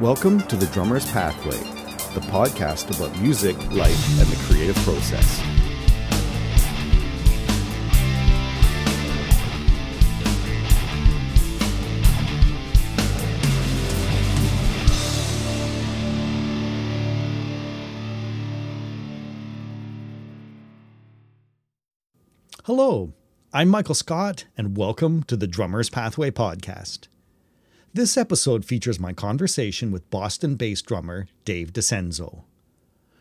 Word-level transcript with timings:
Welcome 0.00 0.42
to 0.42 0.54
The 0.54 0.66
Drummer's 0.66 1.10
Pathway, 1.10 1.58
the 2.14 2.24
podcast 2.28 2.96
about 2.96 3.20
music, 3.20 3.56
life, 3.72 4.20
and 4.20 4.28
the 4.28 4.36
creative 4.44 4.76
process. 4.84 5.42
Hello, 22.62 23.14
I'm 23.52 23.68
Michael 23.68 23.96
Scott, 23.96 24.44
and 24.56 24.76
welcome 24.76 25.24
to 25.24 25.36
the 25.36 25.48
Drummer's 25.48 25.90
Pathway 25.90 26.30
podcast. 26.30 27.08
This 27.98 28.16
episode 28.16 28.64
features 28.64 29.00
my 29.00 29.12
conversation 29.12 29.90
with 29.90 30.08
Boston 30.08 30.54
based 30.54 30.86
drummer 30.86 31.26
Dave 31.44 31.72
DiCenso. 31.72 32.44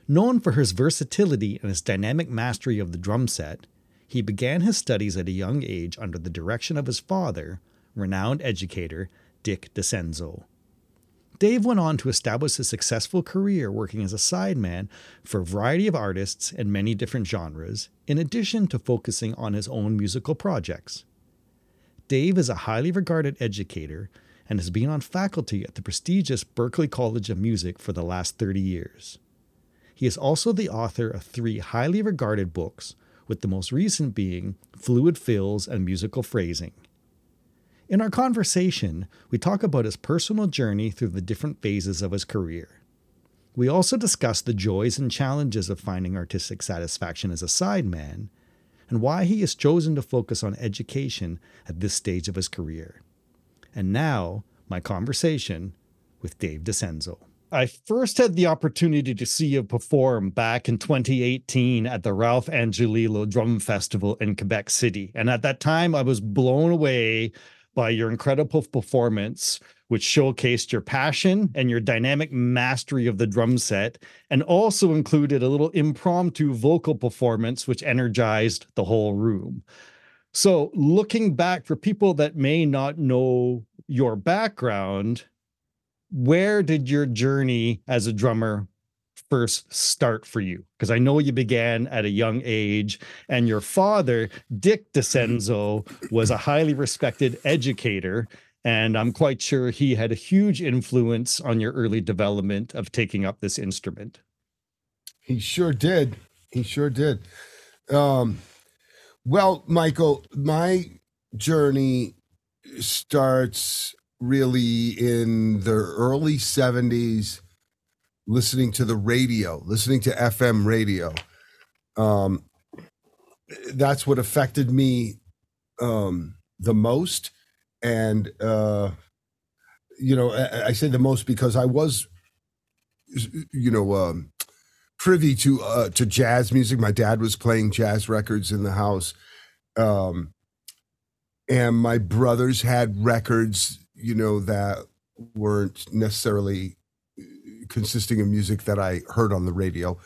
Known 0.07 0.39
for 0.39 0.51
his 0.51 0.71
versatility 0.71 1.57
and 1.63 1.69
his 1.69 1.81
dynamic 1.81 2.29
mastery 2.29 2.77
of 2.77 2.91
the 2.91 2.99
drum 2.99 3.27
set, 3.27 3.65
he 4.07 4.21
began 4.21 4.61
his 4.61 4.77
studies 4.77 5.17
at 5.17 5.27
a 5.27 5.31
young 5.31 5.63
age 5.63 5.97
under 5.99 6.19
the 6.19 6.29
direction 6.29 6.77
of 6.77 6.85
his 6.85 6.99
father, 6.99 7.59
renowned 7.95 8.39
educator 8.43 9.09
Dick 9.41 9.73
DiCenso. 9.73 10.43
Dave 11.39 11.65
went 11.65 11.79
on 11.79 11.97
to 11.97 12.09
establish 12.09 12.59
a 12.59 12.63
successful 12.63 13.23
career 13.23 13.71
working 13.71 14.03
as 14.03 14.13
a 14.13 14.17
sideman 14.17 14.89
for 15.23 15.41
a 15.41 15.43
variety 15.43 15.87
of 15.87 15.95
artists 15.95 16.51
and 16.51 16.71
many 16.71 16.93
different 16.93 17.25
genres, 17.25 17.89
in 18.05 18.19
addition 18.19 18.67
to 18.67 18.77
focusing 18.77 19.33
on 19.33 19.53
his 19.53 19.67
own 19.67 19.97
musical 19.97 20.35
projects. 20.35 21.03
Dave 22.07 22.37
is 22.37 22.47
a 22.47 22.67
highly 22.69 22.91
regarded 22.91 23.37
educator 23.39 24.11
and 24.49 24.59
has 24.59 24.69
been 24.69 24.89
on 24.89 25.01
faculty 25.01 25.63
at 25.63 25.75
the 25.75 25.81
prestigious 25.81 26.43
Berklee 26.43 26.89
College 26.89 27.29
of 27.29 27.37
Music 27.37 27.79
for 27.79 27.93
the 27.93 28.03
last 28.03 28.37
30 28.37 28.59
years. 28.59 29.19
He 29.93 30.05
is 30.05 30.17
also 30.17 30.51
the 30.51 30.69
author 30.69 31.09
of 31.09 31.23
three 31.23 31.59
highly 31.59 32.01
regarded 32.01 32.53
books, 32.53 32.95
with 33.27 33.41
the 33.41 33.47
most 33.47 33.71
recent 33.71 34.15
being 34.15 34.55
Fluid 34.77 35.17
Fills 35.17 35.67
and 35.67 35.83
Musical 35.83 36.23
Phrasing. 36.23 36.71
In 37.89 38.01
our 38.01 38.09
conversation, 38.09 39.07
we 39.29 39.37
talk 39.37 39.63
about 39.63 39.85
his 39.85 39.95
personal 39.95 40.47
journey 40.47 40.91
through 40.91 41.09
the 41.09 41.21
different 41.21 41.61
phases 41.61 42.01
of 42.01 42.11
his 42.11 42.25
career. 42.25 42.81
We 43.55 43.67
also 43.67 43.97
discuss 43.97 44.41
the 44.41 44.53
joys 44.53 44.99
and 44.99 45.09
challenges 45.09 45.69
of 45.69 45.79
finding 45.79 46.15
artistic 46.15 46.61
satisfaction 46.61 47.31
as 47.31 47.41
a 47.41 47.47
sideman, 47.47 48.29
and 48.89 49.01
why 49.01 49.25
he 49.25 49.41
has 49.41 49.55
chosen 49.55 49.95
to 49.95 50.01
focus 50.01 50.43
on 50.43 50.55
education 50.55 51.39
at 51.67 51.79
this 51.79 51.93
stage 51.93 52.27
of 52.27 52.35
his 52.35 52.47
career. 52.47 53.01
And 53.77 53.93
now, 53.93 54.43
my 54.67 54.79
conversation 54.79 55.73
with 56.19 56.39
Dave 56.39 56.61
DiCenso. 56.61 57.19
I 57.51 57.67
first 57.67 58.17
had 58.17 58.35
the 58.35 58.47
opportunity 58.47 59.13
to 59.13 59.25
see 59.27 59.45
you 59.45 59.61
perform 59.61 60.31
back 60.31 60.67
in 60.67 60.79
2018 60.79 61.85
at 61.85 62.01
the 62.01 62.11
Ralph 62.11 62.47
Angelillo 62.47 63.29
Drum 63.29 63.59
Festival 63.59 64.15
in 64.15 64.35
Quebec 64.35 64.71
City. 64.71 65.11
And 65.13 65.29
at 65.29 65.43
that 65.43 65.59
time, 65.59 65.93
I 65.93 66.01
was 66.01 66.19
blown 66.19 66.71
away 66.71 67.33
by 67.75 67.91
your 67.91 68.09
incredible 68.09 68.63
performance, 68.63 69.59
which 69.89 70.01
showcased 70.01 70.71
your 70.71 70.81
passion 70.81 71.51
and 71.53 71.69
your 71.69 71.79
dynamic 71.79 72.31
mastery 72.31 73.05
of 73.05 73.19
the 73.19 73.27
drum 73.27 73.59
set, 73.59 73.99
and 74.31 74.41
also 74.41 74.95
included 74.95 75.43
a 75.43 75.49
little 75.49 75.69
impromptu 75.69 76.51
vocal 76.51 76.95
performance, 76.95 77.67
which 77.67 77.83
energized 77.83 78.65
the 78.73 78.85
whole 78.85 79.13
room. 79.13 79.61
So, 80.33 80.71
looking 80.73 81.35
back 81.35 81.65
for 81.65 81.75
people 81.75 82.13
that 82.15 82.35
may 82.35 82.65
not 82.65 82.97
know 82.97 83.66
your 83.87 84.15
background, 84.15 85.25
where 86.11 86.63
did 86.63 86.89
your 86.89 87.05
journey 87.05 87.81
as 87.87 88.07
a 88.07 88.13
drummer 88.13 88.67
first 89.29 89.73
start 89.73 90.25
for 90.25 90.39
you? 90.39 90.63
Because 90.77 90.91
I 90.91 90.99
know 90.99 91.19
you 91.19 91.31
began 91.31 91.87
at 91.87 92.05
a 92.05 92.09
young 92.09 92.41
age, 92.45 92.99
and 93.27 93.47
your 93.47 93.61
father, 93.61 94.29
Dick 94.59 94.91
DiCenso, 94.93 95.85
was 96.11 96.29
a 96.29 96.37
highly 96.37 96.73
respected 96.73 97.39
educator. 97.43 98.27
And 98.63 98.97
I'm 98.97 99.13
quite 99.13 99.41
sure 99.41 99.69
he 99.69 99.95
had 99.95 100.11
a 100.11 100.15
huge 100.15 100.61
influence 100.61 101.39
on 101.39 101.61
your 101.61 101.71
early 101.71 102.01
development 102.01 102.73
of 102.73 102.91
taking 102.91 103.23
up 103.23 103.39
this 103.39 103.57
instrument. 103.57 104.19
He 105.21 105.39
sure 105.39 105.73
did. 105.73 106.17
He 106.51 106.63
sure 106.63 106.89
did. 106.89 107.19
Um, 107.89 108.39
well, 109.23 109.63
Michael, 109.67 110.25
my 110.33 110.99
journey 111.35 112.15
starts 112.79 113.95
really 114.19 114.89
in 114.89 115.61
the 115.61 115.71
early 115.71 116.37
70s 116.37 117.41
listening 118.27 118.71
to 118.73 118.85
the 118.85 118.95
radio, 118.95 119.61
listening 119.65 120.01
to 120.01 120.11
FM 120.11 120.65
radio. 120.65 121.13
Um, 121.95 122.43
that's 123.73 124.05
what 124.05 124.19
affected 124.19 124.69
me 124.69 125.19
um, 125.81 126.35
the 126.59 126.73
most. 126.73 127.31
And, 127.81 128.31
uh, 128.39 128.91
you 129.99 130.15
know, 130.15 130.31
I, 130.31 130.67
I, 130.67 130.71
say 130.73 130.89
the 130.89 130.99
most 130.99 131.25
because 131.25 131.55
I 131.55 131.65
was, 131.65 132.07
you 133.53 133.71
know, 133.71 133.93
um, 133.95 134.31
privy 134.97 135.35
to 135.35 135.61
uh, 135.61 135.89
to 135.89 136.05
jazz 136.05 136.51
music. 136.51 136.79
My 136.79 136.91
dad 136.91 137.21
was 137.21 137.35
playing 137.35 137.71
jazz 137.71 138.09
records 138.09 138.51
in 138.51 138.63
the 138.63 138.71
house, 138.71 139.13
um, 139.77 140.33
and 141.49 141.77
my 141.77 141.97
brothers 141.97 142.61
had 142.61 143.03
records, 143.03 143.79
you 143.95 144.15
know, 144.15 144.39
that 144.41 144.85
weren't 145.35 145.91
necessarily 145.93 146.75
uh, 147.19 147.23
consisting 147.69 148.21
of 148.21 148.27
music 148.27 148.63
that 148.63 148.79
I 148.79 149.01
heard 149.09 149.33
on 149.33 149.45
the 149.45 149.53
radio. 149.53 149.97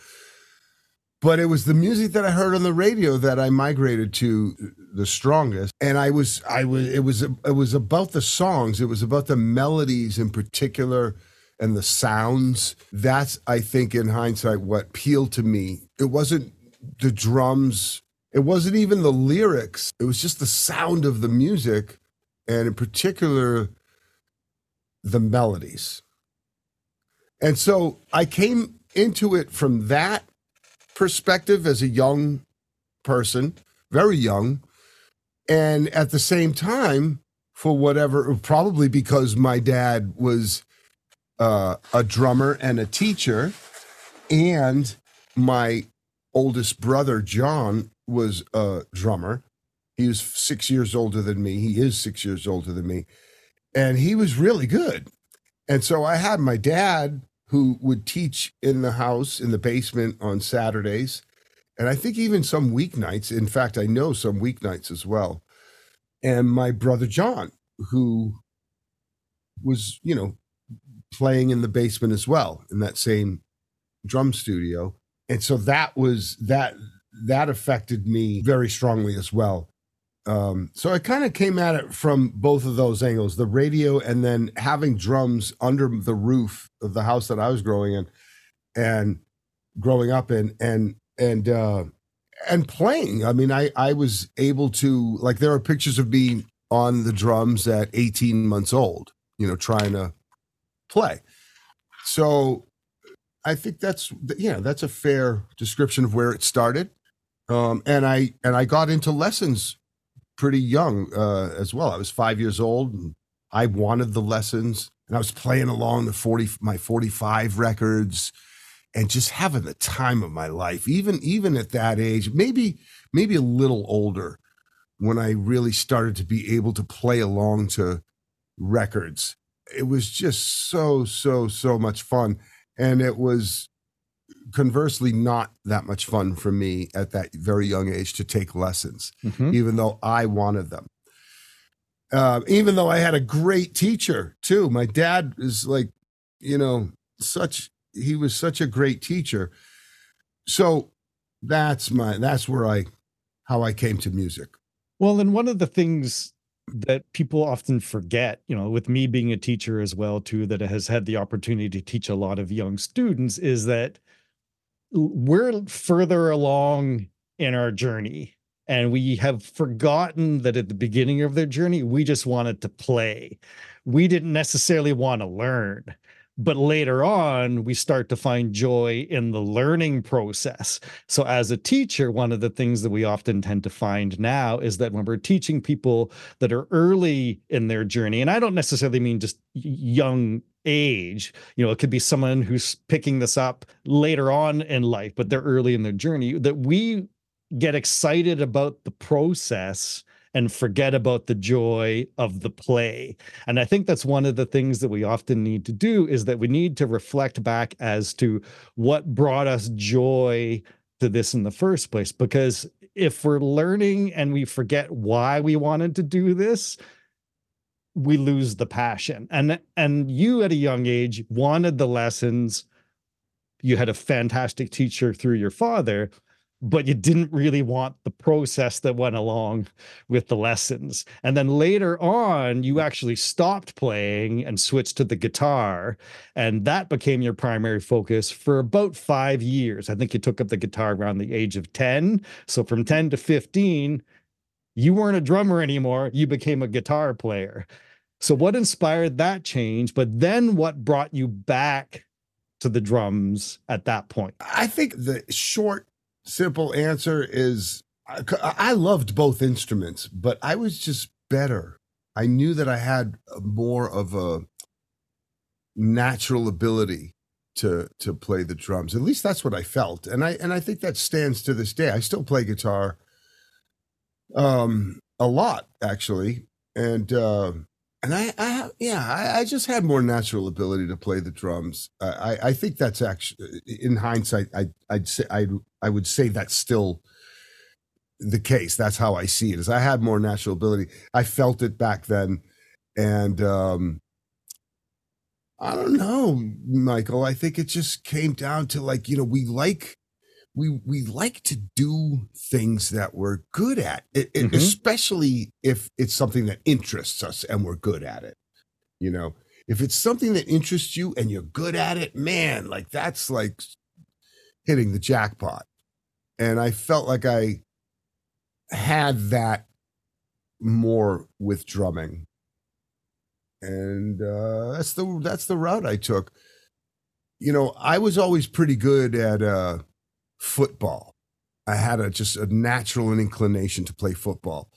But 1.22 1.40
it 1.40 1.46
was 1.46 1.66
the 1.66 1.76
music 1.76 2.14
that 2.14 2.26
I 2.26 2.32
heard 2.32 2.56
on 2.56 2.64
the 2.64 2.74
radio 2.74 3.18
that 3.18 3.40
I 3.40 3.52
migrated 3.52 4.12
to 4.16 4.56
uh, 4.62 4.66
the 4.94 5.06
strongest, 5.06 5.74
and 5.80 5.98
I 5.98 6.10
was 6.10 6.42
I 6.50 6.64
was 6.64 6.88
it 6.88 7.04
was 7.04 7.22
it 7.22 7.56
was 7.56 7.74
about 7.74 8.12
the 8.12 8.22
songs. 8.22 8.82
It 8.82 8.86
was 8.86 9.04
about 9.04 9.28
the 9.28 9.36
melodies 9.36 10.18
in 10.18 10.32
particular 10.32 11.16
and 11.62 11.78
the 11.78 11.84
sounds. 11.84 12.76
That's, 12.92 13.40
I 13.46 13.60
think, 13.60 13.94
in 13.94 14.10
hindsight, 14.10 14.62
what 14.62 14.88
appealed 14.88 15.32
to 15.34 15.44
me. 15.44 15.84
It 16.00 16.06
wasn't 16.06 16.54
the 17.00 17.12
drums, 17.12 18.02
it 18.34 18.40
wasn't 18.40 18.76
even 18.76 19.04
the 19.04 19.12
lyrics, 19.12 19.94
it 20.00 20.06
was 20.06 20.22
just 20.22 20.40
the 20.40 20.46
sound 20.46 21.06
of 21.06 21.22
the 21.22 21.28
music, 21.28 21.98
and 22.48 22.68
in 22.68 22.74
particular, 22.74 23.70
the 25.04 25.20
melodies. 25.20 26.02
And 27.42 27.58
so 27.58 27.98
I 28.14 28.26
came 28.26 28.80
into 28.94 29.36
it 29.36 29.52
from 29.52 29.88
that 29.88 30.24
perspective 30.96 31.66
as 31.66 31.82
a 31.82 31.88
young 31.88 32.42
person, 33.04 33.56
very 33.90 34.16
young. 34.16 34.62
And 35.50 35.90
at 35.90 36.12
the 36.12 36.20
same 36.20 36.54
time, 36.54 37.20
for 37.54 37.78
whatever, 37.78 38.34
probably 38.36 38.88
because 38.88 39.36
my 39.36 39.60
dad 39.60 40.14
was 40.16 40.64
uh, 41.40 41.76
a 41.94 42.04
drummer 42.04 42.58
and 42.62 42.80
a 42.80 42.86
teacher, 42.86 43.54
and 44.30 44.96
my 45.36 45.86
oldest 46.34 46.80
brother 46.80 47.22
John 47.22 47.92
was 48.08 48.44
a 48.54 48.84
drummer. 48.94 49.44
He 49.98 50.08
was 50.08 50.22
six 50.22 50.70
years 50.70 50.96
older 50.96 51.22
than 51.22 51.42
me. 51.42 51.60
He 51.60 51.80
is 51.80 52.00
six 52.00 52.26
years 52.26 52.48
older 52.48 52.72
than 52.72 52.88
me, 52.88 53.06
and 53.76 53.98
he 53.98 54.16
was 54.16 54.38
really 54.38 54.68
good. 54.68 55.10
And 55.68 55.84
so 55.84 56.04
I 56.04 56.16
had 56.16 56.40
my 56.40 56.58
dad 56.58 57.22
who 57.48 57.78
would 57.82 58.06
teach 58.06 58.54
in 58.62 58.82
the 58.82 58.94
house 58.94 59.40
in 59.40 59.52
the 59.52 59.58
basement 59.58 60.18
on 60.22 60.40
Saturdays, 60.40 61.22
and 61.78 61.88
I 61.88 61.96
think 61.96 62.18
even 62.18 62.44
some 62.44 62.72
weeknights. 62.72 63.36
In 63.36 63.48
fact, 63.48 63.78
I 63.78 63.86
know 63.86 64.14
some 64.14 64.40
weeknights 64.40 64.92
as 64.92 65.06
well. 65.06 65.44
And 66.24 66.52
my 66.52 66.72
brother 66.72 67.08
John, 67.08 67.52
who 67.90 68.36
was, 69.64 70.00
you 70.04 70.16
know, 70.16 70.38
playing 71.14 71.50
in 71.50 71.62
the 71.62 71.68
basement 71.68 72.14
as 72.14 72.28
well 72.28 72.64
in 72.72 72.80
that 72.80 72.98
same 72.98 73.42
drum 74.06 74.34
studio. 74.34 74.96
And 75.30 75.44
so 75.44 75.58
that 75.58 75.96
was 75.98 76.38
that 76.38 76.76
that 77.26 77.50
affected 77.50 78.08
me 78.08 78.42
very 78.42 78.70
strongly 78.70 79.16
as 79.16 79.32
well. 79.32 79.70
Um, 80.26 80.70
so 80.74 80.92
I 80.92 81.00
kind 81.00 81.24
of 81.24 81.34
came 81.34 81.58
at 81.58 81.76
it 81.76 81.94
from 81.94 82.32
both 82.36 82.66
of 82.66 82.76
those 82.76 83.02
angles, 83.02 83.36
the 83.36 83.48
radio 83.48 84.00
and 84.00 84.24
then 84.24 84.52
having 84.56 84.96
drums 84.96 85.54
under 85.60 85.88
the 85.88 86.14
roof 86.14 86.70
of 86.82 86.94
the 86.94 87.04
house 87.04 87.28
that 87.28 87.40
I 87.40 87.50
was 87.50 87.62
growing 87.62 87.94
in 87.94 88.08
and 88.76 89.20
growing 89.80 90.12
up 90.12 90.32
in 90.32 90.56
and 90.60 90.96
and 91.18 91.50
uh 91.50 91.86
and 92.50 92.68
playing. 92.68 93.26
I 93.26 93.34
mean, 93.34 93.52
I 93.52 93.72
I 93.76 93.94
was 93.94 94.30
able 94.38 94.70
to 94.70 95.18
like 95.18 95.40
there 95.40 95.54
are 95.54 95.60
pictures 95.60 95.98
of 95.98 96.10
me 96.10 96.46
on 96.70 97.04
the 97.04 97.14
drums 97.14 97.68
at 97.68 97.90
18 97.94 98.48
months 98.48 98.74
old, 98.74 99.12
you 99.38 99.48
know, 99.48 99.56
trying 99.56 99.94
to 99.94 100.14
play. 100.90 101.20
So 102.06 102.68
I 103.44 103.56
think 103.56 103.80
that's 103.80 104.14
yeah, 104.38 104.60
that's 104.60 104.84
a 104.84 104.88
fair 104.88 105.44
description 105.58 106.06
of 106.06 106.14
where 106.14 106.32
it 106.32 106.44
started. 106.44 106.92
Um, 107.52 107.84
and 107.86 108.06
I 108.06 108.34
and 108.44 108.56
I 108.56 108.66
got 108.66 108.90
into 108.90 109.12
lessons 109.12 109.78
pretty 110.38 110.60
young 110.60 111.12
uh, 111.16 111.54
as 111.58 111.74
well. 111.74 111.92
I 111.92 111.98
was 111.98 112.10
five 112.10 112.40
years 112.40 112.60
old 112.60 112.94
and 112.94 113.14
I 113.52 113.66
wanted 113.66 114.14
the 114.14 114.22
lessons 114.22 114.90
and 115.08 115.16
I 115.18 115.20
was 115.20 115.32
playing 115.32 115.68
along 115.68 116.06
the 116.06 116.14
40 116.14 116.50
my 116.62 116.78
45 116.78 117.60
records 117.60 118.32
and 118.96 119.10
just 119.10 119.32
having 119.32 119.64
the 119.64 119.74
time 119.74 120.24
of 120.24 120.32
my 120.32 120.48
life 120.48 120.88
even 120.88 121.20
even 121.22 121.58
at 121.58 121.72
that 121.72 122.00
age 122.00 122.32
maybe 122.34 122.80
maybe 123.14 123.36
a 123.36 123.42
little 123.42 123.86
older 123.88 124.40
when 124.98 125.18
I 125.18 125.32
really 125.32 125.74
started 125.74 126.16
to 126.18 126.24
be 126.24 126.56
able 126.56 126.74
to 126.74 126.84
play 126.84 127.20
along 127.20 127.68
to 127.70 128.02
records 128.58 129.36
it 129.76 129.84
was 129.84 130.10
just 130.10 130.70
so 130.70 131.04
so 131.04 131.48
so 131.50 131.78
much 131.78 132.02
fun 132.02 132.40
and 132.78 133.02
it 133.02 133.18
was 133.18 133.70
conversely 134.54 135.12
not 135.14 135.52
that 135.66 135.86
much 135.86 136.06
fun 136.06 136.36
for 136.36 136.52
me 136.52 136.90
at 136.96 137.12
that 137.12 137.34
very 137.34 137.66
young 137.68 137.92
age 137.94 138.14
to 138.14 138.24
take 138.24 138.56
lessons 138.56 139.12
Mhm. 139.24 139.54
even 139.54 139.76
though 139.76 140.00
I 140.04 140.26
wanted 140.26 140.70
them. 140.70 140.88
Uh, 142.12 142.42
even 142.48 142.76
though 142.76 142.90
I 142.90 142.98
had 142.98 143.14
a 143.14 143.22
great 143.22 143.74
teacher 143.74 144.36
too. 144.42 144.70
My 144.70 144.86
dad 144.86 145.34
is 145.38 145.66
like, 145.66 145.90
you 146.40 146.58
know, 146.58 146.90
such 147.20 147.70
he 147.94 148.16
was 148.16 148.36
such 148.36 148.60
a 148.62 148.68
great 148.68 149.02
teacher. 149.02 149.52
So 150.48 150.92
that's 151.42 151.92
my 151.92 152.18
that's 152.18 152.50
where 152.50 152.68
I 152.68 152.86
how 153.46 153.62
I 153.64 153.74
came 153.74 153.98
to 154.00 154.10
music. 154.10 154.50
Well, 155.00 155.20
and 155.20 155.34
one 155.34 155.48
of 155.48 155.60
the 155.60 155.68
things 155.68 156.34
that 156.68 157.04
people 157.14 157.44
often 157.44 157.80
forget, 157.80 158.42
you 158.48 158.56
know, 158.56 158.70
with 158.70 158.88
me 158.88 159.08
being 159.08 159.32
a 159.32 159.38
teacher 159.38 159.80
as 159.82 159.96
well 159.96 160.22
too, 160.22 160.46
that 160.48 160.62
has 160.62 160.88
had 160.88 161.06
the 161.06 161.18
opportunity 161.18 161.70
to 161.70 161.82
teach 161.82 162.08
a 162.10 162.16
lot 162.16 162.40
of 162.40 162.52
young 162.52 162.78
students, 162.78 163.38
is 163.38 163.66
that 163.66 164.00
we're 164.92 165.64
further 165.66 166.30
along 166.30 167.08
in 167.40 167.56
our 167.56 167.72
journey, 167.72 168.36
and 168.68 168.92
we 168.92 169.16
have 169.18 169.44
forgotten 169.44 170.40
that 170.40 170.58
at 170.58 170.68
the 170.68 170.74
beginning 170.74 171.22
of 171.22 171.36
their 171.36 171.46
journey, 171.46 171.84
we 171.84 172.04
just 172.04 172.26
wanted 172.26 172.62
to 172.62 172.70
play. 172.70 173.40
We 173.86 174.08
didn't 174.08 174.34
necessarily 174.34 174.94
want 174.94 175.22
to 175.22 175.28
learn. 175.28 175.86
But 176.38 176.56
later 176.56 177.04
on, 177.04 177.66
we 177.66 177.74
start 177.74 178.10
to 178.10 178.16
find 178.16 178.54
joy 178.54 179.06
in 179.10 179.32
the 179.32 179.42
learning 179.42 180.04
process. 180.04 180.80
So, 181.08 181.24
as 181.24 181.52
a 181.52 181.58
teacher, 181.58 182.10
one 182.10 182.32
of 182.32 182.40
the 182.40 182.50
things 182.50 182.82
that 182.82 182.90
we 182.90 183.04
often 183.04 183.42
tend 183.42 183.64
to 183.66 183.70
find 183.70 184.20
now 184.20 184.58
is 184.58 184.78
that 184.78 184.94
when 184.94 185.06
we're 185.06 185.18
teaching 185.18 185.62
people 185.62 186.12
that 186.40 186.54
are 186.54 186.68
early 186.72 187.42
in 187.50 187.68
their 187.68 187.84
journey, 187.84 188.22
and 188.22 188.32
I 188.32 188.40
don't 188.40 188.56
necessarily 188.56 189.00
mean 189.00 189.20
just 189.20 189.40
young 189.54 190.42
age, 190.66 191.34
you 191.56 191.66
know, 191.66 191.72
it 191.72 191.80
could 191.80 191.90
be 191.90 192.00
someone 192.00 192.42
who's 192.42 192.76
picking 192.88 193.20
this 193.20 193.38
up 193.38 193.66
later 193.86 194.32
on 194.32 194.62
in 194.62 194.84
life, 194.84 195.14
but 195.16 195.30
they're 195.30 195.42
early 195.42 195.74
in 195.74 195.84
their 195.84 195.92
journey, 195.92 196.34
that 196.34 196.58
we 196.58 197.08
get 197.58 197.76
excited 197.76 198.42
about 198.42 198.84
the 198.84 198.92
process 198.92 200.04
and 200.34 200.52
forget 200.52 200.94
about 200.94 201.28
the 201.28 201.36
joy 201.36 202.06
of 202.18 202.40
the 202.40 202.50
play. 202.50 203.18
And 203.48 203.60
I 203.60 203.66
think 203.66 203.86
that's 203.86 204.06
one 204.06 204.26
of 204.26 204.38
the 204.38 204.46
things 204.46 204.80
that 204.80 204.90
we 204.90 205.04
often 205.04 205.44
need 205.44 205.66
to 205.66 205.74
do 205.74 206.08
is 206.08 206.26
that 206.26 206.40
we 206.40 206.48
need 206.48 206.78
to 206.78 206.88
reflect 206.88 207.44
back 207.44 207.76
as 207.80 208.14
to 208.16 208.42
what 208.76 209.14
brought 209.14 209.48
us 209.48 209.70
joy 209.76 210.62
to 211.02 211.10
this 211.10 211.34
in 211.34 211.44
the 211.44 211.52
first 211.52 211.92
place. 211.92 212.14
Because 212.14 212.66
if 212.96 213.26
we're 213.26 213.40
learning 213.40 214.14
and 214.14 214.32
we 214.32 214.46
forget 214.46 214.90
why 214.92 215.42
we 215.42 215.56
wanted 215.56 215.96
to 215.98 216.04
do 216.04 216.34
this, 216.34 216.78
we 217.96 218.18
lose 218.18 218.56
the 218.56 218.66
passion. 218.66 219.28
And 219.32 219.60
and 219.76 220.10
you 220.10 220.44
at 220.44 220.52
a 220.52 220.56
young 220.56 220.86
age 220.86 221.24
wanted 221.30 221.78
the 221.78 221.88
lessons. 221.88 222.66
You 223.62 223.78
had 223.78 223.90
a 223.90 223.94
fantastic 223.94 224.72
teacher 224.72 225.14
through 225.14 225.36
your 225.36 225.52
father, 225.52 226.10
but 226.62 226.88
you 226.88 226.94
didn't 226.94 227.32
really 227.32 227.62
want 227.62 227.96
the 228.04 228.12
process 228.12 228.80
that 228.80 228.96
went 228.96 229.16
along 229.16 229.68
with 230.08 230.28
the 230.28 230.36
lessons. 230.36 231.06
And 231.24 231.36
then 231.36 231.48
later 231.48 232.02
on, 232.02 232.64
you 232.64 232.80
actually 232.80 233.16
stopped 233.16 233.76
playing 233.76 234.46
and 234.46 234.60
switched 234.60 234.98
to 234.98 235.04
the 235.04 235.16
guitar. 235.16 235.98
And 236.36 236.66
that 236.66 236.90
became 236.90 237.22
your 237.22 237.34
primary 237.34 237.80
focus 237.80 238.32
for 238.32 238.60
about 238.60 238.96
five 238.96 239.42
years. 239.42 239.90
I 239.90 239.96
think 239.96 240.14
you 240.14 240.20
took 240.20 240.40
up 240.40 240.50
the 240.50 240.58
guitar 240.58 240.94
around 240.94 241.18
the 241.18 241.34
age 241.34 241.58
of 241.58 241.72
10. 241.74 242.24
So 242.48 242.64
from 242.64 242.86
10 242.86 243.10
to 243.12 243.18
15, 243.18 244.04
you 244.76 244.94
weren't 244.94 245.18
a 245.18 245.22
drummer 245.22 245.62
anymore. 245.62 246.10
You 246.14 246.28
became 246.28 246.62
a 246.62 246.68
guitar 246.68 247.14
player. 247.14 247.66
So, 248.20 248.36
what 248.36 248.56
inspired 248.56 249.18
that 249.18 249.44
change? 249.44 249.94
But 249.94 250.20
then 250.20 250.56
what 250.56 250.86
brought 250.86 251.14
you 251.14 251.28
back 251.28 252.06
to 252.60 252.70
the 252.70 252.82
drums 252.82 253.60
at 253.68 253.86
that 253.86 254.10
point? 254.10 254.36
I 254.40 254.68
think 254.68 254.94
the 254.96 255.24
short, 255.30 255.88
simple 256.24 256.74
answer 256.74 257.24
is 257.24 257.84
I, 258.08 258.74
loved 258.74 259.16
both 259.16 259.42
instruments, 259.42 260.08
but 260.08 260.38
I 260.42 260.56
was 260.56 260.80
just 260.80 261.10
better. 261.30 261.80
I 262.16 262.28
knew 262.28 262.54
that 262.54 262.68
I 262.68 262.78
had 262.78 263.18
more 263.42 263.90
of 263.90 264.14
a 264.14 264.42
natural 265.76 266.48
ability 266.48 267.16
to 267.56 267.88
to 268.00 268.14
play 268.14 268.44
the 268.44 268.56
drums. 268.56 268.96
At 268.96 269.02
least 269.02 269.24
that's 269.24 269.44
what 269.44 269.54
I 269.54 269.64
felt, 269.64 270.08
and 270.08 270.24
I 270.24 270.32
and 270.32 270.54
I 270.54 270.60
think 270.60 270.82
that 270.82 270.98
stands 270.98 271.42
to 271.44 271.54
this 271.54 271.74
day. 271.74 271.90
I 271.90 272.00
still 272.00 272.24
play 272.24 272.44
guitar, 272.44 272.98
um, 274.36 275.00
a 275.20 275.28
lot 275.28 275.68
actually, 275.84 276.46
and 276.76 277.12
uh, 277.14 277.54
and 278.04 278.16
I, 278.16 278.34
I 278.38 278.46
have, 278.46 278.72
yeah, 278.80 279.06
I, 279.08 279.40
I 279.40 279.46
just 279.46 279.68
had 279.68 279.84
more 279.84 280.02
natural 280.02 280.48
ability 280.48 280.88
to 280.88 280.98
play 280.98 281.20
the 281.20 281.30
drums. 281.30 281.90
I, 282.02 282.08
I, 282.08 282.38
I 282.48 282.54
think 282.54 282.78
that's 282.78 283.02
actually, 283.02 283.62
in 283.68 283.96
hindsight, 283.98 284.48
I, 284.56 284.68
I'd 284.90 285.08
say, 285.08 285.26
I, 285.30 285.46
I 285.84 285.90
would 285.90 286.08
say 286.08 286.28
that's 286.28 286.56
still 286.56 287.02
the 288.20 288.40
case. 288.40 288.76
That's 288.76 288.98
how 288.98 289.14
I 289.14 289.28
see 289.28 289.54
it. 289.54 289.60
Is 289.60 289.70
I 289.70 289.80
had 289.80 290.02
more 290.02 290.20
natural 290.20 290.54
ability. 290.54 290.92
I 291.14 291.24
felt 291.24 291.62
it 291.62 291.78
back 291.78 292.08
then, 292.08 292.42
and 292.98 293.40
um, 293.42 294.02
I 295.60 295.76
don't 295.76 295.94
know, 295.94 296.42
Michael. 296.66 297.24
I 297.24 297.36
think 297.36 297.60
it 297.60 297.68
just 297.68 298.04
came 298.04 298.34
down 298.34 298.66
to 298.68 298.82
like 298.82 299.10
you 299.10 299.18
know 299.18 299.24
we 299.24 299.46
like 299.46 299.96
we 300.54 300.70
we 300.86 301.04
like 301.04 301.42
to 301.44 301.56
do 301.76 302.28
things 302.36 302.90
that 302.90 303.14
we're 303.16 303.40
good 303.54 303.80
at, 303.80 304.04
it, 304.14 304.34
Mhm. 304.34 304.54
especially 304.54 305.54
if 305.64 305.90
it's 305.98 306.14
something 306.14 306.46
that 306.48 306.60
interests 306.66 307.24
us 307.24 307.44
and 307.46 307.64
we're 307.64 307.76
good 307.78 308.04
at 308.04 308.24
it. 308.24 308.38
You 309.00 309.12
know, 309.12 309.36
if 309.68 309.82
it's 309.82 309.96
something 309.96 310.34
that 310.34 310.48
interests 310.48 310.98
you 310.98 311.14
and 311.16 311.32
you're 311.32 311.42
good 311.42 311.76
at 311.76 311.98
it, 311.98 312.16
man, 312.16 312.68
like 312.70 312.90
that's 312.92 313.30
like 313.30 313.62
hitting 314.66 314.92
the 314.92 315.00
jackpot. 315.00 315.66
And 316.38 316.60
I 316.60 316.72
felt 316.72 317.08
like 317.08 317.26
I 317.26 317.64
had 318.72 319.30
that 319.30 319.68
more 320.60 321.28
with 321.40 321.66
drumming. 321.66 322.28
And 323.62 324.22
uh, 324.22 324.74
that's 324.74 324.94
the 324.94 325.20
that's 325.22 325.46
the 325.46 325.58
route 325.58 325.86
I 325.86 325.96
took. 325.96 326.32
You 327.40 327.54
know, 327.54 327.70
I 327.78 327.98
was 328.00 328.18
always 328.18 328.48
pretty 328.48 328.76
good 328.76 329.16
at 329.16 329.42
uh, 329.42 329.80
football. 330.42 331.14
I 331.68 331.76
had 331.76 332.00
a 332.00 332.10
just 332.10 332.36
a 332.36 332.54
natural 332.54 333.18
inclination 333.18 333.86
to 333.86 333.94
play 333.94 334.14
football. 334.14 334.70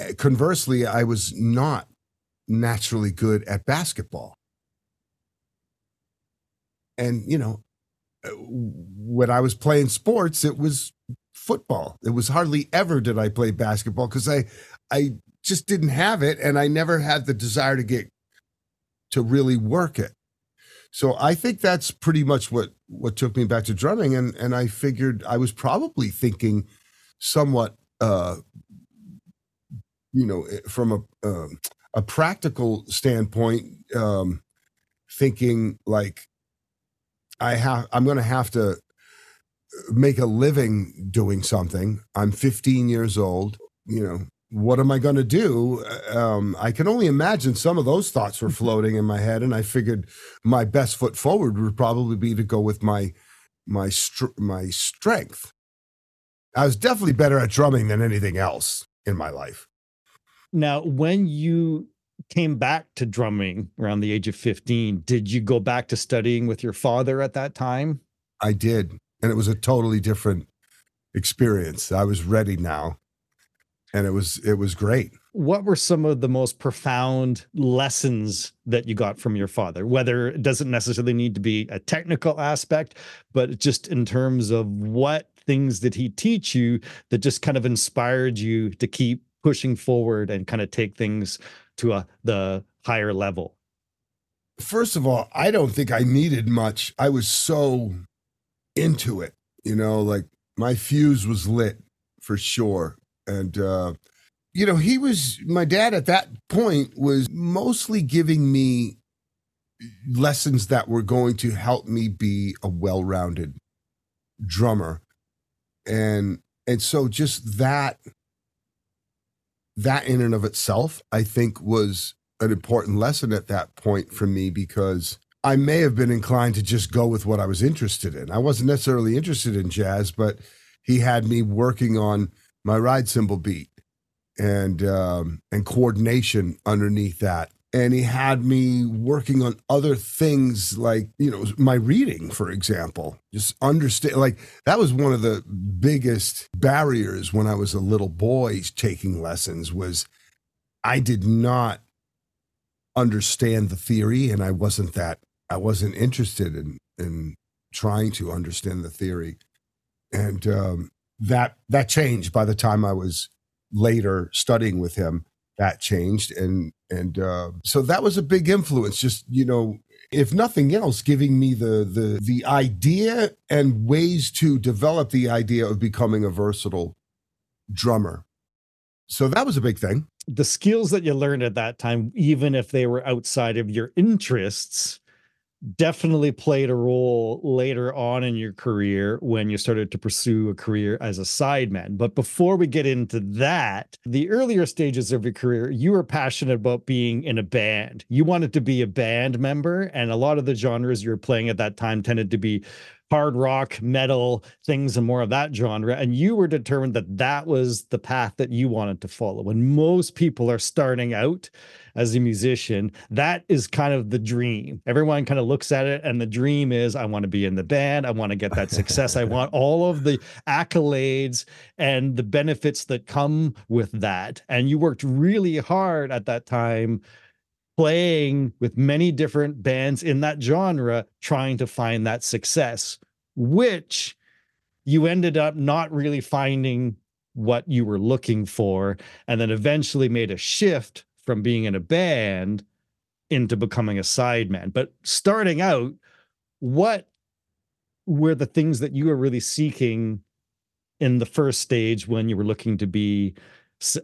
Uh, 0.00 0.12
Conversely, 0.16 0.86
I 0.86 1.02
was 1.02 1.34
not 1.34 1.88
naturally 2.46 3.10
good 3.10 3.42
at 3.44 3.64
basketball. 3.64 4.34
And 6.98 7.24
you 7.26 7.38
know, 7.38 7.62
uh, 8.24 8.30
when 8.38 9.30
I 9.30 9.40
was 9.40 9.54
playing 9.54 9.88
sports, 9.88 10.44
it 10.44 10.58
was 10.58 10.92
football. 11.34 11.96
It 12.04 12.10
was 12.10 12.28
hardly 12.28 12.68
ever 12.72 13.00
did 13.00 13.18
I 13.18 13.30
play 13.30 13.50
basketball 13.50 14.08
because 14.08 14.28
I 14.28 14.44
I 14.90 15.12
just 15.42 15.66
didn't 15.66 15.90
have 15.90 16.22
it 16.22 16.38
and 16.38 16.58
I 16.58 16.68
never 16.68 16.98
had 16.98 17.26
the 17.26 17.34
desire 17.34 17.76
to 17.76 17.82
get 17.82 18.08
to 19.12 19.22
really 19.22 19.56
work 19.56 19.98
it. 19.98 20.12
So 20.90 21.16
I 21.18 21.34
think 21.34 21.60
that's 21.60 21.90
pretty 21.90 22.24
much 22.24 22.52
what 22.52 22.70
what 22.88 23.16
took 23.16 23.36
me 23.36 23.44
back 23.44 23.64
to 23.64 23.74
drumming 23.74 24.16
and 24.16 24.34
and 24.36 24.54
I 24.54 24.66
figured 24.66 25.22
I 25.28 25.36
was 25.36 25.52
probably 25.52 26.08
thinking 26.08 26.66
somewhat 27.18 27.76
uh 28.00 28.36
you 30.12 30.26
know 30.26 30.44
eh, 30.44 30.60
from 30.68 30.92
a 30.92 31.26
um 31.26 31.58
a 31.94 32.02
practical 32.02 32.84
standpoint 32.86 33.64
um 33.94 34.42
thinking 35.10 35.78
like 35.86 36.28
I 37.40 37.54
have 37.54 37.86
I'm 37.92 38.04
going 38.04 38.16
to 38.16 38.22
have 38.22 38.50
to 38.52 38.78
make 39.90 40.18
a 40.18 40.26
living 40.26 41.08
doing 41.10 41.42
something. 41.42 42.00
I'm 42.14 42.32
15 42.32 42.88
years 42.88 43.16
old, 43.16 43.58
you 43.86 44.02
know, 44.02 44.26
what 44.50 44.80
am 44.80 44.90
I 44.90 44.98
going 44.98 45.16
to 45.16 45.24
do? 45.24 45.84
Um, 46.10 46.56
I 46.58 46.72
can 46.72 46.88
only 46.88 47.06
imagine 47.06 47.54
some 47.54 47.78
of 47.78 47.84
those 47.84 48.10
thoughts 48.10 48.40
were 48.40 48.50
floating 48.50 48.96
in 48.96 49.04
my 49.04 49.20
head, 49.20 49.42
and 49.42 49.54
I 49.54 49.62
figured 49.62 50.08
my 50.44 50.64
best 50.64 50.96
foot 50.96 51.16
forward 51.16 51.58
would 51.58 51.76
probably 51.76 52.16
be 52.16 52.34
to 52.34 52.44
go 52.44 52.60
with 52.60 52.82
my 52.82 53.12
my 53.66 53.90
str- 53.90 54.26
my 54.38 54.70
strength. 54.70 55.52
I 56.56 56.64
was 56.64 56.76
definitely 56.76 57.12
better 57.12 57.38
at 57.38 57.50
drumming 57.50 57.88
than 57.88 58.00
anything 58.00 58.38
else 58.38 58.86
in 59.04 59.16
my 59.16 59.30
life. 59.30 59.68
Now, 60.52 60.82
when 60.82 61.26
you 61.26 61.88
came 62.30 62.56
back 62.56 62.86
to 62.96 63.06
drumming 63.06 63.70
around 63.78 64.00
the 64.00 64.12
age 64.12 64.28
of 64.28 64.34
15, 64.34 65.02
did 65.04 65.30
you 65.30 65.40
go 65.40 65.60
back 65.60 65.88
to 65.88 65.96
studying 65.96 66.46
with 66.46 66.62
your 66.62 66.72
father 66.72 67.20
at 67.20 67.34
that 67.34 67.54
time? 67.54 68.00
I 68.40 68.52
did, 68.52 68.98
and 69.22 69.30
it 69.30 69.34
was 69.34 69.48
a 69.48 69.54
totally 69.54 70.00
different 70.00 70.48
experience. 71.14 71.92
I 71.92 72.04
was 72.04 72.24
ready 72.24 72.56
now, 72.56 72.98
and 73.98 74.06
it 74.06 74.12
was 74.12 74.38
it 74.44 74.54
was 74.54 74.74
great. 74.74 75.12
what 75.32 75.64
were 75.64 75.76
some 75.76 76.04
of 76.04 76.20
the 76.20 76.28
most 76.28 76.58
profound 76.58 77.46
lessons 77.54 78.52
that 78.66 78.88
you 78.88 78.94
got 78.94 79.18
from 79.18 79.36
your 79.36 79.46
father? 79.48 79.86
Whether 79.86 80.28
it 80.28 80.42
doesn't 80.42 80.70
necessarily 80.70 81.12
need 81.12 81.34
to 81.34 81.40
be 81.40 81.68
a 81.70 81.78
technical 81.78 82.40
aspect, 82.40 82.96
but 83.32 83.58
just 83.58 83.88
in 83.88 84.04
terms 84.04 84.50
of 84.50 84.66
what 84.66 85.30
things 85.36 85.80
did 85.80 85.94
he 85.94 86.08
teach 86.08 86.54
you 86.54 86.80
that 87.10 87.18
just 87.18 87.42
kind 87.42 87.56
of 87.56 87.66
inspired 87.66 88.38
you 88.38 88.70
to 88.70 88.86
keep 88.86 89.22
pushing 89.42 89.76
forward 89.76 90.30
and 90.30 90.46
kind 90.46 90.62
of 90.62 90.70
take 90.70 90.96
things 90.96 91.38
to 91.76 91.92
a 91.92 92.06
the 92.24 92.64
higher 92.84 93.12
level? 93.12 93.54
First 94.60 94.96
of 94.96 95.06
all, 95.06 95.28
I 95.32 95.50
don't 95.50 95.70
think 95.70 95.92
I 95.92 96.00
needed 96.00 96.48
much. 96.48 96.92
I 96.98 97.08
was 97.10 97.28
so 97.28 97.92
into 98.74 99.20
it, 99.20 99.34
you 99.64 99.76
know, 99.76 100.00
like 100.00 100.24
my 100.56 100.74
fuse 100.74 101.26
was 101.26 101.46
lit 101.46 101.78
for 102.20 102.36
sure. 102.36 102.96
And 103.28 103.56
uh 103.58 103.94
you 104.54 104.66
know, 104.66 104.76
he 104.76 104.98
was 104.98 105.38
my 105.44 105.64
dad 105.64 105.94
at 105.94 106.06
that 106.06 106.28
point 106.48 106.94
was 106.96 107.28
mostly 107.30 108.02
giving 108.02 108.50
me 108.50 108.96
lessons 110.10 110.66
that 110.66 110.88
were 110.88 111.02
going 111.02 111.36
to 111.36 111.52
help 111.52 111.86
me 111.86 112.08
be 112.08 112.56
a 112.62 112.68
well-rounded 112.68 113.54
drummer. 114.44 115.00
And 115.86 116.40
and 116.66 116.82
so 116.82 117.08
just 117.08 117.58
that 117.58 117.98
that 119.76 120.06
in 120.06 120.20
and 120.20 120.34
of 120.34 120.44
itself, 120.44 121.02
I 121.12 121.22
think 121.22 121.60
was 121.60 122.14
an 122.40 122.50
important 122.50 122.98
lesson 122.98 123.32
at 123.32 123.46
that 123.46 123.76
point 123.76 124.12
for 124.12 124.26
me 124.26 124.50
because 124.50 125.18
I 125.44 125.56
may 125.56 125.78
have 125.78 125.94
been 125.94 126.10
inclined 126.10 126.56
to 126.56 126.62
just 126.62 126.92
go 126.92 127.06
with 127.06 127.24
what 127.24 127.40
I 127.40 127.46
was 127.46 127.62
interested 127.62 128.14
in. 128.14 128.30
I 128.30 128.38
wasn't 128.38 128.68
necessarily 128.68 129.16
interested 129.16 129.54
in 129.56 129.70
jazz, 129.70 130.10
but 130.10 130.38
he 130.82 130.98
had 130.98 131.24
me 131.26 131.42
working 131.42 131.96
on 131.96 132.32
my 132.64 132.78
ride 132.78 133.08
cymbal 133.08 133.38
beat 133.38 133.70
and 134.38 134.82
um, 134.84 135.40
and 135.50 135.66
coordination 135.66 136.58
underneath 136.64 137.18
that. 137.20 137.50
And 137.74 137.92
he 137.92 138.00
had 138.00 138.46
me 138.46 138.86
working 138.86 139.42
on 139.42 139.60
other 139.68 139.94
things 139.94 140.78
like, 140.78 141.10
you 141.18 141.30
know, 141.30 141.44
my 141.58 141.74
reading, 141.74 142.30
for 142.30 142.50
example. 142.50 143.18
Just 143.34 143.56
understand, 143.60 144.16
like, 144.16 144.38
that 144.64 144.78
was 144.78 144.90
one 144.90 145.12
of 145.12 145.20
the 145.20 145.42
biggest 145.42 146.48
barriers 146.56 147.34
when 147.34 147.46
I 147.46 147.54
was 147.54 147.74
a 147.74 147.78
little 147.78 148.08
boy 148.08 148.62
taking 148.74 149.20
lessons 149.20 149.70
was 149.70 150.06
I 150.82 150.98
did 151.00 151.24
not 151.24 151.82
understand 152.96 153.68
the 153.68 153.76
theory 153.76 154.30
and 154.30 154.42
I 154.42 154.50
wasn't 154.50 154.94
that, 154.94 155.18
I 155.50 155.58
wasn't 155.58 155.94
interested 155.94 156.56
in, 156.56 156.78
in 156.96 157.34
trying 157.74 158.12
to 158.12 158.32
understand 158.32 158.82
the 158.82 158.90
theory. 158.90 159.36
And 160.10 160.46
um, 160.46 160.90
that, 161.20 161.56
that 161.68 161.88
changed 161.88 162.32
by 162.32 162.44
the 162.44 162.54
time 162.54 162.84
I 162.84 162.92
was 162.92 163.28
later 163.72 164.30
studying 164.32 164.80
with 164.80 164.94
him. 164.94 165.24
That 165.58 165.80
changed 165.80 166.30
and 166.36 166.72
and 166.90 167.18
uh, 167.18 167.50
so 167.64 167.82
that 167.82 168.02
was 168.02 168.16
a 168.16 168.22
big 168.22 168.48
influence 168.48 168.96
just 168.96 169.24
you 169.28 169.44
know 169.44 169.78
if 170.10 170.32
nothing 170.32 170.74
else 170.74 171.02
giving 171.02 171.38
me 171.38 171.54
the 171.54 171.84
the 171.84 172.18
the 172.22 172.44
idea 172.46 173.30
and 173.50 173.86
ways 173.86 174.30
to 174.32 174.58
develop 174.58 175.10
the 175.10 175.28
idea 175.28 175.66
of 175.66 175.78
becoming 175.78 176.24
a 176.24 176.30
versatile 176.30 176.96
drummer. 177.70 178.24
So 179.06 179.28
that 179.28 179.46
was 179.46 179.56
a 179.56 179.60
big 179.60 179.78
thing. 179.78 180.06
The 180.26 180.44
skills 180.44 180.90
that 180.90 181.02
you 181.02 181.14
learned 181.14 181.42
at 181.42 181.54
that 181.54 181.78
time 181.78 182.12
even 182.14 182.54
if 182.54 182.70
they 182.70 182.86
were 182.86 183.06
outside 183.06 183.56
of 183.56 183.70
your 183.70 183.92
interests 183.96 184.97
definitely 185.76 186.32
played 186.32 186.70
a 186.70 186.74
role 186.74 187.40
later 187.42 187.94
on 187.94 188.22
in 188.22 188.36
your 188.36 188.52
career 188.52 189.18
when 189.20 189.50
you 189.50 189.58
started 189.58 189.90
to 189.90 189.98
pursue 189.98 190.48
a 190.50 190.54
career 190.54 190.96
as 191.00 191.18
a 191.18 191.22
sideman. 191.22 191.98
But 191.98 192.14
before 192.14 192.56
we 192.56 192.66
get 192.66 192.86
into 192.86 193.20
that, 193.20 193.98
the 194.04 194.30
earlier 194.30 194.66
stages 194.66 195.12
of 195.12 195.24
your 195.24 195.32
career, 195.32 195.70
you 195.70 195.92
were 195.92 196.04
passionate 196.04 196.54
about 196.54 196.86
being 196.86 197.24
in 197.24 197.38
a 197.38 197.42
band. 197.42 198.04
You 198.08 198.24
wanted 198.24 198.52
to 198.52 198.60
be 198.60 198.82
a 198.82 198.86
band 198.86 199.38
member, 199.38 199.82
and 199.94 200.10
a 200.10 200.16
lot 200.16 200.38
of 200.38 200.46
the 200.46 200.54
genres 200.54 201.02
you 201.02 201.10
were 201.10 201.16
playing 201.16 201.48
at 201.48 201.56
that 201.56 201.76
time 201.76 202.02
tended 202.02 202.30
to 202.30 202.38
be 202.38 202.64
hard 203.10 203.36
rock, 203.36 203.80
metal, 203.80 204.44
things 204.64 204.96
and 204.96 205.06
more 205.06 205.22
of 205.22 205.30
that 205.30 205.54
genre. 205.54 205.96
And 205.96 206.14
you 206.14 206.36
were 206.36 206.46
determined 206.46 206.94
that 206.94 207.16
that 207.16 207.46
was 207.46 207.84
the 207.84 207.98
path 207.98 208.34
that 208.36 208.52
you 208.52 208.68
wanted 208.68 209.00
to 209.00 209.08
follow. 209.08 209.42
When 209.42 209.74
most 209.74 210.14
people 210.14 210.50
are 210.50 210.58
starting 210.58 211.14
out 211.14 211.48
as 211.98 212.14
a 212.14 212.20
musician, 212.20 212.92
that 213.10 213.44
is 213.48 213.66
kind 213.66 213.92
of 213.92 214.10
the 214.10 214.20
dream. 214.20 214.80
Everyone 214.86 215.24
kind 215.24 215.40
of 215.40 215.46
looks 215.46 215.72
at 215.72 215.84
it, 215.84 216.00
and 216.04 216.20
the 216.20 216.26
dream 216.26 216.70
is 216.70 216.94
I 216.94 217.04
want 217.06 217.24
to 217.24 217.28
be 217.28 217.44
in 217.44 217.56
the 217.56 217.64
band. 217.64 218.06
I 218.06 218.12
want 218.12 218.30
to 218.30 218.36
get 218.36 218.54
that 218.54 218.70
success. 218.70 219.16
I 219.16 219.24
want 219.24 219.52
all 219.52 219.90
of 219.90 220.04
the 220.04 220.20
accolades 220.46 221.44
and 221.76 222.16
the 222.16 222.22
benefits 222.22 222.84
that 222.84 223.08
come 223.08 223.54
with 223.68 223.90
that. 224.00 224.42
And 224.48 224.70
you 224.70 224.78
worked 224.78 225.02
really 225.02 225.56
hard 225.56 226.12
at 226.12 226.26
that 226.26 226.46
time 226.46 227.02
playing 227.76 228.52
with 228.60 228.78
many 228.78 229.10
different 229.10 229.60
bands 229.62 230.04
in 230.04 230.20
that 230.20 230.40
genre, 230.40 231.04
trying 231.20 231.56
to 231.56 231.66
find 231.66 232.06
that 232.06 232.22
success, 232.22 232.98
which 233.34 234.16
you 234.84 235.06
ended 235.06 235.36
up 235.36 235.56
not 235.56 235.92
really 235.92 236.20
finding 236.20 236.96
what 237.34 237.66
you 237.68 237.84
were 237.84 237.98
looking 237.98 238.46
for, 238.46 238.96
and 239.26 239.40
then 239.40 239.50
eventually 239.50 240.08
made 240.08 240.30
a 240.30 240.36
shift 240.36 241.04
from 241.28 241.42
being 241.42 241.64
in 241.64 241.74
a 241.74 241.80
band 241.80 242.64
into 243.28 243.54
becoming 243.54 243.98
a 243.98 244.02
sideman. 244.02 244.72
But 244.72 244.94
starting 245.02 245.60
out, 245.60 245.92
what 246.60 247.06
were 248.06 248.34
the 248.34 248.46
things 248.46 248.78
that 248.80 248.92
you 248.92 249.04
were 249.04 249.14
really 249.14 249.40
seeking 249.40 250.22
in 251.00 251.18
the 251.18 251.26
first 251.26 251.60
stage 251.60 252.08
when 252.08 252.30
you 252.30 252.36
were 252.38 252.46
looking 252.46 252.78
to 252.78 252.86
be 252.86 253.34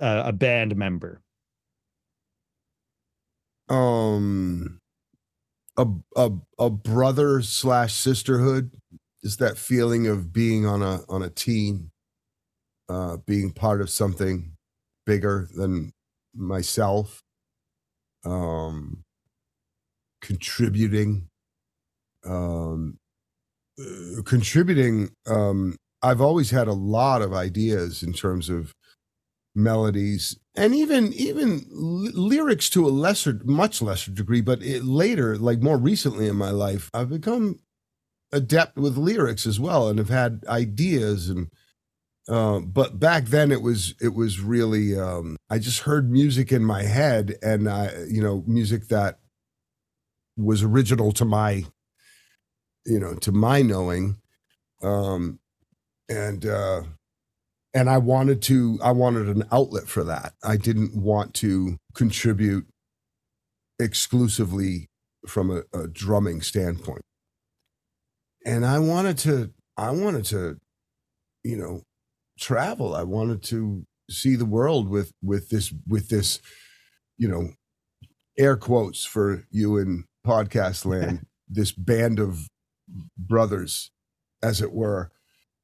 uh, 0.02 0.24
a 0.26 0.32
band 0.34 0.76
member? 0.76 1.22
um 3.70 4.78
a 5.78 5.86
a 6.16 6.30
a 6.58 6.68
brother 6.68 7.40
slash 7.40 7.94
sisterhood 7.94 8.70
is 9.22 9.38
that 9.38 9.56
feeling 9.56 10.06
of 10.06 10.30
being 10.30 10.66
on 10.66 10.82
a 10.82 11.00
on 11.08 11.22
a 11.22 11.30
team 11.30 11.90
uh 12.90 13.16
being 13.24 13.50
part 13.50 13.80
of 13.80 13.88
something 13.88 14.54
bigger 15.06 15.48
than 15.56 15.93
myself 16.34 17.22
um 18.24 19.02
contributing 20.20 21.28
um 22.24 22.98
uh, 23.78 24.22
contributing 24.24 25.10
um 25.26 25.76
i've 26.02 26.20
always 26.20 26.50
had 26.50 26.68
a 26.68 26.72
lot 26.72 27.22
of 27.22 27.32
ideas 27.34 28.02
in 28.02 28.12
terms 28.12 28.48
of 28.48 28.72
melodies 29.54 30.36
and 30.56 30.74
even 30.74 31.12
even 31.12 31.64
lyrics 31.70 32.68
to 32.70 32.86
a 32.86 32.90
lesser 32.90 33.40
much 33.44 33.80
lesser 33.82 34.10
degree 34.10 34.40
but 34.40 34.62
it, 34.62 34.84
later 34.84 35.36
like 35.36 35.60
more 35.62 35.78
recently 35.78 36.26
in 36.26 36.36
my 36.36 36.50
life 36.50 36.90
i've 36.94 37.10
become 37.10 37.60
adept 38.32 38.76
with 38.76 38.96
lyrics 38.96 39.46
as 39.46 39.60
well 39.60 39.88
and 39.88 39.98
have 39.98 40.08
had 40.08 40.44
ideas 40.48 41.28
and 41.28 41.48
uh, 42.28 42.58
but 42.60 42.98
back 42.98 43.26
then 43.26 43.52
it 43.52 43.62
was 43.62 43.94
it 44.00 44.14
was 44.14 44.40
really 44.40 44.98
um, 44.98 45.36
i 45.50 45.58
just 45.58 45.80
heard 45.80 46.10
music 46.10 46.52
in 46.52 46.64
my 46.64 46.82
head 46.82 47.36
and 47.42 47.68
i 47.68 47.90
you 48.08 48.22
know 48.22 48.42
music 48.46 48.88
that 48.88 49.18
was 50.36 50.62
original 50.62 51.12
to 51.12 51.24
my 51.24 51.64
you 52.86 52.98
know 52.98 53.14
to 53.14 53.32
my 53.32 53.62
knowing 53.62 54.16
um 54.82 55.38
and 56.08 56.44
uh 56.44 56.82
and 57.74 57.90
I 57.90 57.98
wanted 57.98 58.40
to 58.42 58.78
I 58.82 58.92
wanted 58.92 59.28
an 59.28 59.44
outlet 59.50 59.88
for 59.88 60.04
that. 60.04 60.34
I 60.42 60.56
didn't 60.56 60.96
want 60.96 61.34
to 61.34 61.76
contribute 61.94 62.66
exclusively 63.80 64.88
from 65.26 65.50
a, 65.50 65.62
a 65.76 65.88
drumming 65.88 66.40
standpoint. 66.40 67.02
And 68.46 68.64
I 68.64 68.78
wanted 68.78 69.18
to 69.18 69.50
I 69.76 69.90
wanted 69.90 70.24
to 70.26 70.58
you 71.42 71.56
know 71.56 71.82
travel. 72.38 72.94
I 72.94 73.02
wanted 73.02 73.42
to 73.44 73.86
see 74.10 74.36
the 74.36 74.44
world 74.44 74.88
with 74.88 75.12
with 75.22 75.48
this 75.48 75.72
with 75.86 76.08
this 76.08 76.40
you 77.16 77.28
know 77.28 77.48
air 78.38 78.56
quotes 78.56 79.04
for 79.04 79.46
you 79.50 79.78
in 79.78 80.04
podcast 80.26 80.84
land 80.84 81.26
this 81.48 81.72
band 81.72 82.18
of 82.18 82.48
brothers 83.16 83.90
as 84.42 84.60
it 84.60 84.72
were 84.72 85.10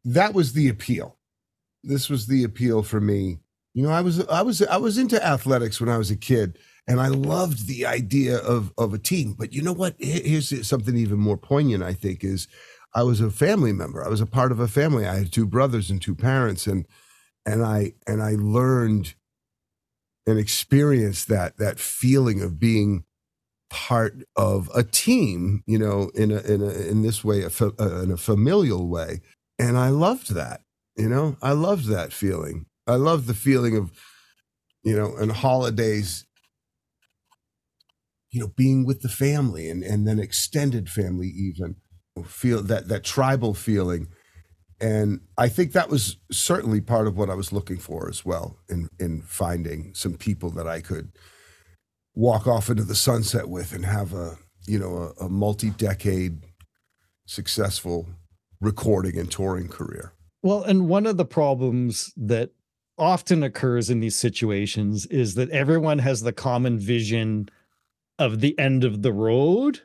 that 0.05 0.33
was 0.33 0.55
the 0.55 0.69
appeal 0.69 1.19
this 1.83 2.09
was 2.09 2.27
the 2.27 2.45
appeal 2.45 2.83
for 2.83 3.01
me. 3.01 3.39
You 3.75 3.85
know, 3.85 3.91
I 3.91 4.01
was 4.01 4.27
I 4.27 4.43
was 4.43 4.63
I 4.63 4.77
was 4.77 4.99
into 4.99 5.25
athletics 5.25 5.81
when 5.81 5.89
I 5.89 5.97
was 5.97 6.11
a 6.11 6.17
kid, 6.17 6.59
and 6.89 7.01
I 7.01 7.09
loved 7.09 7.67
the 7.67 7.87
idea 7.87 8.39
of 8.39 8.73
of 8.77 8.93
a 8.93 8.99
team. 8.99 9.35
But 9.39 9.53
you 9.53 9.63
know 9.63 9.73
what? 9.73 9.95
Here's 9.99 10.67
something 10.67 10.97
even 10.97 11.19
more 11.19 11.37
poignant. 11.37 11.83
I 11.83 11.95
think 11.95 12.25
is 12.25 12.49
I 12.95 13.03
was 13.03 13.21
a 13.21 13.31
family 13.31 13.73
member. 13.73 14.05
I 14.05 14.09
was 14.09 14.21
a 14.21 14.27
part 14.27 14.53
of 14.53 14.61
a 14.61 14.69
family. 14.69 15.07
I 15.07 15.17
had 15.17 15.33
two 15.33 15.47
brothers 15.47 15.91
and 15.91 16.01
two 16.01 16.15
parents, 16.15 16.67
and 16.67 16.87
and 17.47 17.65
I 17.65 17.93
and 18.07 18.23
I 18.23 18.35
learned 18.37 19.15
and 20.27 20.39
experienced 20.39 21.29
that 21.29 21.57
that 21.59 21.79
feeling 21.79 22.43
of 22.43 22.59
being 22.59 23.05
part 23.71 24.17
of 24.37 24.71
a 24.75 24.83
team. 24.83 25.63
You 25.67 25.79
know, 25.79 26.11
in 26.15 26.31
a 26.31 26.41
in 26.41 26.63
a 26.63 26.71
in 26.71 27.03
this 27.03 27.23
way, 27.25 27.43
a, 27.43 28.03
in 28.03 28.11
a 28.11 28.17
familial 28.17 28.89
way, 28.89 29.21
and 29.59 29.79
I 29.79 29.91
loved 29.91 30.35
that. 30.35 30.63
You 30.97 31.09
know, 31.09 31.37
I 31.41 31.53
loved 31.53 31.87
that 31.87 32.13
feeling. 32.13 32.67
I 32.87 32.97
loved 32.97 33.27
the 33.27 33.35
feeling 33.35 33.77
of 33.77 33.93
you 34.83 34.97
know, 34.97 35.17
and 35.17 35.33
holidays, 35.33 36.27
you 38.31 38.41
know, 38.41 38.49
being 38.57 38.87
with 38.87 39.03
the 39.03 39.09
family 39.09 39.69
and, 39.69 39.83
and 39.83 40.07
then 40.07 40.19
extended 40.19 40.89
family 40.89 41.29
even 41.29 41.77
feel 42.25 42.63
that 42.63 42.89
that 42.89 43.05
tribal 43.05 43.55
feeling. 43.55 44.09
And 44.81 45.21
I 45.37 45.49
think 45.49 45.73
that 45.73 45.91
was 45.91 46.17
certainly 46.31 46.81
part 46.81 47.07
of 47.07 47.17
what 47.17 47.29
I 47.29 47.35
was 47.35 47.53
looking 47.53 47.77
for 47.77 48.09
as 48.09 48.25
well 48.25 48.57
in 48.69 48.89
in 48.99 49.23
finding 49.23 49.93
some 49.95 50.15
people 50.15 50.51
that 50.51 50.67
I 50.67 50.81
could 50.81 51.13
walk 52.15 52.47
off 52.47 52.69
into 52.69 52.85
the 52.85 52.95
sunset 52.95 53.49
with 53.49 53.73
and 53.73 53.85
have 53.85 54.15
a 54.15 54.39
you 54.67 54.79
know 54.79 55.15
a, 55.21 55.25
a 55.27 55.29
multi-decade 55.29 56.45
successful 57.27 58.09
recording 58.61 59.19
and 59.19 59.31
touring 59.31 59.69
career. 59.69 60.13
Well, 60.43 60.63
and 60.63 60.89
one 60.89 61.07
of 61.07 61.17
the 61.17 61.25
problems 61.25 62.13
that 62.17 62.51
often 62.99 63.43
occurs 63.43 63.89
in 63.91 64.01
these 64.01 64.17
situations 64.17 65.07
is 65.07 65.35
that 65.35 65.51
everyone 65.51 65.99
has 65.99 66.23
the 66.23 66.33
common 66.33 66.79
vision 66.79 67.49
of 68.19 68.41
the 68.41 68.57
end 68.59 68.85
of 68.85 69.03
the 69.03 69.13
road, 69.13 69.81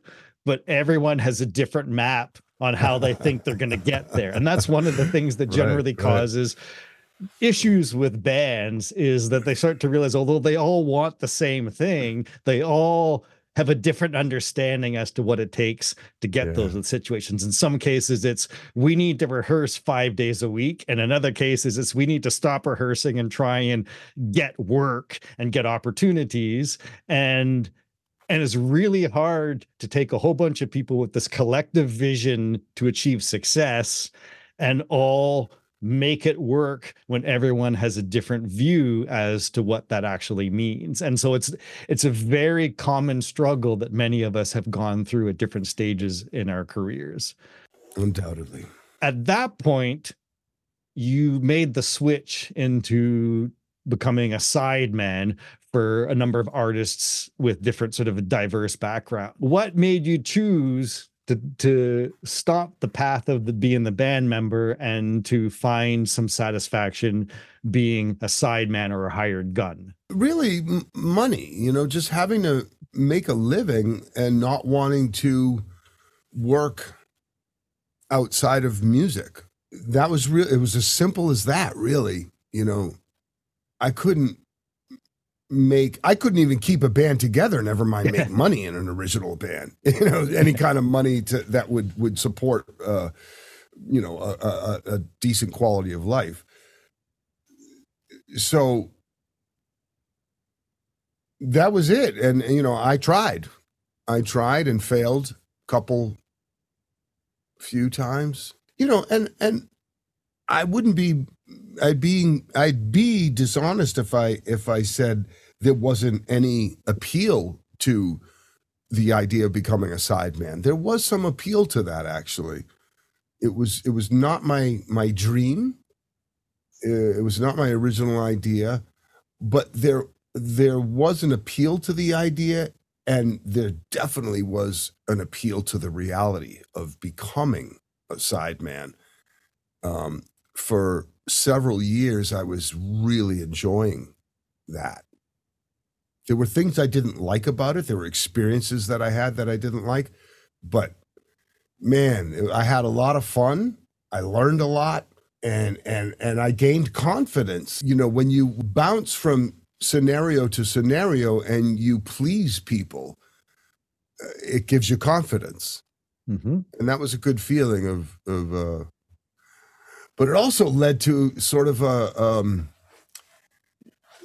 but 0.46 0.64
everyone 0.68 1.20
has 1.20 1.42
a 1.42 1.46
different 1.46 1.90
map 1.90 2.38
on 2.62 2.74
how 2.74 2.98
they 2.98 3.14
think 3.26 3.44
they're 3.44 3.56
going 3.56 3.70
to 3.70 3.78
get 3.78 4.12
there. 4.14 4.32
And 4.32 4.46
that's 4.46 4.68
one 4.68 4.88
of 4.88 4.98
the 4.98 5.08
things 5.08 5.38
that 5.38 5.48
generally 5.48 5.92
right, 5.92 5.98
causes 5.98 6.56
right. 7.20 7.30
issues 7.42 7.94
with 7.94 8.22
bands 8.22 8.92
is 8.94 9.30
that 9.30 9.46
they 9.46 9.56
start 9.56 9.80
to 9.82 9.90
realize 9.90 10.16
although 10.16 10.40
they 10.40 10.56
all 10.56 10.86
want 10.86 11.20
the 11.20 11.28
same 11.28 11.70
thing, 11.70 12.28
they 12.46 12.64
all 12.64 13.26
have 13.56 13.70
a 13.70 13.76
different 13.76 14.16
understanding 14.16 14.98
as 14.98 15.12
to 15.12 15.24
what 15.24 15.40
it 15.40 15.52
takes 15.52 15.96
to 16.20 16.28
get 16.28 16.48
yeah. 16.48 16.54
those 16.54 16.88
situations. 16.88 17.44
In 17.44 17.54
some 17.54 17.80
cases, 17.80 18.26
it's 18.26 18.48
we 18.74 18.96
need 18.96 19.20
to 19.20 19.28
rehearse 19.28 19.78
five 19.78 20.16
days 20.16 20.44
a 20.44 20.50
week. 20.50 20.84
And 20.88 21.00
in 21.00 21.12
other 21.12 21.32
cases, 21.32 21.78
it's 21.78 21.96
we 21.96 22.06
need 22.06 22.24
to 22.24 22.32
stop 22.32 22.66
rehearsing 22.66 23.18
and 23.18 23.32
try 23.32 23.60
and 23.60 23.88
get 24.32 24.60
work 24.60 25.20
and 25.38 25.54
get 25.54 25.66
opportunities. 25.66 26.78
And 27.08 27.70
and 28.30 28.42
it's 28.42 28.56
really 28.56 29.06
hard 29.06 29.66
to 29.80 29.88
take 29.88 30.12
a 30.12 30.18
whole 30.18 30.34
bunch 30.34 30.62
of 30.62 30.72
people 30.72 30.98
with 30.98 31.14
this 31.14 31.28
collective 31.28 31.90
vision 31.90 32.62
to 32.76 32.88
achieve 32.88 33.24
success 33.24 34.12
and 34.60 34.84
all 34.90 35.52
make 35.82 36.26
it 36.26 36.40
work 36.42 36.96
when 37.08 37.24
everyone 37.26 37.74
has 37.74 37.98
a 37.98 38.02
different 38.02 38.48
view 38.48 39.06
as 39.08 39.50
to 39.52 39.62
what 39.62 39.90
that 39.90 40.04
actually 40.04 40.50
means. 40.50 41.02
And 41.02 41.20
so 41.20 41.34
it's 41.34 41.54
it's 41.88 42.06
a 42.06 42.10
very 42.10 42.70
common 42.70 43.22
struggle 43.22 43.76
that 43.78 43.94
many 43.94 44.24
of 44.24 44.36
us 44.36 44.54
have 44.54 44.72
gone 44.72 45.06
through 45.06 45.30
at 45.30 45.38
different 45.38 45.68
stages 45.68 46.24
in 46.32 46.50
our 46.50 46.66
careers. 46.66 47.36
Undoubtedly. 47.98 48.66
At 49.02 49.26
that 49.26 49.58
point 49.60 50.14
you 50.96 51.40
made 51.42 51.74
the 51.74 51.84
switch 51.84 52.52
into 52.56 53.52
becoming 53.88 54.34
a 54.34 54.38
sideman 54.38 55.36
for 55.76 56.06
a 56.06 56.16
number 56.16 56.40
of 56.40 56.50
artists 56.54 57.30
with 57.38 57.62
different 57.62 57.94
sort 57.94 58.08
of 58.08 58.30
diverse 58.30 58.78
background. 58.78 59.34
What 59.40 59.76
made 59.76 60.06
you 60.06 60.18
choose 60.18 61.10
to 61.28 61.36
to 61.58 62.14
stop 62.24 62.80
the 62.80 62.88
path 62.88 63.28
of 63.28 63.44
the 63.44 63.52
being 63.52 63.84
the 63.84 63.92
band 63.92 64.30
member 64.30 64.72
and 64.80 65.26
to 65.26 65.50
find 65.50 66.08
some 66.08 66.30
satisfaction 66.30 67.30
being 67.70 68.12
a 68.22 68.28
sideman 68.28 68.92
or 68.92 69.08
a 69.08 69.12
hired 69.12 69.54
gun? 69.54 69.94
Really 70.10 70.60
m- 70.60 70.90
money 70.96 71.50
you 71.52 71.74
know 71.74 71.88
just 71.88 72.08
having 72.08 72.42
to 72.44 72.68
make 72.94 73.28
a 73.28 73.34
living 73.34 74.06
and 74.16 74.40
not 74.40 74.64
wanting 74.64 75.12
to 75.12 75.62
work 76.32 76.96
outside 78.10 78.64
of 78.64 78.82
music. 78.82 79.44
That 79.74 80.10
was 80.10 80.30
real 80.30 80.48
it 80.48 80.62
was 80.62 80.74
as 80.74 80.88
simple 80.88 81.32
as 81.32 81.44
that 81.44 81.76
really 81.76 82.28
you 82.54 82.64
know. 82.64 82.94
I 83.82 83.92
couldn't 83.92 84.38
make 85.50 86.00
I 86.04 86.16
couldn't 86.16 86.40
even 86.40 86.60
keep 86.60 86.84
a 86.84 86.90
band 86.90 87.20
together, 87.20 87.62
never 87.62 87.86
mind 87.86 88.12
make 88.12 88.30
money 88.44 88.66
in 88.66 88.76
an 88.76 88.90
original 88.90 89.36
band. 89.36 89.74
You 89.84 90.06
know, 90.10 90.26
any 90.26 90.54
kind 90.54 90.78
of 90.78 90.84
money 90.84 91.22
to 91.24 91.40
that 91.44 91.70
would 91.70 91.98
would 91.98 92.20
support 92.20 92.66
uh, 92.86 93.10
you 93.90 94.02
know, 94.02 94.20
a, 94.20 94.34
a, 94.34 94.82
a 94.96 95.00
decent 95.20 95.54
quality 95.54 95.92
of 95.92 96.06
life. 96.06 96.46
So 98.36 98.92
that 101.40 101.74
was 101.74 101.90
it. 101.90 102.16
And 102.18 102.44
you 102.44 102.64
know, 102.64 102.76
I 102.76 102.98
tried. 102.98 103.48
I 104.08 104.22
tried 104.22 104.68
and 104.68 104.84
failed 104.84 105.36
a 105.68 105.72
couple 105.72 106.18
few 107.60 107.90
times. 107.90 108.54
You 108.78 108.88
know, 108.88 109.06
and 109.10 109.34
and 109.40 109.70
I 110.48 110.64
wouldn't 110.64 110.96
be 110.96 111.26
I'd 111.82 112.00
be 112.00 112.42
I'd 112.56 112.92
be 112.92 113.30
dishonest 113.30 113.98
if 113.98 114.14
I 114.14 114.42
if 114.46 114.68
I 114.68 114.82
said 114.82 115.26
there 115.60 115.74
wasn't 115.74 116.24
any 116.30 116.78
appeal 116.88 117.60
to 117.80 118.20
the 118.90 119.14
idea 119.14 119.46
of 119.46 119.52
becoming 119.52 119.92
a 119.92 119.96
sideman. 119.96 120.64
There 120.64 120.76
was 120.76 121.04
some 121.04 121.26
appeal 121.26 121.66
to 121.68 121.84
that 121.84 122.06
actually. 122.06 122.64
It 123.42 123.56
was 123.56 123.82
it 123.86 123.92
was 123.92 124.12
not 124.12 124.44
my 124.44 124.80
my 124.88 125.12
dream. 125.12 125.76
Uh, 126.86 127.18
it 127.18 127.24
was 127.24 127.40
not 127.40 127.58
my 127.58 127.70
original 127.70 128.22
idea, 128.22 128.84
but 129.42 129.72
there 129.74 130.06
there 130.34 130.80
was 130.80 131.24
an 131.24 131.32
appeal 131.32 131.78
to 131.80 131.94
the 131.94 132.14
idea 132.14 132.72
and 133.08 133.40
there 133.46 133.72
definitely 133.92 134.42
was 134.42 134.92
an 135.08 135.22
appeal 135.22 135.62
to 135.62 135.78
the 135.78 135.90
reality 135.90 136.62
of 136.74 137.00
becoming 137.00 137.78
a 138.10 138.16
sideman. 138.16 138.94
Um, 139.84 140.24
for 140.56 141.08
several 141.28 141.82
years, 141.82 142.32
I 142.32 142.44
was 142.44 142.74
really 142.76 143.42
enjoying 143.42 144.14
that. 144.68 145.04
There 146.28 146.38
were 146.38 146.46
things 146.46 146.80
I 146.80 146.88
didn't 146.88 147.20
like 147.20 147.46
about 147.46 147.78
it. 147.78 147.88
There 147.88 147.98
were 147.98 148.06
experiences 148.06 148.88
that 148.88 149.02
I 149.02 149.12
had 149.12 149.36
that 149.36 149.50
I 149.50 149.58
didn't 149.58 149.86
like, 149.86 150.12
but 150.64 150.96
man, 151.80 152.50
I 152.52 152.64
had 152.64 152.86
a 152.86 152.90
lot 152.90 153.16
of 153.16 153.26
fun. 153.26 153.78
I 154.12 154.22
learned 154.22 154.62
a 154.62 154.66
lot 154.66 155.08
and 155.44 155.80
and 155.86 156.16
and 156.20 156.42
I 156.42 156.52
gained 156.52 156.94
confidence. 156.94 157.82
You 157.86 157.96
know, 157.96 158.08
when 158.08 158.32
you 158.32 158.48
bounce 158.48 159.14
from 159.14 159.54
scenario 159.80 160.48
to 160.48 160.66
scenario 160.66 161.42
and 161.42 161.80
you 161.80 162.00
please 162.00 162.60
people, 162.60 163.20
uh, 164.24 164.28
it 164.44 164.66
gives 164.66 164.90
you 164.90 164.98
confidence. 164.98 165.84
Mm-hmm. 166.28 166.62
And 166.80 166.90
that 166.90 167.00
was 167.00 167.14
a 167.14 167.20
good 167.20 167.40
feeling 167.40 167.88
of 167.88 168.18
of 168.26 168.54
uh 168.54 168.86
but 170.18 170.28
it 170.28 170.36
also 170.36 170.68
led 170.68 171.00
to 171.02 171.38
sort 171.40 171.68
of 171.68 171.82
a 171.82 172.22
um 172.22 172.70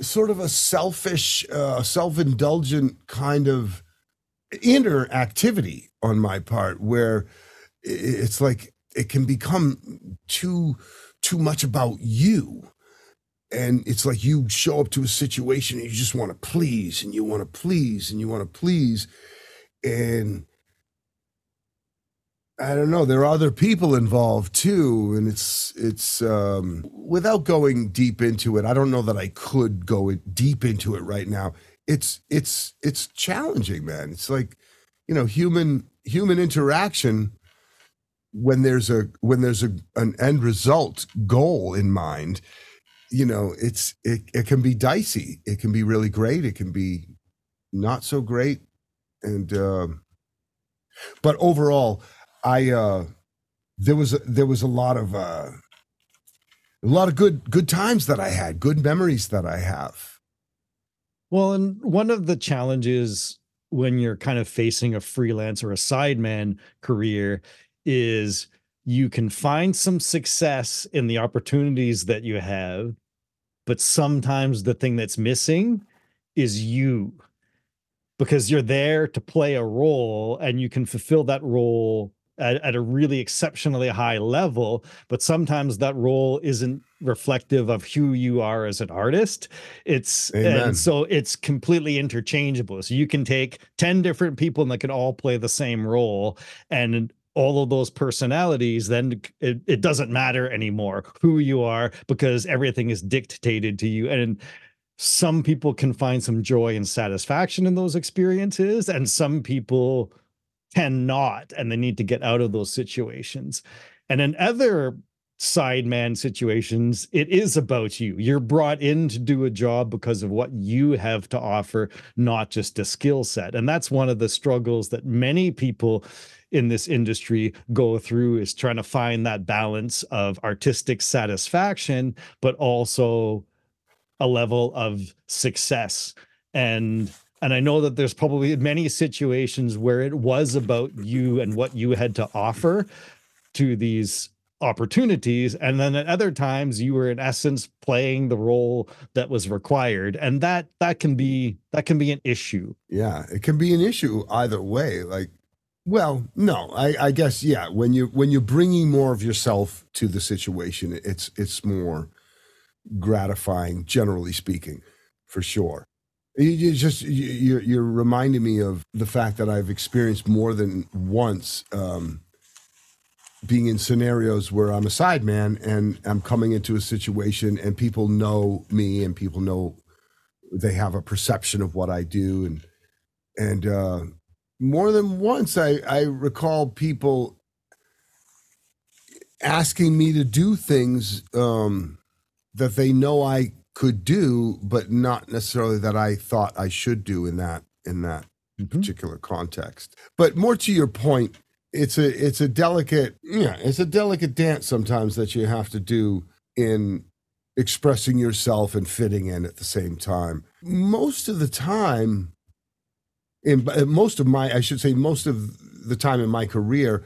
sort 0.01 0.31
of 0.31 0.41
a 0.41 0.49
selfish, 0.49 1.45
uh, 1.53 1.83
self-indulgent 1.83 3.07
kind 3.07 3.49
of 3.49 3.83
inner 4.63 5.07
activity 5.11 5.91
on 6.03 6.19
my 6.19 6.39
part, 6.39 6.81
where 6.81 7.27
it's 7.83 8.41
like 8.41 8.75
it 8.97 9.09
can 9.09 9.25
become 9.25 10.19
too 10.29 10.77
too 11.23 11.39
much 11.39 11.63
about 11.63 11.99
you. 12.01 12.71
And 13.53 13.87
it's 13.87 14.07
like 14.07 14.25
you 14.25 14.49
show 14.49 14.81
up 14.81 14.91
to 14.91 15.03
a 15.03 15.09
situation 15.09 15.79
and 15.79 15.91
you 15.91 15.95
just 15.95 16.15
want 16.15 16.31
to 16.31 16.49
please 16.49 17.03
and 17.03 17.15
you 17.15 17.25
want 17.25 17.41
to 17.43 17.61
please 17.61 18.11
and 18.11 18.21
you 18.21 18.29
want 18.29 18.43
to 18.43 18.59
please. 18.59 19.07
And 19.85 20.47
I 22.61 22.75
don't 22.75 22.91
know. 22.91 23.07
There 23.07 23.21
are 23.21 23.25
other 23.25 23.51
people 23.51 23.95
involved 23.95 24.55
too, 24.55 25.15
and 25.17 25.27
it's 25.27 25.73
it's 25.77 26.21
um, 26.21 26.85
without 26.93 27.45
going 27.45 27.89
deep 27.89 28.21
into 28.21 28.59
it. 28.59 28.67
I 28.67 28.75
don't 28.75 28.91
know 28.91 29.01
that 29.03 29.17
I 29.17 29.29
could 29.29 29.87
go 29.87 30.13
deep 30.15 30.65
into 30.65 30.95
it 30.95 31.01
right 31.01 31.27
now. 31.27 31.55
It's 31.87 32.21
it's 32.29 32.75
it's 32.83 33.07
challenging, 33.07 33.87
man. 33.87 34.11
It's 34.11 34.29
like 34.29 34.59
you 35.09 35.15
know 35.15 35.25
human 35.25 35.89
human 36.05 36.39
interaction 36.39 37.33
when 38.33 38.61
there's 38.61 38.91
a 38.91 39.09
when 39.21 39.41
there's 39.41 39.63
a 39.63 39.73
an 39.97 40.15
end 40.21 40.43
result 40.43 41.07
goal 41.27 41.73
in 41.75 41.91
mind. 41.91 42.43
You 43.11 43.25
know, 43.25 43.55
it's 43.59 43.95
it 44.05 44.23
it 44.35 44.47
can 44.47 44.61
be 44.61 44.75
dicey. 44.75 45.41
It 45.47 45.61
can 45.61 45.73
be 45.73 45.83
really 45.83 46.11
great. 46.11 46.45
It 46.45 46.57
can 46.57 46.73
be 46.73 47.07
not 47.73 48.05
so 48.05 48.21
great, 48.21 48.61
and 49.23 49.51
um, 49.55 50.03
but 51.23 51.37
overall 51.41 52.03
I 52.45 52.71
uh 52.71 53.07
there 53.79 53.97
was 53.97 54.13
a, 54.13 54.19
there 54.19 54.47
was 54.47 54.63
a 54.63 54.67
lot 54.67 54.97
of 54.97 55.15
uh 55.15 55.51
a 56.83 56.87
lot 56.87 57.09
of 57.09 57.15
good 57.15 57.51
good 57.51 57.69
times 57.69 58.07
that 58.07 58.21
I 58.21 58.31
had, 58.31 58.61
good 58.61 58.83
memories 58.83 59.29
that 59.29 59.45
I 59.45 59.59
have. 59.59 60.19
Well, 61.31 61.53
and 61.53 61.83
one 61.83 62.11
of 62.11 62.27
the 62.27 62.37
challenges 62.37 63.39
when 63.71 63.99
you're 63.99 64.17
kind 64.17 64.39
of 64.39 64.49
facing 64.49 64.95
a 64.95 65.01
freelance 65.01 65.63
or 65.63 65.71
a 65.71 65.77
sideman 65.77 66.59
career 66.81 67.41
is 67.87 68.49
you 68.85 69.09
can 69.09 69.29
find 69.29 69.75
some 69.77 70.01
success 70.01 70.87
in 70.93 71.07
the 71.07 71.19
opportunities 71.19 72.07
that 72.07 72.25
you 72.25 72.41
have, 72.41 72.95
but 73.67 73.81
sometimes 73.81 74.63
the 74.63 74.75
thing 74.75 74.97
that's 74.97 75.19
missing 75.19 75.85
is 76.35 76.63
you 76.63 77.13
because 78.19 78.51
you're 78.51 78.61
there 78.61 79.07
to 79.07 79.21
play 79.21 79.55
a 79.55 79.65
role 79.65 80.37
and 80.39 80.61
you 80.61 80.69
can 80.69 80.85
fulfill 80.85 81.25
that 81.25 81.43
role 81.43 82.13
at, 82.41 82.57
at 82.63 82.75
a 82.75 82.81
really 82.81 83.21
exceptionally 83.21 83.89
high 83.89 84.19
level, 84.19 84.85
but 85.09 85.23
sometimes 85.23 85.79
that 85.79 85.95
role 85.95 86.41
isn't 86.43 86.83
reflective 87.01 87.69
of 87.69 87.85
who 87.85 88.13
you 88.13 88.41
are 88.41 88.67
as 88.67 88.81
an 88.81 88.91
artist. 88.91 89.49
It's 89.85 90.35
Amen. 90.35 90.61
and 90.61 90.77
so 90.77 91.05
it's 91.05 91.37
completely 91.37 91.99
interchangeable. 91.99 92.83
So 92.83 92.95
you 92.95 93.07
can 93.07 93.25
take 93.25 93.59
10 93.79 94.03
different 94.03 94.37
people 94.37 94.63
and 94.63 94.71
they 94.71 94.79
can 94.79 94.91
all 94.91 95.13
play 95.13 95.37
the 95.37 95.49
same 95.49 95.87
role 95.87 96.39
and 96.71 97.13
all 97.35 97.63
of 97.63 97.71
those 97.71 97.91
personalities, 97.91 98.89
then 98.89 99.21
it, 99.41 99.61
it 99.67 99.81
doesn't 99.81 100.11
matter 100.11 100.51
anymore 100.51 101.05
who 101.21 101.39
you 101.39 101.63
are 101.63 101.93
because 102.09 102.45
everything 102.47 102.91
is 102.91 103.01
dictated 103.03 103.79
to 103.79 103.89
you. 103.89 104.11
And 104.11 104.41
some 104.99 105.43
people 105.43 105.73
can 105.73 105.93
find 105.93 106.23
some 106.23 106.43
joy 106.43 106.77
and 106.77 106.87
satisfaction 106.87 107.67
in 107.67 107.75
those 107.75 107.97
experiences, 107.97 108.89
and 108.89 109.09
some 109.09 109.43
people 109.43 110.13
cannot, 110.75 111.53
and 111.57 111.71
they 111.71 111.77
need 111.77 111.97
to 111.99 112.05
get 112.05 112.23
out 112.23 112.41
of 112.41 112.53
those 112.53 112.73
situations. 112.73 113.63
And 114.09 114.21
in 114.21 114.37
other 114.37 114.97
sideman 115.41 116.17
situations, 116.17 117.09
it 117.13 117.29
is 117.31 117.57
about 117.57 117.99
you. 117.99 118.15
You're 118.19 118.41
brought 118.41 118.83
in 118.83 119.09
to 119.09 119.19
do 119.19 119.45
a 119.45 119.51
job 119.51 119.89
because 119.89 120.23
of 120.23 120.31
what 120.31 120.53
you 120.53 120.93
have 120.93 121.29
to 121.31 121.41
offer, 121.41 121.89
not 122.17 122.51
just 122.51 122.79
a 122.79 122.85
skill 122.85 123.25
set. 123.25 123.55
And 123.55 123.69
that's 123.69 123.91
one 123.91 124.11
of 124.11 124.19
the 124.19 124.29
struggles 124.29 124.91
that 124.91 125.07
many 125.07 125.51
people 125.51 126.05
in 126.53 126.69
this 126.69 126.89
industry 126.89 127.55
go 127.73 127.97
through 127.97 128.39
is 128.39 128.53
trying 128.53 128.77
to 128.77 128.83
find 128.83 129.25
that 129.25 129.47
balance 129.47 130.03
of 130.05 130.39
artistic 130.45 131.01
satisfaction, 131.01 132.15
but 132.43 132.55
also 132.57 133.45
a 134.19 134.27
level 134.27 134.73
of 134.75 135.15
success. 135.27 136.15
And 136.53 137.11
and 137.43 137.55
I 137.55 137.61
know 137.61 137.81
that 137.81 137.97
there's 137.97 138.15
probably 138.15 138.55
many 138.57 138.89
situations 138.89 139.79
where 139.79 140.01
it 140.01 140.15
was 140.15 140.55
about 140.55 140.93
you 140.97 141.41
and 141.41 141.57
what 141.57 141.75
you 141.75 141.93
had 141.93 142.15
to 142.17 142.29
offer 142.35 142.87
to 143.55 143.77
these 143.77 144.31
opportunities. 144.61 145.55
And 145.55 145.81
then 145.81 145.95
at 145.95 146.07
other 146.07 146.31
times 146.31 146.83
you 146.83 146.93
were 146.93 147.11
in 147.11 147.19
essence 147.19 147.69
playing 147.81 148.29
the 148.29 148.37
role 148.37 148.89
that 149.15 149.31
was 149.31 149.49
required. 149.49 150.17
And 150.17 150.43
that 150.43 150.67
that 150.81 151.01
can 151.01 151.15
be 151.15 151.57
that 151.73 151.87
can 151.87 151.97
be 151.97 152.13
an 152.13 152.21
issue. 152.25 152.75
Yeah 152.89 153.25
it 153.33 153.43
can 153.43 153.57
be 153.57 153.73
an 153.73 153.81
issue 153.81 154.25
either 154.29 154.61
way. 154.61 155.03
Like 155.03 155.31
well 155.87 156.25
no 156.37 156.71
i 156.77 156.95
i 157.01 157.11
guess 157.11 157.43
yeah 157.43 157.67
when 157.69 157.93
you 157.95 158.07
when 158.09 158.31
you're 158.31 158.41
bringing 158.41 158.91
more 158.91 159.13
of 159.13 159.23
yourself 159.23 159.85
to 159.95 160.07
the 160.07 160.21
situation 160.21 161.01
it's 161.05 161.31
it's 161.37 161.65
more 161.65 162.11
gratifying 162.99 163.85
generally 163.87 164.33
speaking 164.33 164.83
for 165.27 165.41
sure 165.41 165.87
you, 166.37 166.73
just 166.73 167.03
you, 167.03 167.27
you're 167.27 167.63
you're 167.63 167.83
reminding 167.83 168.43
me 168.43 168.61
of 168.61 168.85
the 168.95 169.07
fact 169.07 169.37
that 169.37 169.49
i've 169.49 169.71
experienced 169.71 170.29
more 170.29 170.55
than 170.55 170.89
once 170.95 171.65
um 171.73 172.21
being 173.47 173.67
in 173.67 173.79
scenarios 173.79 174.53
where 174.53 174.73
I'm 174.73 174.87
a 174.87 174.91
sideman 174.91 175.65
and 175.65 175.99
I'm 176.05 176.21
coming 176.21 176.53
into 176.53 176.77
a 176.77 176.81
situation 176.81 177.59
and 177.59 177.77
people 177.77 178.09
know 178.09 178.65
me 178.71 179.03
and 179.03 179.17
people 179.17 179.41
know 179.41 179.77
they 180.53 180.73
have 180.75 180.95
a 180.95 181.03
perception 181.03 181.63
of 181.63 181.75
what 181.75 181.91
I 181.91 182.03
do. 182.03 182.45
And 182.45 182.67
and 183.37 183.67
uh, 183.67 184.01
more 184.59 184.93
than 184.93 185.21
once 185.21 185.57
I 185.57 185.79
I 185.89 186.03
recall 186.03 186.69
people 186.69 187.39
asking 189.43 189.97
me 189.97 190.13
to 190.13 190.25
do 190.25 190.55
things 190.55 191.23
um, 191.35 191.99
that 192.55 192.77
they 192.77 192.93
know 192.93 193.23
I 193.23 193.53
could 193.75 194.05
do 194.05 194.59
but 194.63 194.91
not 194.91 195.31
necessarily 195.31 195.79
that 195.79 195.97
I 195.97 196.15
thought 196.15 196.59
I 196.59 196.69
should 196.69 197.05
do 197.05 197.27
in 197.27 197.37
that 197.37 197.65
in 197.85 198.03
that 198.03 198.27
mm-hmm. 198.61 198.67
particular 198.67 199.17
context. 199.17 199.97
But 200.17 200.37
more 200.37 200.57
to 200.57 200.73
your 200.73 200.89
point 200.89 201.37
it's 201.73 201.99
a 201.99 202.27
it's 202.27 202.41
a 202.41 202.49
delicate 202.49 203.17
yeah 203.23 203.57
it's 203.61 203.79
a 203.79 203.87
delicate 203.87 204.35
dance 204.35 204.67
sometimes 204.67 205.15
that 205.15 205.37
you 205.37 205.47
have 205.47 205.69
to 205.71 205.79
do 205.79 206.25
in 206.57 207.05
expressing 207.57 208.19
yourself 208.19 208.75
and 208.75 208.89
fitting 208.89 209.27
in 209.27 209.45
at 209.45 209.57
the 209.57 209.65
same 209.65 209.97
time. 209.97 210.45
Most 210.63 211.29
of 211.29 211.39
the 211.39 211.49
time 211.49 212.33
in 213.43 213.69
uh, 213.69 213.85
most 213.87 214.21
of 214.21 214.27
my 214.27 214.55
i 214.55 214.61
should 214.61 214.81
say 214.81 214.95
most 214.95 215.27
of 215.27 215.87
the 215.89 215.97
time 215.97 216.21
in 216.21 216.29
my 216.29 216.47
career 216.47 217.05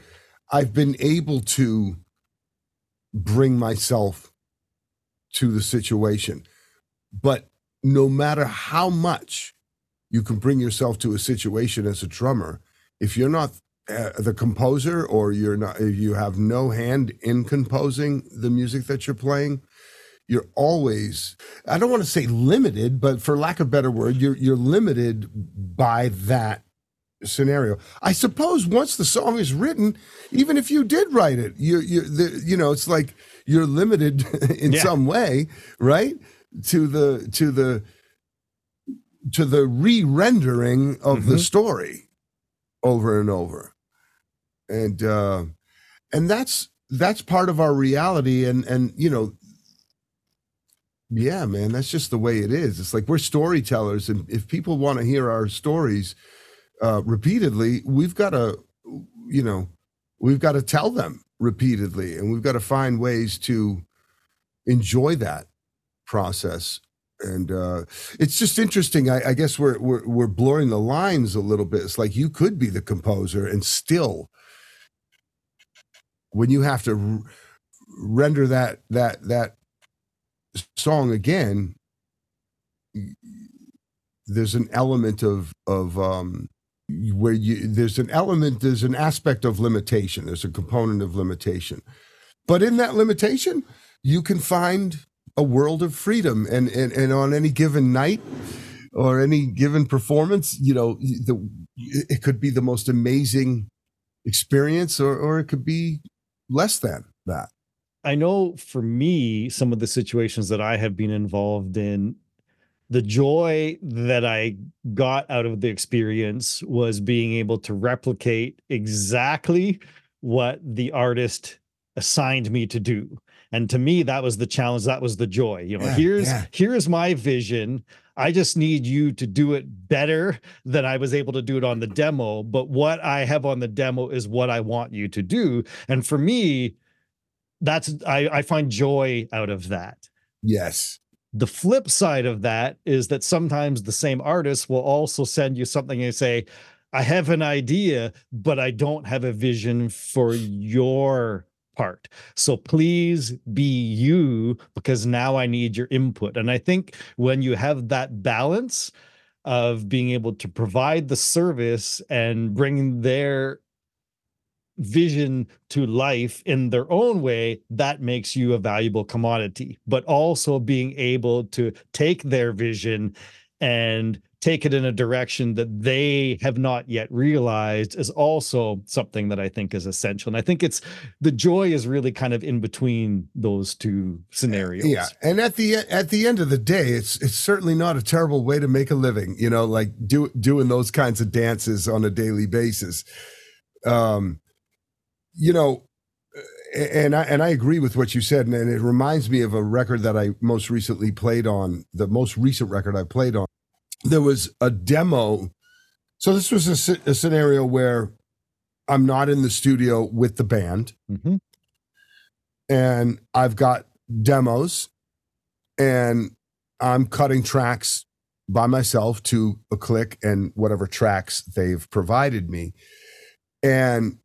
i've 0.51 0.73
been 0.73 0.95
able 0.99 1.41
to 1.41 1.95
bring 3.13 3.57
myself 3.57 4.31
to 5.33 5.51
the 5.51 5.61
situation 5.61 6.45
but 7.21 7.49
no 7.83 8.09
matter 8.09 8.45
how 8.45 8.89
much 8.89 9.53
you 10.09 10.21
can 10.23 10.37
bring 10.37 10.59
yourself 10.59 10.97
to 10.99 11.13
a 11.13 11.19
situation 11.19 11.85
as 11.85 12.01
a 12.03 12.07
drummer 12.07 12.61
if 12.99 13.15
you're 13.17 13.29
not 13.29 13.51
uh, 13.89 14.09
the 14.17 14.33
composer 14.33 15.05
or 15.05 15.31
you're 15.31 15.57
not 15.57 15.79
you 15.79 16.13
have 16.15 16.37
no 16.39 16.71
hand 16.71 17.13
in 17.21 17.43
composing 17.43 18.23
the 18.31 18.49
music 18.49 18.85
that 18.87 19.05
you're 19.05 19.15
playing 19.15 19.61
you're 20.27 20.47
always 20.55 21.35
i 21.67 21.77
don't 21.77 21.91
want 21.91 22.01
to 22.03 22.09
say 22.09 22.25
limited 22.25 22.99
but 22.99 23.21
for 23.21 23.37
lack 23.37 23.59
of 23.59 23.67
a 23.67 23.69
better 23.69 23.91
word 23.91 24.15
you're 24.15 24.35
you're 24.37 24.55
limited 24.55 25.29
by 25.77 26.09
that 26.09 26.63
scenario 27.23 27.77
i 28.01 28.11
suppose 28.11 28.65
once 28.65 28.97
the 28.97 29.05
song 29.05 29.37
is 29.39 29.53
written 29.53 29.95
even 30.31 30.57
if 30.57 30.69
you 30.71 30.83
did 30.83 31.11
write 31.13 31.39
it 31.39 31.53
you 31.57 31.79
you 31.79 32.01
the, 32.01 32.41
you 32.43 32.57
know 32.57 32.71
it's 32.71 32.87
like 32.87 33.13
you're 33.45 33.65
limited 33.67 34.25
in 34.59 34.71
Yeah. 34.73 34.81
some 34.81 35.05
way 35.05 35.47
right 35.79 36.15
to 36.63 36.87
the 36.87 37.27
to 37.33 37.51
the 37.51 37.83
to 39.33 39.43
the 39.45 39.65
re-rendering 39.65 40.97
of 41.01 41.25
the 41.25 41.35
Mhm. 41.35 41.39
story 41.39 42.09
over 42.83 43.19
and 43.19 43.29
over. 43.29 43.73
And 44.69 45.01
uh 45.03 45.45
and 46.13 46.29
that's 46.29 46.69
that's 46.89 47.21
part 47.21 47.49
of 47.49 47.59
our 47.59 47.73
reality 47.73 48.45
and 48.45 48.63
and 48.65 48.93
you 48.95 49.09
know 49.09 49.33
yeah 51.09 51.45
man 51.45 51.71
that's 51.71 51.89
just 51.89 52.09
the 52.11 52.17
way 52.17 52.39
it 52.39 52.51
is. 52.51 52.79
It's 52.79 52.93
like 52.93 53.07
we're 53.07 53.17
storytellers 53.17 54.09
and 54.09 54.29
if 54.29 54.47
people 54.47 54.77
want 54.77 54.99
to 54.99 55.05
hear 55.05 55.29
our 55.29 55.47
stories 55.47 56.15
uh 56.81 57.01
repeatedly 57.05 57.81
we've 57.85 58.15
got 58.15 58.31
to 58.31 58.63
you 59.27 59.43
know 59.43 59.69
we've 60.19 60.39
got 60.39 60.53
to 60.53 60.61
tell 60.61 60.89
them 60.91 61.23
repeatedly 61.39 62.17
and 62.17 62.31
we've 62.31 62.43
got 62.43 62.53
to 62.53 62.59
find 62.59 62.99
ways 62.99 63.37
to 63.39 63.81
enjoy 64.65 65.15
that 65.15 65.47
process. 66.05 66.79
And 67.21 67.51
uh 67.51 67.85
it's 68.19 68.39
just 68.39 68.59
interesting 68.59 69.09
i, 69.09 69.29
I 69.29 69.33
guess 69.33 69.59
we're, 69.59 69.79
we're 69.79 70.07
we're 70.07 70.27
blurring 70.27 70.69
the 70.69 70.79
lines 70.79 71.35
a 71.35 71.41
little 71.41 71.65
bit. 71.65 71.83
It's 71.83 71.97
like 71.97 72.15
you 72.15 72.29
could 72.29 72.59
be 72.59 72.69
the 72.69 72.81
composer 72.81 73.47
and 73.47 73.63
still 73.65 74.29
when 76.31 76.49
you 76.51 76.63
have 76.63 76.83
to 76.83 76.91
r- 76.99 77.31
render 77.99 78.47
that 78.47 78.81
that 78.89 79.23
that 79.23 79.55
song 80.77 81.11
again 81.11 81.75
there's 84.27 84.55
an 84.55 84.69
element 84.71 85.23
of 85.23 85.53
of 85.67 85.99
um 85.99 86.47
where 87.13 87.33
you 87.33 87.67
there's 87.67 87.99
an 87.99 88.09
element 88.11 88.61
there's 88.61 88.83
an 88.83 88.95
aspect 88.95 89.45
of 89.45 89.59
limitation. 89.59 90.25
There's 90.25 90.43
a 90.45 90.49
component 90.49 91.01
of 91.01 91.15
limitation. 91.15 91.81
But 92.47 92.63
in 92.63 92.77
that 92.77 92.95
limitation 92.95 93.63
you 94.03 94.21
can 94.21 94.39
find 94.39 95.05
a 95.37 95.43
world 95.43 95.83
of 95.83 95.93
freedom 95.95 96.47
and 96.49 96.69
and, 96.69 96.91
and 96.91 97.13
on 97.13 97.33
any 97.33 97.49
given 97.49 97.91
night 97.91 98.21
or 98.93 99.21
any 99.21 99.45
given 99.45 99.85
performance 99.85 100.57
you 100.59 100.73
know 100.73 100.95
the 100.95 101.49
it 101.77 102.21
could 102.21 102.39
be 102.39 102.49
the 102.49 102.61
most 102.61 102.87
amazing 102.87 103.67
experience 104.25 104.99
or 104.99 105.17
or 105.17 105.39
it 105.39 105.45
could 105.45 105.65
be 105.65 105.99
less 106.49 106.79
than 106.79 107.03
that 107.25 107.49
I 108.05 108.13
know 108.13 108.55
for 108.55 108.83
me, 108.83 109.49
some 109.49 109.73
of 109.73 109.79
the 109.79 109.87
situations 109.87 110.47
that 110.49 110.61
I 110.61 110.77
have 110.77 110.95
been 110.95 111.09
involved 111.09 111.75
in, 111.75 112.15
the 112.87 113.01
joy 113.01 113.79
that 113.81 114.23
I 114.23 114.57
got 114.93 115.29
out 115.31 115.47
of 115.47 115.59
the 115.59 115.69
experience 115.69 116.61
was 116.63 116.99
being 116.99 117.33
able 117.33 117.57
to 117.61 117.73
replicate 117.73 118.61
exactly 118.69 119.79
what 120.21 120.59
the 120.63 120.91
artist 120.91 121.57
assigned 121.95 122.51
me 122.51 122.67
to 122.67 122.79
do. 122.79 123.17
And 123.51 123.69
to 123.69 123.79
me, 123.79 124.03
that 124.03 124.23
was 124.23 124.37
the 124.37 124.47
challenge. 124.47 124.85
That 124.85 125.01
was 125.01 125.17
the 125.17 125.27
joy. 125.27 125.61
You 125.61 125.77
know, 125.77 125.85
Yeah, 125.85 125.93
here's 125.95 126.27
yeah. 126.27 126.45
here's 126.51 126.89
my 126.89 127.13
vision. 127.13 127.83
I 128.17 128.31
just 128.31 128.55
need 128.55 128.85
you 128.85 129.11
to 129.13 129.27
do 129.27 129.53
it 129.53 129.65
better 129.87 130.39
than 130.63 130.85
I 130.85 130.97
was 130.97 131.13
able 131.13 131.33
to 131.33 131.41
do 131.41 131.57
it 131.57 131.63
on 131.63 131.79
the 131.79 131.87
demo. 131.87 132.43
But 132.43 132.69
what 132.69 133.03
I 133.03 133.25
have 133.25 133.45
on 133.45 133.59
the 133.59 133.67
demo 133.67 134.09
is 134.09 134.27
what 134.27 134.49
I 134.49 134.61
want 134.61 134.93
you 134.93 135.07
to 135.09 135.21
do. 135.21 135.63
And 135.89 136.05
for 136.07 136.17
me, 136.17 136.75
that's 137.61 137.93
I, 138.05 138.29
I 138.31 138.41
find 138.41 138.69
joy 138.71 139.27
out 139.33 139.49
of 139.49 139.69
that. 139.69 140.09
yes 140.41 140.99
The 141.33 141.47
flip 141.47 141.89
side 141.89 142.25
of 142.25 142.41
that 142.43 142.77
is 142.85 143.07
that 143.09 143.23
sometimes 143.23 143.83
the 143.83 143.91
same 143.91 144.21
artist 144.21 144.69
will 144.69 144.81
also 144.81 145.23
send 145.25 145.57
you 145.57 145.65
something 145.65 146.01
and 146.03 146.13
say, 146.15 146.45
I 146.93 147.01
have 147.01 147.29
an 147.29 147.41
idea, 147.41 148.13
but 148.31 148.59
I 148.59 148.71
don't 148.71 149.05
have 149.05 149.25
a 149.25 149.33
vision 149.33 149.89
for 149.89 150.33
your 150.33 151.45
part. 151.75 152.07
So 152.35 152.57
please 152.57 153.33
be 153.53 153.63
you 153.63 154.57
because 154.73 155.05
now 155.05 155.35
I 155.35 155.45
need 155.45 155.77
your 155.77 155.87
input. 155.91 156.37
And 156.37 156.49
I 156.49 156.57
think 156.57 156.95
when 157.17 157.41
you 157.41 157.55
have 157.55 157.89
that 157.89 158.23
balance 158.23 158.91
of 159.43 159.87
being 159.87 160.09
able 160.11 160.33
to 160.33 160.47
provide 160.47 161.07
the 161.07 161.15
service 161.15 162.01
and 162.09 162.53
bring 162.53 163.01
their 163.01 163.59
vision 164.77 165.47
to 165.69 165.85
life 165.85 166.41
in 166.45 166.69
their 166.69 166.91
own 166.91 167.21
way, 167.21 167.61
that 167.69 168.01
makes 168.01 168.35
you 168.35 168.53
a 168.53 168.57
valuable 168.57 169.05
commodity. 169.05 169.77
But 169.87 170.03
also 170.05 170.59
being 170.59 170.93
able 170.97 171.45
to 171.45 171.71
take 171.93 172.23
their 172.23 172.51
vision 172.51 173.15
and 173.61 174.21
take 174.45 174.63
it 174.63 174.75
in 174.75 174.85
a 174.85 174.91
direction 174.91 175.55
that 175.55 175.81
they 175.81 176.37
have 176.39 176.55
not 176.55 176.87
yet 176.87 177.11
realized 177.11 177.97
is 177.97 178.11
also 178.11 178.79
something 178.85 179.29
that 179.29 179.39
I 179.39 179.49
think 179.49 179.73
is 179.73 179.87
essential. 179.87 180.29
And 180.29 180.37
I 180.37 180.41
think 180.41 180.61
it's 180.61 180.81
the 181.19 181.31
joy 181.31 181.73
is 181.73 181.87
really 181.87 182.11
kind 182.11 182.31
of 182.31 182.43
in 182.43 182.59
between 182.59 183.27
those 183.33 183.73
two 183.73 184.21
scenarios. 184.29 184.85
Yeah, 184.85 185.07
and 185.23 185.39
at 185.39 185.55
the 185.55 185.77
at 185.77 186.09
the 186.09 186.27
end 186.27 186.39
of 186.39 186.51
the 186.51 186.59
day, 186.59 186.89
it's 186.89 187.19
it's 187.23 187.33
certainly 187.33 187.73
not 187.73 187.97
a 187.97 188.03
terrible 188.03 188.45
way 188.45 188.59
to 188.59 188.67
make 188.67 188.91
a 188.91 188.95
living. 188.95 189.35
You 189.39 189.49
know, 189.49 189.65
like 189.65 189.89
do, 190.05 190.29
doing 190.39 190.67
those 190.67 190.91
kinds 190.91 191.21
of 191.21 191.31
dances 191.31 191.87
on 191.87 192.05
a 192.05 192.11
daily 192.11 192.45
basis. 192.45 193.03
Um, 193.83 194.41
you 195.33 195.53
know, 195.53 195.87
and 196.77 197.15
I 197.15 197.23
and 197.23 197.41
I 197.41 197.49
agree 197.49 197.79
with 197.79 197.95
what 197.95 198.13
you 198.13 198.21
said, 198.21 198.45
and, 198.45 198.53
and 198.53 198.69
it 198.69 198.81
reminds 198.81 199.27
me 199.27 199.41
of 199.41 199.55
a 199.55 199.63
record 199.63 200.03
that 200.03 200.15
I 200.15 200.35
most 200.39 200.69
recently 200.69 201.11
played 201.11 201.47
on. 201.47 201.85
The 201.95 202.05
most 202.05 202.37
recent 202.37 202.69
record 202.69 202.95
I 202.95 203.05
played 203.05 203.35
on 203.35 203.47
there 204.05 204.21
was 204.21 204.53
a 204.61 204.69
demo. 204.69 205.51
So 206.17 206.33
this 206.33 206.51
was 206.51 206.89
a, 206.89 206.97
a 207.05 207.13
scenario 207.13 207.65
where 207.65 208.11
I'm 208.87 209.05
not 209.05 209.29
in 209.29 209.41
the 209.41 209.49
studio 209.49 210.03
with 210.03 210.37
the 210.37 210.43
band, 210.43 210.93
mm-hmm. 211.11 211.37
and 212.69 213.19
I've 213.33 213.55
got 213.55 213.87
demos, 214.21 214.89
and 215.77 216.31
I'm 216.79 217.07
cutting 217.07 217.41
tracks 217.41 218.05
by 218.47 218.67
myself 218.67 219.23
to 219.23 219.59
a 219.71 219.77
click 219.77 220.19
and 220.21 220.51
whatever 220.53 220.85
tracks 220.85 221.41
they've 221.41 221.89
provided 221.89 222.49
me, 222.49 222.73
and 223.63 224.19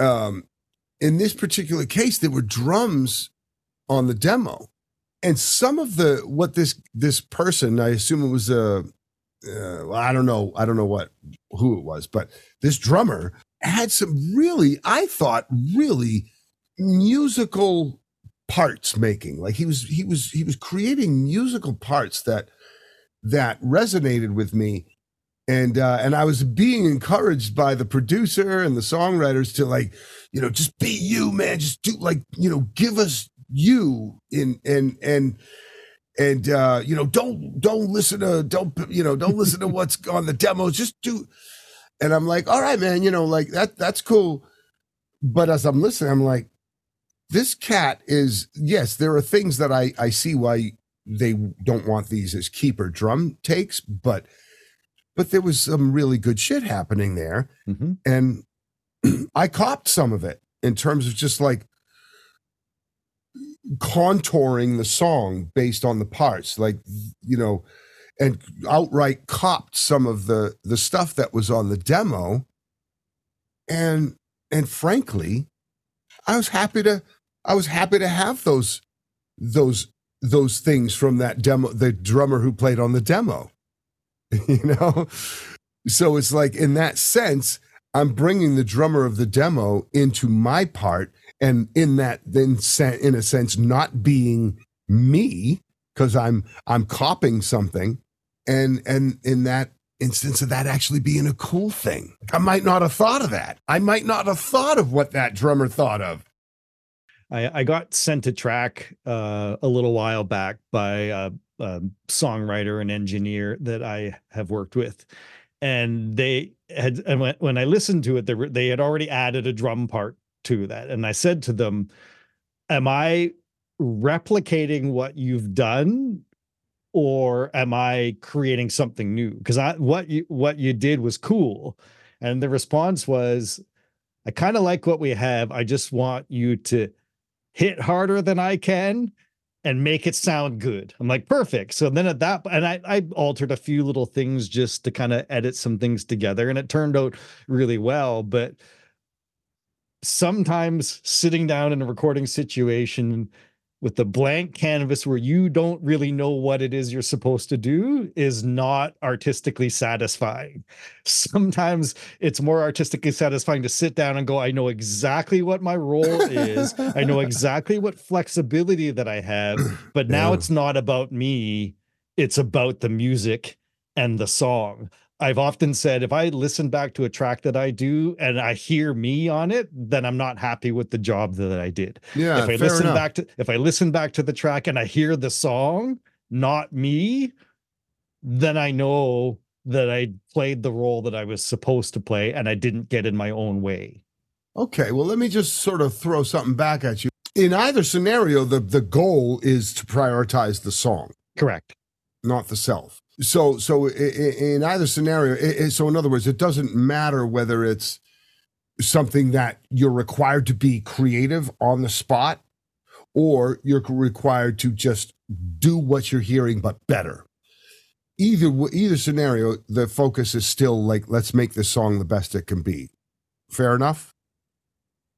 um, 0.00 0.44
in 1.00 1.18
this 1.18 1.34
particular 1.34 1.86
case, 1.86 2.18
there 2.18 2.30
were 2.30 2.42
drums 2.42 3.30
on 3.88 4.08
the 4.08 4.14
demo, 4.14 4.66
and 5.22 5.38
some 5.38 5.78
of 5.78 5.96
the 5.96 6.22
what 6.24 6.54
this 6.54 6.80
this 6.94 7.20
person 7.20 7.80
i 7.80 7.88
assume 7.88 8.22
it 8.22 8.28
was 8.28 8.50
a 8.50 8.84
uh, 9.46 9.92
i 9.92 10.12
don't 10.12 10.26
know 10.26 10.52
i 10.56 10.64
don't 10.64 10.76
know 10.76 10.84
what 10.84 11.10
who 11.52 11.78
it 11.78 11.84
was 11.84 12.06
but 12.06 12.28
this 12.62 12.78
drummer 12.78 13.32
had 13.62 13.90
some 13.92 14.34
really 14.34 14.78
i 14.84 15.06
thought 15.06 15.46
really 15.74 16.30
musical 16.78 18.00
parts 18.48 18.96
making. 18.96 19.40
Like 19.40 19.54
he 19.54 19.66
was 19.66 19.82
he 19.82 20.04
was 20.04 20.30
he 20.30 20.42
was 20.42 20.56
creating 20.56 21.24
musical 21.24 21.74
parts 21.74 22.22
that 22.22 22.48
that 23.22 23.60
resonated 23.62 24.34
with 24.34 24.54
me. 24.54 24.86
And 25.46 25.78
uh 25.78 25.98
and 26.00 26.14
i 26.14 26.24
was 26.24 26.44
being 26.44 26.84
encouraged 26.84 27.54
by 27.54 27.74
the 27.74 27.86
producer 27.86 28.62
and 28.62 28.76
the 28.76 28.82
songwriters 28.82 29.54
to 29.56 29.64
like 29.64 29.94
you 30.32 30.40
know 30.40 30.50
just 30.50 30.78
be 30.78 30.90
you 30.90 31.32
man. 31.32 31.58
Just 31.58 31.82
do 31.82 31.92
like 31.98 32.22
you 32.36 32.50
know 32.50 32.66
give 32.74 32.98
us 32.98 33.28
you 33.50 34.20
in 34.30 34.60
and 34.64 34.96
and 35.02 35.38
and 36.18 36.48
uh 36.48 36.82
you 36.84 36.94
know 36.94 37.06
don't 37.06 37.60
don't 37.60 37.88
listen 37.88 38.20
to 38.20 38.42
don't 38.42 38.72
you 38.88 39.02
know 39.02 39.16
don't 39.16 39.36
listen 39.36 39.60
to 39.60 39.68
what's 39.76 40.06
on 40.08 40.26
the 40.26 40.32
demos. 40.32 40.76
Just 40.76 41.00
do 41.02 41.26
and 42.00 42.12
i'm 42.12 42.26
like 42.26 42.48
all 42.48 42.60
right 42.60 42.78
man 42.78 43.02
you 43.02 43.10
know 43.10 43.24
like 43.24 43.48
that 43.48 43.76
that's 43.76 44.00
cool. 44.00 44.44
But 45.22 45.50
as 45.50 45.66
i'm 45.66 45.82
listening 45.82 46.12
i'm 46.12 46.24
like 46.24 46.48
this 47.30 47.54
cat 47.54 48.00
is 48.06 48.48
yes 48.54 48.96
there 48.96 49.14
are 49.16 49.22
things 49.22 49.58
that 49.58 49.72
i 49.72 49.92
i 49.98 50.10
see 50.10 50.34
why 50.34 50.72
they 51.06 51.32
don't 51.64 51.88
want 51.88 52.08
these 52.08 52.34
as 52.34 52.48
keeper 52.48 52.88
drum 52.88 53.36
takes 53.42 53.80
but 53.80 54.26
but 55.16 55.30
there 55.30 55.40
was 55.40 55.60
some 55.60 55.92
really 55.92 56.18
good 56.18 56.38
shit 56.38 56.62
happening 56.62 57.16
there. 57.16 57.50
Mm-hmm. 57.68 57.92
and 58.06 58.44
i 59.34 59.48
copped 59.48 59.88
some 59.88 60.12
of 60.12 60.24
it 60.24 60.40
in 60.62 60.74
terms 60.74 61.06
of 61.06 61.14
just 61.14 61.40
like 61.40 61.66
contouring 63.76 64.78
the 64.78 64.84
song 64.84 65.50
based 65.54 65.84
on 65.84 65.98
the 65.98 66.06
parts 66.06 66.58
like 66.58 66.78
you 67.20 67.36
know 67.36 67.62
and 68.18 68.38
outright 68.68 69.26
copped 69.26 69.76
some 69.76 70.06
of 70.06 70.26
the 70.26 70.54
the 70.64 70.76
stuff 70.76 71.14
that 71.14 71.32
was 71.32 71.50
on 71.50 71.68
the 71.68 71.76
demo. 71.76 72.44
And 73.68 74.16
and 74.50 74.68
frankly 74.68 75.46
i 76.26 76.36
was 76.36 76.48
happy 76.48 76.82
to 76.82 77.02
i 77.44 77.54
was 77.54 77.66
happy 77.66 77.98
to 77.98 78.08
have 78.08 78.44
those 78.44 78.80
those 79.36 79.88
those 80.22 80.60
things 80.60 80.94
from 80.94 81.18
that 81.18 81.42
demo 81.42 81.68
the 81.68 81.92
drummer 81.92 82.40
who 82.40 82.52
played 82.52 82.78
on 82.78 82.92
the 82.92 83.00
demo 83.00 83.50
you 84.48 84.62
know? 84.64 85.06
So 85.86 86.16
it's 86.16 86.32
like 86.32 86.54
in 86.54 86.74
that 86.74 86.98
sense 86.98 87.58
i'm 87.94 88.14
bringing 88.14 88.56
the 88.56 88.64
drummer 88.64 89.04
of 89.04 89.16
the 89.16 89.26
demo 89.26 89.86
into 89.92 90.28
my 90.28 90.64
part 90.64 91.12
and 91.40 91.68
in 91.74 91.96
that 91.96 92.20
then 92.26 92.58
in 93.00 93.14
a 93.14 93.22
sense 93.22 93.56
not 93.56 94.02
being 94.02 94.58
me 94.88 95.60
because 95.94 96.16
i'm 96.16 96.44
i'm 96.66 96.84
copying 96.84 97.42
something 97.42 97.98
and 98.46 98.82
and 98.86 99.18
in 99.22 99.44
that 99.44 99.70
instance 100.00 100.42
of 100.42 100.48
that 100.48 100.66
actually 100.66 101.00
being 101.00 101.26
a 101.26 101.34
cool 101.34 101.70
thing. 101.70 102.14
I 102.32 102.38
might 102.38 102.64
not 102.64 102.82
have 102.82 102.92
thought 102.92 103.22
of 103.22 103.30
that. 103.30 103.58
I 103.66 103.80
might 103.80 104.06
not 104.06 104.26
have 104.26 104.38
thought 104.38 104.78
of 104.78 104.92
what 104.92 105.10
that 105.10 105.34
drummer 105.34 105.68
thought 105.68 106.00
of. 106.00 106.24
I 107.30 107.60
i 107.60 107.64
got 107.64 107.94
sent 107.94 108.26
a 108.26 108.32
track 108.32 108.96
uh, 109.06 109.56
a 109.62 109.68
little 109.68 109.92
while 109.92 110.24
back 110.24 110.58
by 110.72 110.96
a, 110.96 111.30
a 111.58 111.82
songwriter 112.08 112.80
and 112.80 112.90
engineer 112.90 113.58
that 113.60 113.82
i 113.82 114.18
have 114.30 114.50
worked 114.50 114.76
with 114.76 115.04
and 115.60 116.16
they 116.16 116.52
had 116.74 117.02
and 117.06 117.20
when, 117.20 117.34
when 117.38 117.58
i 117.58 117.64
listened 117.64 118.04
to 118.04 118.16
it 118.16 118.26
they, 118.26 118.34
were, 118.34 118.48
they 118.48 118.68
had 118.68 118.80
already 118.80 119.10
added 119.10 119.46
a 119.46 119.52
drum 119.52 119.88
part 119.88 120.16
to 120.44 120.66
that. 120.66 120.90
And 120.90 121.06
I 121.06 121.12
said 121.12 121.42
to 121.44 121.52
them, 121.52 121.88
Am 122.70 122.86
I 122.86 123.32
replicating 123.80 124.90
what 124.92 125.16
you've 125.16 125.54
done? 125.54 126.24
Or 126.92 127.50
am 127.54 127.74
I 127.74 128.16
creating 128.20 128.70
something 128.70 129.14
new? 129.14 129.32
Because 129.34 129.58
I 129.58 129.74
what 129.74 130.08
you 130.08 130.24
what 130.28 130.58
you 130.58 130.72
did 130.72 131.00
was 131.00 131.16
cool. 131.16 131.78
And 132.20 132.42
the 132.42 132.48
response 132.48 133.06
was, 133.06 133.60
I 134.26 134.30
kind 134.30 134.56
of 134.56 134.62
like 134.62 134.86
what 134.86 134.98
we 134.98 135.10
have. 135.10 135.52
I 135.52 135.64
just 135.64 135.92
want 135.92 136.26
you 136.28 136.56
to 136.56 136.90
hit 137.52 137.80
harder 137.80 138.20
than 138.22 138.38
I 138.38 138.56
can 138.56 139.12
and 139.64 139.84
make 139.84 140.06
it 140.06 140.14
sound 140.14 140.60
good. 140.60 140.94
I'm 140.98 141.08
like, 141.08 141.26
perfect. 141.26 141.74
So 141.74 141.90
then 141.90 142.06
at 142.06 142.20
that, 142.20 142.42
and 142.50 142.66
I, 142.66 142.80
I 142.84 143.06
altered 143.12 143.50
a 143.50 143.56
few 143.56 143.84
little 143.84 144.06
things 144.06 144.48
just 144.48 144.84
to 144.84 144.90
kind 144.90 145.12
of 145.12 145.26
edit 145.28 145.56
some 145.56 145.78
things 145.78 146.04
together, 146.04 146.48
and 146.48 146.58
it 146.58 146.68
turned 146.68 146.96
out 146.96 147.14
really 147.48 147.78
well. 147.78 148.22
But 148.22 148.54
sometimes 150.02 151.00
sitting 151.04 151.46
down 151.46 151.72
in 151.72 151.82
a 151.82 151.86
recording 151.86 152.26
situation 152.26 153.28
with 153.80 153.94
the 153.94 154.04
blank 154.04 154.54
canvas 154.54 155.06
where 155.06 155.16
you 155.16 155.48
don't 155.48 155.80
really 155.82 156.10
know 156.10 156.30
what 156.30 156.60
it 156.60 156.74
is 156.74 156.92
you're 156.92 157.00
supposed 157.00 157.48
to 157.48 157.56
do 157.56 158.10
is 158.16 158.42
not 158.42 158.94
artistically 159.02 159.68
satisfying. 159.68 160.64
Sometimes 161.04 161.94
it's 162.18 162.40
more 162.40 162.60
artistically 162.60 163.12
satisfying 163.12 163.62
to 163.62 163.68
sit 163.68 163.94
down 163.94 164.16
and 164.16 164.26
go, 164.26 164.38
I 164.38 164.50
know 164.50 164.68
exactly 164.68 165.42
what 165.42 165.62
my 165.62 165.76
role 165.76 166.22
is. 166.22 166.74
I 166.78 167.04
know 167.04 167.20
exactly 167.28 167.78
what 167.78 167.98
flexibility 167.98 168.90
that 168.90 169.06
I 169.06 169.20
have, 169.20 169.58
but 169.94 170.08
now 170.08 170.30
yeah. 170.30 170.34
it's 170.34 170.50
not 170.50 170.76
about 170.76 171.12
me. 171.12 171.74
It's 172.16 172.38
about 172.38 172.80
the 172.80 172.88
music 172.88 173.58
and 173.94 174.18
the 174.18 174.26
song. 174.26 174.90
I've 175.20 175.38
often 175.38 175.74
said 175.74 176.02
if 176.02 176.12
I 176.12 176.28
listen 176.28 176.68
back 176.68 176.94
to 176.94 177.04
a 177.04 177.08
track 177.08 177.42
that 177.42 177.56
I 177.56 177.72
do 177.72 178.14
and 178.20 178.40
I 178.40 178.54
hear 178.54 178.94
me 178.94 179.28
on 179.28 179.50
it, 179.50 179.68
then 179.72 180.04
I'm 180.04 180.16
not 180.16 180.38
happy 180.38 180.70
with 180.70 180.90
the 180.90 180.98
job 180.98 181.34
that 181.36 181.58
I 181.58 181.70
did. 181.70 181.98
Yeah. 182.14 182.44
If 182.44 182.48
I 182.48 182.54
listen 182.54 182.86
enough. 182.86 182.94
back 182.94 183.14
to 183.14 183.26
if 183.36 183.50
I 183.50 183.56
listen 183.56 183.90
back 183.90 184.12
to 184.12 184.22
the 184.22 184.32
track 184.32 184.68
and 184.68 184.78
I 184.78 184.84
hear 184.84 185.16
the 185.16 185.30
song, 185.30 185.98
not 186.30 186.72
me, 186.72 187.32
then 188.22 188.56
I 188.56 188.70
know 188.70 189.38
that 189.64 189.90
I 189.90 190.12
played 190.32 190.62
the 190.62 190.72
role 190.72 191.02
that 191.02 191.14
I 191.14 191.24
was 191.24 191.42
supposed 191.42 191.94
to 191.94 192.00
play 192.00 192.32
and 192.32 192.48
I 192.48 192.54
didn't 192.54 192.88
get 192.88 193.04
in 193.04 193.16
my 193.16 193.30
own 193.30 193.60
way. 193.60 194.02
Okay, 194.56 194.92
well 194.92 195.06
let 195.06 195.18
me 195.18 195.28
just 195.28 195.54
sort 195.54 195.80
of 195.80 195.96
throw 195.96 196.22
something 196.22 196.54
back 196.54 196.84
at 196.84 197.02
you. 197.02 197.10
In 197.34 197.52
either 197.52 197.82
scenario, 197.82 198.44
the 198.44 198.60
the 198.60 198.80
goal 198.80 199.40
is 199.42 199.74
to 199.74 199.86
prioritize 199.86 200.62
the 200.62 200.72
song. 200.72 201.12
Correct. 201.36 201.74
Not 202.22 202.48
the 202.48 202.56
self 202.56 203.00
so 203.20 203.58
so 203.58 203.86
in 203.86 204.62
either 204.62 204.86
scenario 204.86 205.68
so 205.68 205.88
in 205.88 205.96
other 205.96 206.08
words 206.08 206.26
it 206.26 206.38
doesn't 206.38 206.74
matter 206.74 207.26
whether 207.26 207.64
it's 207.64 207.98
something 208.80 209.32
that 209.32 209.58
you're 209.70 209.92
required 209.92 210.46
to 210.46 210.54
be 210.54 210.80
creative 210.80 211.50
on 211.60 211.82
the 211.82 211.88
spot 211.88 212.40
or 213.14 213.58
you're 213.64 213.82
required 213.88 214.58
to 214.60 214.70
just 214.70 215.12
do 215.58 215.76
what 215.76 216.12
you're 216.12 216.20
hearing 216.20 216.60
but 216.60 216.78
better. 216.86 217.26
Either 218.18 218.52
either 218.72 218.96
scenario 218.96 219.56
the 219.68 219.86
focus 219.86 220.34
is 220.34 220.46
still 220.46 220.84
like 220.84 221.04
let's 221.08 221.32
make 221.32 221.54
this 221.54 221.68
song 221.68 221.98
the 221.98 222.04
best 222.04 222.34
it 222.34 222.46
can 222.46 222.62
be. 222.62 222.90
Fair 223.50 223.74
enough? 223.74 224.14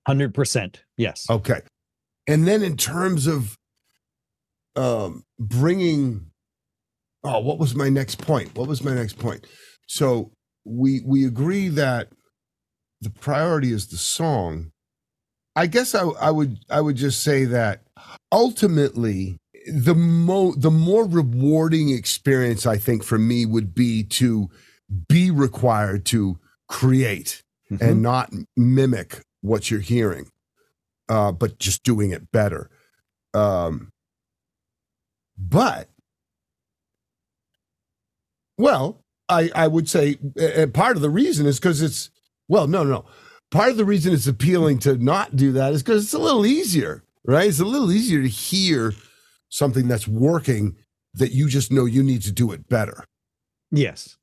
100% 0.09 0.77
yes. 0.97 1.27
Okay. 1.29 1.61
And 2.27 2.47
then 2.47 2.63
in 2.63 2.77
terms 2.77 3.27
of 3.27 3.57
um 4.77 5.25
bringing 5.39 6.30
oh, 7.25 7.41
what 7.41 7.59
was 7.59 7.75
my 7.75 7.89
next 7.89 8.19
point? 8.19 8.55
What 8.57 8.69
was 8.69 8.83
my 8.83 8.95
next 8.95 9.19
point? 9.19 9.47
So 9.87 10.33
we 10.65 11.03
we 11.05 11.27
agree 11.27 11.69
that 11.69 12.09
the 13.01 13.11
priority 13.11 13.73
is 13.73 13.89
the 13.89 13.97
song, 13.97 14.73
I 15.57 15.67
guess 15.67 15.95
I, 15.95 16.03
I 16.03 16.31
would 16.31 16.59
I 16.71 16.81
would 16.81 16.97
just 16.97 17.23
say 17.23 17.45
that 17.47 17.83
ultimately 18.31 19.39
the 19.67 19.95
mo 19.95 20.55
the 20.57 20.71
more 20.71 21.07
rewarding 21.07 21.91
experience 21.91 22.67
I 22.67 22.77
think 22.77 23.03
for 23.03 23.19
me 23.19 23.47
would 23.47 23.75
be 23.75 24.03
to 24.05 24.49
be 25.09 25.31
required 25.31 26.05
to 26.07 26.39
create 26.69 27.43
mm-hmm. 27.71 27.85
and 27.85 28.03
not 28.03 28.33
mimic 28.57 29.21
what 29.41 29.71
you're 29.71 29.81
hearing, 29.81 30.31
uh, 31.09 31.33
but 31.33 31.59
just 31.59 31.83
doing 31.83 32.11
it 32.11 32.31
better. 32.33 32.71
Um, 33.35 33.91
but 35.39 35.89
well, 38.61 39.05
I 39.29 39.51
I 39.55 39.69
would 39.69 39.89
say 39.89 40.19
uh, 40.41 40.67
part 40.67 40.97
of 40.97 41.03
the 41.03 41.11
reason 41.11 41.47
is 41.47 41.59
because 41.59 41.83
it's 41.83 42.11
well, 42.49 42.67
no, 42.67 42.83
no. 42.83 43.07
Part 43.51 43.71
of 43.71 43.77
the 43.77 43.85
reason 43.85 44.13
it's 44.13 44.27
appealing 44.27 44.79
to 44.81 44.97
not 44.97 45.35
do 45.35 45.53
that 45.53 45.73
is 45.73 45.83
because 45.83 46.05
it's 46.05 46.15
a 46.15 46.19
little 46.19 46.47
easier, 46.47 47.03
right? 47.25 47.49
It's 47.49 47.61
a 47.61 47.65
little 47.65 47.91
easier 47.91 48.23
to 48.23 48.29
hear 48.29 48.95
something 49.49 49.89
that's 49.89 50.07
working 50.07 50.77
that 51.15 51.33
you 51.33 51.49
just 51.49 51.73
know 51.73 51.85
you 51.85 52.03
need 52.03 52.23
to 52.23 52.33
do 52.33 52.53
it 52.53 52.69
better. 52.69 53.05
Yes. 53.73 54.17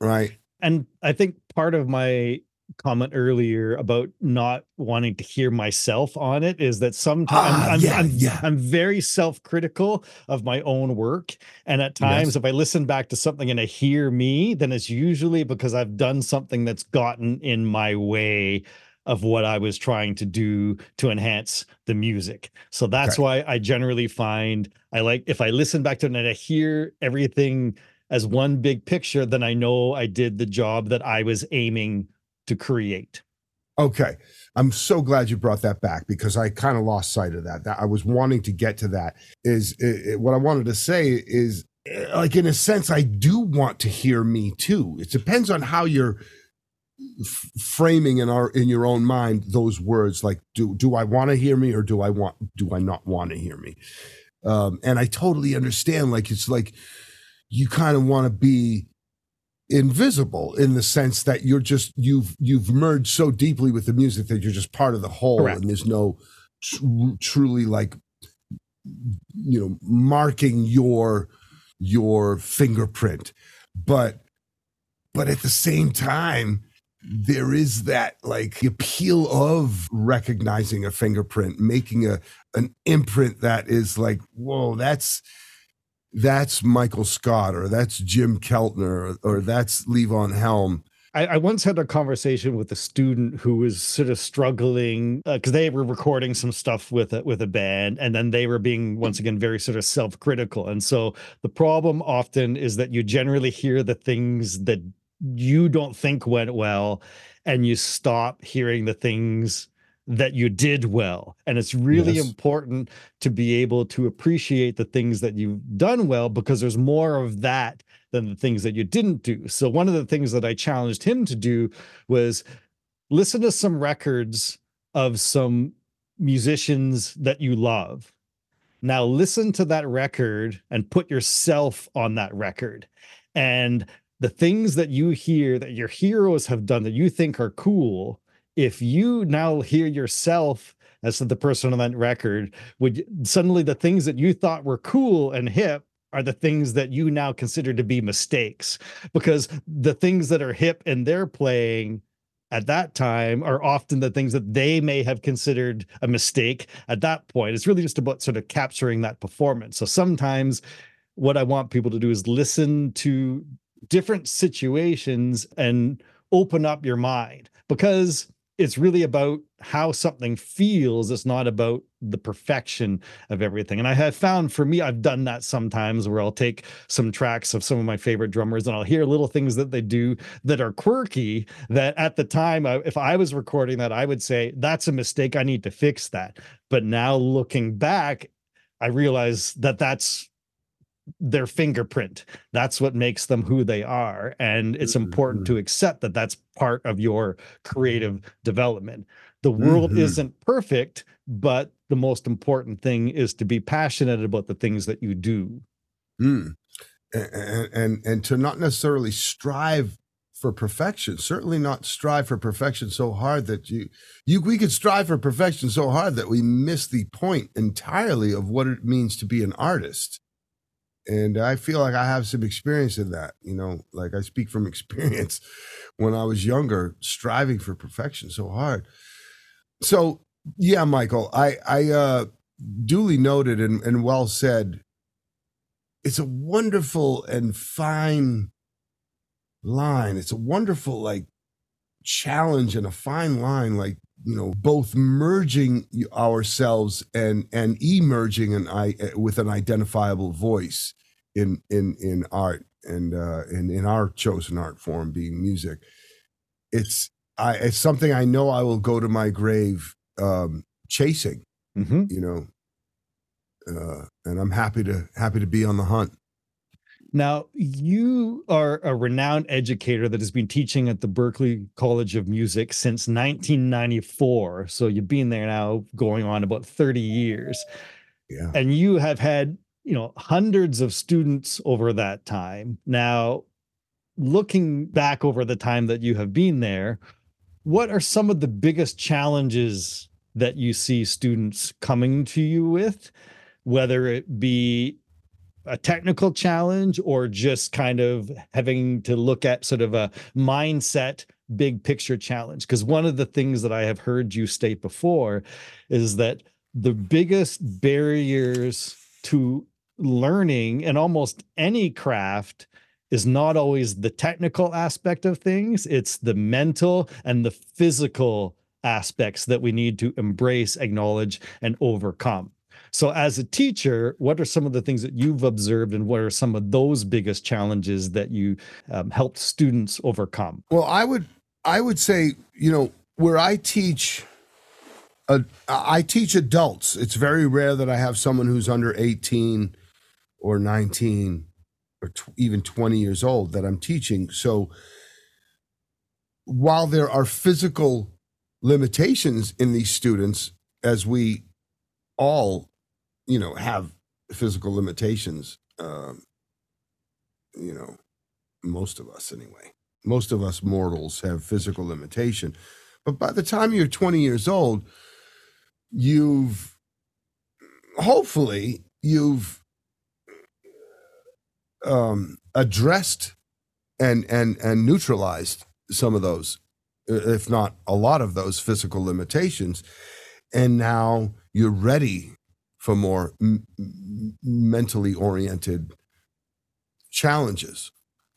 Right. 0.00 0.38
And 0.60 0.86
I 1.02 1.12
think 1.12 1.36
part 1.54 1.74
of 1.74 1.88
my 1.88 2.40
comment 2.78 3.12
earlier 3.14 3.76
about 3.76 4.08
not 4.20 4.64
wanting 4.76 5.14
to 5.14 5.24
hear 5.24 5.50
myself 5.50 6.16
on 6.16 6.42
it 6.42 6.60
is 6.60 6.80
that 6.80 6.94
sometimes 6.94 7.54
ah, 7.54 7.70
I'm, 7.70 7.80
yeah, 7.80 7.98
I'm, 7.98 8.10
yeah. 8.12 8.40
I'm, 8.42 8.56
very 8.56 9.00
self-critical 9.00 10.04
of 10.28 10.44
my 10.44 10.60
own 10.62 10.96
work 10.96 11.36
and 11.66 11.80
at 11.82 11.94
times 11.94 12.28
yes. 12.28 12.36
if 12.36 12.44
i 12.44 12.50
listen 12.50 12.84
back 12.86 13.08
to 13.10 13.16
something 13.16 13.50
and 13.50 13.60
i 13.60 13.64
hear 13.64 14.10
me 14.10 14.54
then 14.54 14.72
it's 14.72 14.90
usually 14.90 15.44
because 15.44 15.74
i've 15.74 15.96
done 15.96 16.22
something 16.22 16.64
that's 16.64 16.82
gotten 16.84 17.38
in 17.40 17.64
my 17.64 17.94
way 17.94 18.62
of 19.06 19.22
what 19.22 19.44
i 19.44 19.58
was 19.58 19.76
trying 19.76 20.14
to 20.14 20.24
do 20.24 20.76
to 20.96 21.10
enhance 21.10 21.66
the 21.86 21.94
music 21.94 22.50
so 22.70 22.86
that's 22.86 23.14
okay. 23.14 23.22
why 23.22 23.44
i 23.46 23.58
generally 23.58 24.08
find 24.08 24.72
i 24.92 25.00
like 25.00 25.22
if 25.26 25.40
i 25.40 25.50
listen 25.50 25.82
back 25.82 25.98
to 25.98 26.06
it 26.06 26.16
and 26.16 26.26
i 26.26 26.32
hear 26.32 26.92
everything 27.02 27.76
as 28.10 28.26
one 28.26 28.56
big 28.56 28.84
picture 28.84 29.26
then 29.26 29.42
i 29.42 29.52
know 29.52 29.92
i 29.92 30.06
did 30.06 30.38
the 30.38 30.46
job 30.46 30.88
that 30.88 31.04
i 31.06 31.22
was 31.22 31.44
aiming 31.52 32.08
to 32.46 32.56
create. 32.56 33.22
Okay. 33.78 34.16
I'm 34.54 34.70
so 34.70 35.02
glad 35.02 35.30
you 35.30 35.36
brought 35.36 35.62
that 35.62 35.80
back 35.80 36.06
because 36.06 36.36
I 36.36 36.48
kind 36.48 36.78
of 36.78 36.84
lost 36.84 37.12
sight 37.12 37.34
of 37.34 37.44
that. 37.44 37.64
That 37.64 37.80
I 37.80 37.86
was 37.86 38.04
wanting 38.04 38.42
to 38.42 38.52
get 38.52 38.78
to 38.78 38.88
that 38.88 39.16
is 39.42 39.74
it, 39.78 40.20
what 40.20 40.34
I 40.34 40.38
wanted 40.38 40.66
to 40.66 40.74
say 40.74 41.10
is 41.26 41.64
eh, 41.86 42.06
like 42.14 42.36
in 42.36 42.46
a 42.46 42.52
sense 42.52 42.90
I 42.90 43.02
do 43.02 43.40
want 43.40 43.80
to 43.80 43.88
hear 43.88 44.22
me 44.22 44.52
too. 44.56 44.96
It 45.00 45.10
depends 45.10 45.50
on 45.50 45.62
how 45.62 45.86
you're 45.86 46.18
f- 47.20 47.50
framing 47.60 48.18
in 48.18 48.28
our 48.28 48.48
in 48.50 48.68
your 48.68 48.86
own 48.86 49.04
mind 49.04 49.44
those 49.48 49.80
words 49.80 50.22
like 50.22 50.40
do 50.54 50.76
do 50.76 50.94
I 50.94 51.02
want 51.02 51.30
to 51.30 51.36
hear 51.36 51.56
me 51.56 51.72
or 51.72 51.82
do 51.82 52.00
I 52.00 52.10
want 52.10 52.36
do 52.56 52.72
I 52.72 52.78
not 52.78 53.06
want 53.06 53.30
to 53.30 53.38
hear 53.38 53.56
me? 53.56 53.76
Um 54.44 54.78
and 54.84 55.00
I 55.00 55.06
totally 55.06 55.56
understand 55.56 56.12
like 56.12 56.30
it's 56.30 56.48
like 56.48 56.74
you 57.48 57.68
kind 57.68 57.96
of 57.96 58.04
want 58.04 58.26
to 58.26 58.30
be 58.30 58.86
invisible 59.70 60.54
in 60.54 60.74
the 60.74 60.82
sense 60.82 61.22
that 61.22 61.44
you're 61.44 61.60
just 61.60 61.92
you've 61.96 62.36
you've 62.38 62.70
merged 62.70 63.08
so 63.08 63.30
deeply 63.30 63.72
with 63.72 63.86
the 63.86 63.92
music 63.92 64.26
that 64.26 64.42
you're 64.42 64.52
just 64.52 64.72
part 64.72 64.94
of 64.94 65.00
the 65.00 65.08
whole 65.08 65.38
Correct. 65.38 65.60
and 65.60 65.70
there's 65.70 65.86
no 65.86 66.18
tr- 66.62 67.16
truly 67.18 67.64
like 67.64 67.96
you 69.34 69.60
know 69.60 69.78
marking 69.80 70.64
your 70.64 71.28
your 71.78 72.38
fingerprint 72.38 73.32
but 73.74 74.20
but 75.14 75.28
at 75.28 75.40
the 75.40 75.48
same 75.48 75.90
time 75.92 76.62
there 77.02 77.54
is 77.54 77.84
that 77.84 78.16
like 78.22 78.60
the 78.60 78.66
appeal 78.66 79.26
of 79.30 79.88
recognizing 79.90 80.84
a 80.84 80.90
fingerprint 80.90 81.58
making 81.58 82.06
a 82.06 82.20
an 82.54 82.74
imprint 82.84 83.40
that 83.40 83.68
is 83.68 83.96
like 83.96 84.20
whoa 84.34 84.74
that's 84.74 85.22
that's 86.14 86.62
Michael 86.62 87.04
Scott 87.04 87.54
or 87.54 87.68
that's 87.68 87.98
Jim 87.98 88.38
Keltner 88.38 89.16
or, 89.22 89.34
or 89.36 89.40
that's 89.40 89.84
Levon 89.86 90.34
Helm. 90.34 90.84
I, 91.12 91.26
I, 91.26 91.36
once 91.36 91.62
had 91.62 91.78
a 91.78 91.84
conversation 91.84 92.56
with 92.56 92.72
a 92.72 92.76
student 92.76 93.40
who 93.40 93.56
was 93.56 93.80
sort 93.80 94.08
of 94.08 94.18
struggling 94.18 95.22
because 95.24 95.52
uh, 95.52 95.52
they 95.52 95.70
were 95.70 95.84
recording 95.84 96.34
some 96.34 96.50
stuff 96.50 96.90
with 96.90 97.12
a, 97.12 97.22
with 97.22 97.40
a 97.40 97.46
band, 97.46 97.98
and 98.00 98.14
then 98.14 98.30
they 98.30 98.48
were 98.48 98.58
being 98.58 98.98
once 98.98 99.20
again 99.20 99.38
very 99.38 99.60
sort 99.60 99.76
of 99.76 99.84
self 99.84 100.18
critical. 100.18 100.68
And 100.68 100.82
so 100.82 101.14
the 101.42 101.48
problem 101.48 102.02
often 102.02 102.56
is 102.56 102.74
that 102.76 102.92
you 102.92 103.04
generally 103.04 103.50
hear 103.50 103.84
the 103.84 103.94
things 103.94 104.64
that 104.64 104.82
you 105.20 105.68
don't 105.68 105.94
think 105.94 106.26
went 106.26 106.52
well, 106.52 107.00
and 107.46 107.64
you 107.64 107.76
stop 107.76 108.42
hearing 108.42 108.84
the 108.84 108.94
things 108.94 109.68
that 110.06 110.34
you 110.34 110.48
did 110.48 110.84
well. 110.84 111.36
And 111.46 111.56
it's 111.56 111.74
really 111.74 112.14
yes. 112.14 112.26
important 112.26 112.90
to 113.20 113.30
be 113.30 113.54
able 113.54 113.86
to 113.86 114.06
appreciate 114.06 114.76
the 114.76 114.84
things 114.84 115.20
that 115.20 115.34
you've 115.34 115.78
done 115.78 116.08
well 116.08 116.28
because 116.28 116.60
there's 116.60 116.76
more 116.76 117.16
of 117.16 117.40
that 117.40 117.82
than 118.12 118.28
the 118.28 118.36
things 118.36 118.62
that 118.62 118.76
you 118.76 118.84
didn't 118.84 119.22
do. 119.22 119.48
So, 119.48 119.68
one 119.68 119.88
of 119.88 119.94
the 119.94 120.04
things 120.04 120.32
that 120.32 120.44
I 120.44 120.54
challenged 120.54 121.02
him 121.02 121.24
to 121.24 121.34
do 121.34 121.70
was 122.06 122.44
listen 123.10 123.40
to 123.42 123.52
some 123.52 123.78
records 123.78 124.58
of 124.94 125.18
some 125.20 125.72
musicians 126.18 127.14
that 127.14 127.40
you 127.40 127.56
love. 127.56 128.12
Now, 128.82 129.04
listen 129.04 129.50
to 129.52 129.64
that 129.66 129.88
record 129.88 130.60
and 130.70 130.90
put 130.90 131.10
yourself 131.10 131.88
on 131.94 132.14
that 132.16 132.34
record. 132.34 132.86
And 133.34 133.86
the 134.20 134.28
things 134.28 134.74
that 134.76 134.90
you 134.90 135.10
hear 135.10 135.58
that 135.58 135.72
your 135.72 135.88
heroes 135.88 136.46
have 136.46 136.66
done 136.66 136.82
that 136.84 136.92
you 136.92 137.10
think 137.10 137.40
are 137.40 137.50
cool, 137.50 138.20
if 138.56 138.80
you 138.80 139.24
now 139.24 139.60
hear 139.60 139.86
yourself 139.86 140.74
as 141.02 141.18
the 141.18 141.36
person 141.36 141.72
on 141.72 141.78
that 141.78 141.96
record, 141.96 142.54
would 142.78 143.04
suddenly 143.26 143.62
the 143.62 143.74
things 143.74 144.04
that 144.06 144.18
you 144.18 144.32
thought 144.32 144.64
were 144.64 144.78
cool 144.78 145.32
and 145.32 145.48
hip 145.48 145.84
are 146.12 146.22
the 146.22 146.32
things 146.32 146.72
that 146.74 146.92
you 146.92 147.10
now 147.10 147.32
consider 147.32 147.74
to 147.74 147.84
be 147.84 148.00
mistakes 148.00 148.78
because 149.12 149.48
the 149.66 149.94
things 149.94 150.28
that 150.28 150.40
are 150.40 150.52
hip 150.52 150.82
and 150.86 151.04
they're 151.04 151.26
playing 151.26 152.00
at 152.52 152.66
that 152.68 152.94
time 152.94 153.42
are 153.42 153.62
often 153.62 153.98
the 153.98 154.10
things 154.10 154.32
that 154.32 154.54
they 154.54 154.80
may 154.80 155.02
have 155.02 155.22
considered 155.22 155.84
a 156.02 156.08
mistake 156.08 156.68
at 156.86 157.00
that 157.00 157.26
point. 157.26 157.54
It's 157.54 157.66
really 157.66 157.82
just 157.82 157.98
about 157.98 158.22
sort 158.22 158.36
of 158.36 158.46
capturing 158.46 159.00
that 159.00 159.18
performance. 159.18 159.76
So 159.76 159.86
sometimes 159.86 160.62
what 161.16 161.36
I 161.36 161.42
want 161.42 161.70
people 161.70 161.90
to 161.90 161.98
do 161.98 162.10
is 162.10 162.28
listen 162.28 162.92
to 162.92 163.44
different 163.88 164.28
situations 164.28 165.46
and 165.56 166.00
open 166.30 166.64
up 166.64 166.86
your 166.86 166.96
mind 166.96 167.50
because 167.68 168.28
it's 168.56 168.78
really 168.78 169.02
about 169.02 169.40
how 169.60 169.90
something 169.92 170.36
feels. 170.36 171.10
It's 171.10 171.26
not 171.26 171.46
about 171.46 171.82
the 172.00 172.18
perfection 172.18 173.00
of 173.30 173.42
everything. 173.42 173.78
And 173.78 173.88
i 173.88 173.94
have 173.94 174.14
found 174.14 174.52
for 174.52 174.64
me 174.64 174.80
i've 174.80 175.00
done 175.00 175.24
that 175.24 175.42
sometimes 175.42 176.08
where 176.08 176.20
i'll 176.20 176.32
take 176.32 176.64
some 176.88 177.10
tracks 177.10 177.54
of 177.54 177.64
some 177.64 177.78
of 177.78 177.84
my 177.84 177.96
favorite 177.96 178.30
drummers 178.30 178.66
and 178.66 178.76
i'll 178.76 178.82
hear 178.82 179.04
little 179.04 179.26
things 179.26 179.56
that 179.56 179.70
they 179.70 179.80
do 179.80 180.16
that 180.44 180.60
are 180.60 180.72
quirky 180.72 181.46
that 181.70 181.96
at 181.96 182.16
the 182.16 182.24
time 182.24 182.66
if 182.66 182.96
i 182.96 183.16
was 183.16 183.32
recording 183.32 183.78
that 183.78 183.92
i 183.92 184.04
would 184.04 184.22
say 184.22 184.52
that's 184.56 184.88
a 184.88 184.92
mistake. 184.92 185.36
I 185.36 185.42
need 185.42 185.62
to 185.64 185.70
fix 185.70 186.08
that. 186.10 186.38
But 186.68 186.84
now 186.84 187.16
looking 187.16 187.76
back 187.76 188.30
i 188.80 188.86
realize 188.86 189.54
that 189.54 189.78
that's 189.78 190.28
their 191.20 191.46
fingerprint. 191.46 192.24
That's 192.52 192.80
what 192.80 192.94
makes 192.94 193.26
them 193.26 193.42
who 193.42 193.64
they 193.64 193.82
are. 193.82 194.34
And 194.38 194.76
it's 194.76 194.94
mm-hmm. 194.94 195.04
important 195.04 195.46
to 195.46 195.56
accept 195.56 196.00
that 196.00 196.14
that's 196.14 196.36
part 196.56 196.82
of 196.84 197.00
your 197.00 197.36
creative 197.62 198.20
development. 198.42 199.06
The 199.42 199.50
world 199.50 199.90
mm-hmm. 199.90 200.00
isn't 200.00 200.40
perfect, 200.40 201.04
but 201.26 201.72
the 201.90 201.96
most 201.96 202.26
important 202.26 202.80
thing 202.80 203.08
is 203.08 203.34
to 203.34 203.44
be 203.44 203.60
passionate 203.60 204.24
about 204.24 204.46
the 204.46 204.54
things 204.54 204.86
that 204.86 205.02
you 205.02 205.14
do. 205.14 205.60
Mm. 206.20 206.56
And, 207.12 207.72
and 207.72 208.06
and 208.06 208.24
to 208.24 208.36
not 208.36 208.58
necessarily 208.58 209.12
strive 209.12 209.98
for 210.34 210.52
perfection 210.52 211.16
certainly 211.16 211.58
not 211.58 211.84
strive 211.86 212.26
for 212.26 212.36
perfection 212.36 212.90
so 212.90 213.12
hard 213.12 213.46
that 213.46 213.70
you 213.70 213.88
you 214.26 214.40
we 214.40 214.58
could 214.58 214.72
strive 214.72 215.06
for 215.06 215.16
perfection 215.16 215.70
so 215.70 215.90
hard 215.90 216.16
that 216.16 216.28
we 216.28 216.42
miss 216.42 216.88
the 216.88 217.04
point 217.06 217.50
entirely 217.54 218.32
of 218.32 218.50
what 218.50 218.66
it 218.66 218.84
means 218.84 219.16
to 219.16 219.24
be 219.24 219.44
an 219.44 219.52
artist 219.54 220.20
and 221.06 221.38
I 221.38 221.56
feel 221.56 221.80
like 221.80 221.94
I 221.94 222.06
have 222.06 222.26
some 222.26 222.42
experience 222.42 222.98
in 222.98 223.10
that. 223.10 223.34
You 223.42 223.54
know, 223.54 223.80
like 223.92 224.14
I 224.14 224.20
speak 224.20 224.50
from 224.50 224.66
experience 224.68 225.40
when 225.96 226.14
I 226.14 226.24
was 226.24 226.46
younger, 226.46 226.96
striving 227.00 227.58
for 227.58 227.74
perfection 227.74 228.30
so 228.30 228.48
hard. 228.48 228.86
So 229.82 230.20
yeah, 230.58 230.84
Michael, 230.84 231.30
I 231.32 231.56
I 231.66 231.90
uh, 231.90 232.24
duly 232.84 233.16
noted 233.16 233.60
and, 233.60 233.82
and 233.82 234.04
well 234.04 234.26
said. 234.26 234.80
It's 236.02 236.18
a 236.18 236.24
wonderful 236.24 237.24
and 237.24 237.56
fine 237.56 238.50
line. 239.62 240.16
It's 240.18 240.32
a 240.32 240.36
wonderful 240.36 241.00
like 241.00 241.26
challenge 242.04 242.76
and 242.76 242.86
a 242.86 242.90
fine 242.90 243.40
line, 243.40 243.76
like 243.76 243.98
you 244.22 244.36
know, 244.36 244.52
both 244.56 244.94
merging 244.94 245.86
ourselves 246.12 247.04
and 247.14 247.46
and 247.52 247.76
emerging 247.82 248.54
and 248.54 248.68
I 248.68 248.94
with 249.16 249.38
an 249.38 249.48
identifiable 249.48 250.32
voice 250.32 250.94
in 251.34 251.62
in 251.70 251.96
in 252.00 252.24
art 252.30 252.66
and 252.84 253.14
uh, 253.14 253.44
in 253.50 253.70
in 253.70 253.84
our 253.84 254.10
chosen 254.10 254.58
art 254.58 254.78
form 254.78 255.10
being 255.12 255.40
music. 255.40 255.80
It's 256.72 257.10
I 257.38 257.54
it's 257.54 257.76
something 257.76 258.12
I 258.12 258.24
know 258.24 258.48
I 258.48 258.62
will 258.62 258.78
go 258.78 259.00
to 259.00 259.08
my 259.08 259.30
grave 259.30 259.94
um, 260.20 260.64
chasing. 260.88 261.44
hmm 261.74 262.04
You 262.08 262.20
know, 262.20 262.46
uh, 263.68 264.06
and 264.24 264.38
I'm 264.38 264.50
happy 264.50 264.84
to 264.84 265.08
happy 265.16 265.40
to 265.40 265.46
be 265.46 265.64
on 265.64 265.76
the 265.76 265.84
hunt. 265.84 266.12
Now, 267.14 267.46
you 267.54 268.44
are 268.48 268.80
a 268.82 268.94
renowned 268.94 269.46
educator 269.48 270.08
that 270.08 270.20
has 270.20 270.32
been 270.32 270.48
teaching 270.48 270.88
at 270.88 271.00
the 271.00 271.06
Berklee 271.06 271.68
College 271.76 272.16
of 272.16 272.26
Music 272.26 272.72
since 272.72 273.06
1994. 273.06 274.66
So 274.66 274.88
you've 274.88 275.06
been 275.06 275.28
there 275.28 275.46
now 275.46 275.84
going 275.94 276.24
on 276.24 276.42
about 276.42 276.66
30 276.66 276.98
years. 276.98 277.64
Yeah. 278.28 278.50
And 278.52 278.74
you 278.74 278.96
have 278.96 279.20
had, 279.20 279.56
you 279.84 279.94
know, 279.94 280.12
hundreds 280.16 280.80
of 280.80 280.92
students 280.92 281.60
over 281.64 281.92
that 281.92 282.26
time. 282.26 282.78
Now, 282.84 283.44
looking 284.16 284.86
back 284.86 285.24
over 285.24 285.44
the 285.44 285.54
time 285.54 285.86
that 285.86 286.02
you 286.02 286.16
have 286.16 286.32
been 286.32 286.58
there, 286.58 286.98
what 287.62 287.90
are 287.90 288.00
some 288.00 288.28
of 288.28 288.40
the 288.40 288.48
biggest 288.48 288.98
challenges 288.98 290.08
that 290.34 290.56
you 290.56 290.72
see 290.72 291.04
students 291.04 291.72
coming 291.80 292.24
to 292.24 292.42
you 292.42 292.68
with, 292.68 293.12
whether 293.62 294.08
it 294.08 294.40
be 294.40 294.98
a 295.66 295.76
technical 295.76 296.32
challenge 296.32 297.00
or 297.04 297.28
just 297.28 297.72
kind 297.72 298.00
of 298.00 298.30
having 298.52 299.02
to 299.02 299.16
look 299.16 299.44
at 299.44 299.64
sort 299.64 299.80
of 299.80 299.94
a 299.94 300.10
mindset 300.36 301.24
big 301.54 301.82
picture 301.82 302.16
challenge? 302.16 302.66
Because 302.66 302.84
one 302.84 303.06
of 303.06 303.16
the 303.16 303.26
things 303.26 303.62
that 303.62 303.72
i 303.72 303.82
have 303.82 304.00
heard 304.00 304.34
you 304.34 304.46
state 304.46 304.80
before 304.80 305.42
is 305.88 306.16
that 306.16 306.42
the 306.74 306.92
biggest 306.92 307.60
barriers 307.80 308.96
to 309.22 309.66
learning 309.98 310.84
and 310.84 310.98
almost 310.98 311.44
any 311.56 311.88
craft 311.88 312.66
is 313.10 313.24
not 313.24 313.56
always 313.56 313.96
the 313.96 314.10
technical 314.10 314.74
aspect 314.74 315.24
of 315.24 315.38
things 315.38 315.86
it's 315.86 316.16
the 316.18 316.34
mental 316.34 317.08
and 317.24 317.44
the 317.44 317.50
physical 317.50 318.56
aspects 318.82 319.44
that 319.44 319.62
we 319.62 319.70
need 319.70 319.98
to 319.98 320.12
embrace 320.16 320.76
acknowledge 320.76 321.40
and 321.62 321.76
overcome 321.80 322.50
so, 322.94 323.10
as 323.10 323.40
a 323.40 323.44
teacher, 323.44 324.14
what 324.18 324.38
are 324.38 324.44
some 324.44 324.66
of 324.66 324.72
the 324.72 324.80
things 324.80 325.02
that 325.02 325.14
you've 325.14 325.42
observed, 325.42 325.94
and 325.94 326.06
what 326.06 326.20
are 326.20 326.30
some 326.30 326.54
of 326.54 326.70
those 326.70 327.02
biggest 327.02 327.44
challenges 327.44 328.12
that 328.12 328.30
you 328.30 328.56
um, 328.88 329.10
helped 329.10 329.36
students 329.36 330.00
overcome? 330.04 330.62
Well, 330.70 330.84
I 330.84 331.04
would 331.04 331.26
I 331.64 331.80
would 331.80 331.98
say 331.98 332.34
you 332.54 332.70
know 332.70 332.92
where 333.16 333.36
I 333.36 333.56
teach. 333.56 334.24
Uh, 335.26 335.40
I 335.66 336.02
teach 336.02 336.36
adults. 336.36 336.94
It's 336.94 337.16
very 337.16 337.48
rare 337.48 337.74
that 337.74 337.90
I 337.90 337.96
have 337.96 338.16
someone 338.16 338.46
who's 338.46 338.68
under 338.68 338.94
18 338.96 339.74
or 340.38 340.60
19 340.60 341.46
or 342.00 342.12
even 342.36 342.62
20 342.62 342.96
years 342.96 343.24
old 343.24 343.52
that 343.54 343.64
I'm 343.64 343.78
teaching. 343.78 344.30
So 344.30 344.68
while 346.44 346.86
there 346.86 347.10
are 347.10 347.24
physical 347.24 348.12
limitations 348.62 349.52
in 349.58 349.72
these 349.72 349.90
students, 349.90 350.52
as 350.84 351.06
we 351.06 351.44
all, 352.18 352.68
you 353.26 353.38
know, 353.38 353.54
have 353.54 353.92
physical 354.32 354.74
limitations, 354.74 355.58
um, 355.78 356.22
you 357.56 357.72
know, 357.72 357.96
most 358.62 358.98
of 359.00 359.08
us 359.08 359.32
anyway. 359.32 359.72
Most 360.04 360.32
of 360.32 360.42
us 360.42 360.62
mortals 360.62 361.20
have 361.22 361.44
physical 361.44 361.86
limitation. 361.86 362.56
But 363.04 363.18
by 363.18 363.32
the 363.32 363.42
time 363.42 363.72
you're 363.72 363.86
20 363.86 364.20
years 364.20 364.48
old, 364.48 364.86
you've 365.90 366.76
hopefully 367.98 368.84
you've 369.02 369.62
um, 371.84 372.38
addressed 372.54 373.34
and 374.00 374.24
and 374.30 374.56
and 374.58 374.84
neutralized 374.86 375.64
some 375.90 376.14
of 376.14 376.22
those, 376.22 376.58
if 377.06 377.48
not 377.48 377.76
a 377.86 377.94
lot 377.94 378.20
of 378.20 378.34
those 378.34 378.58
physical 378.58 379.04
limitations, 379.04 379.82
and 380.52 380.76
now 380.78 381.32
you're 381.52 381.70
ready 381.70 382.32
for 382.84 382.94
more 382.94 383.32
m- 383.40 383.66
mentally 384.42 385.14
oriented 385.14 385.94
challenges. 387.10 387.90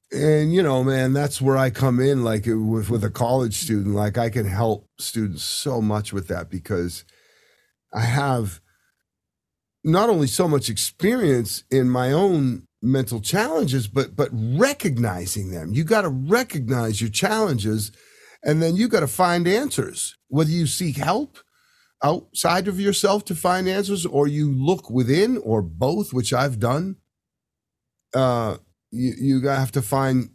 And 0.10 0.54
you 0.54 0.64
know, 0.64 0.86
man, 0.86 1.12
that's 1.12 1.41
where 1.41 1.58
I 1.58 1.70
come 1.70 2.00
in. 2.00 2.24
Like 2.24 2.48
uh, 2.48 2.58
with 2.58 2.89
with 2.89 3.04
a 3.04 3.10
college 3.10 3.56
student, 3.56 3.93
like 3.93 4.18
I 4.18 4.30
can 4.30 4.45
help 4.45 4.88
students 5.00 5.43
so 5.43 5.82
much 5.82 6.14
with 6.14 6.30
that 6.30 6.50
because 6.50 7.04
I 7.93 8.06
have 8.06 8.62
not 9.84 10.10
only 10.10 10.28
so 10.28 10.48
much 10.48 10.70
experience 10.70 11.66
in 11.70 11.89
my 11.89 12.14
own 12.14 12.68
mental 12.82 13.20
challenges, 13.20 13.89
but 13.89 14.16
but 14.16 14.30
recognizing 14.32 15.52
them. 15.52 15.74
You 15.74 15.84
got 15.84 16.04
to 16.04 16.10
recognize 16.10 17.02
your 17.02 17.10
challenges, 17.10 17.91
and 18.45 18.64
then 18.64 18.78
you 18.78 18.88
got 18.88 19.02
to 19.02 19.08
find 19.08 19.45
answers. 19.45 20.16
Whether 20.30 20.52
you 20.52 20.68
seek 20.68 20.95
help 20.95 21.38
outside 22.04 22.68
of 22.68 22.80
yourself 22.80 23.26
to 23.26 23.36
find 23.36 23.68
answers, 23.68 24.06
or 24.06 24.28
you 24.28 24.52
look 24.52 24.89
within, 24.89 25.38
or 25.38 25.62
both, 25.62 26.14
which 26.14 26.34
I've 26.34 26.60
done. 26.60 26.98
Uh, 28.14 28.58
you 28.91 29.14
you 29.18 29.48
have 29.48 29.72
to 29.74 29.82
find 29.82 30.30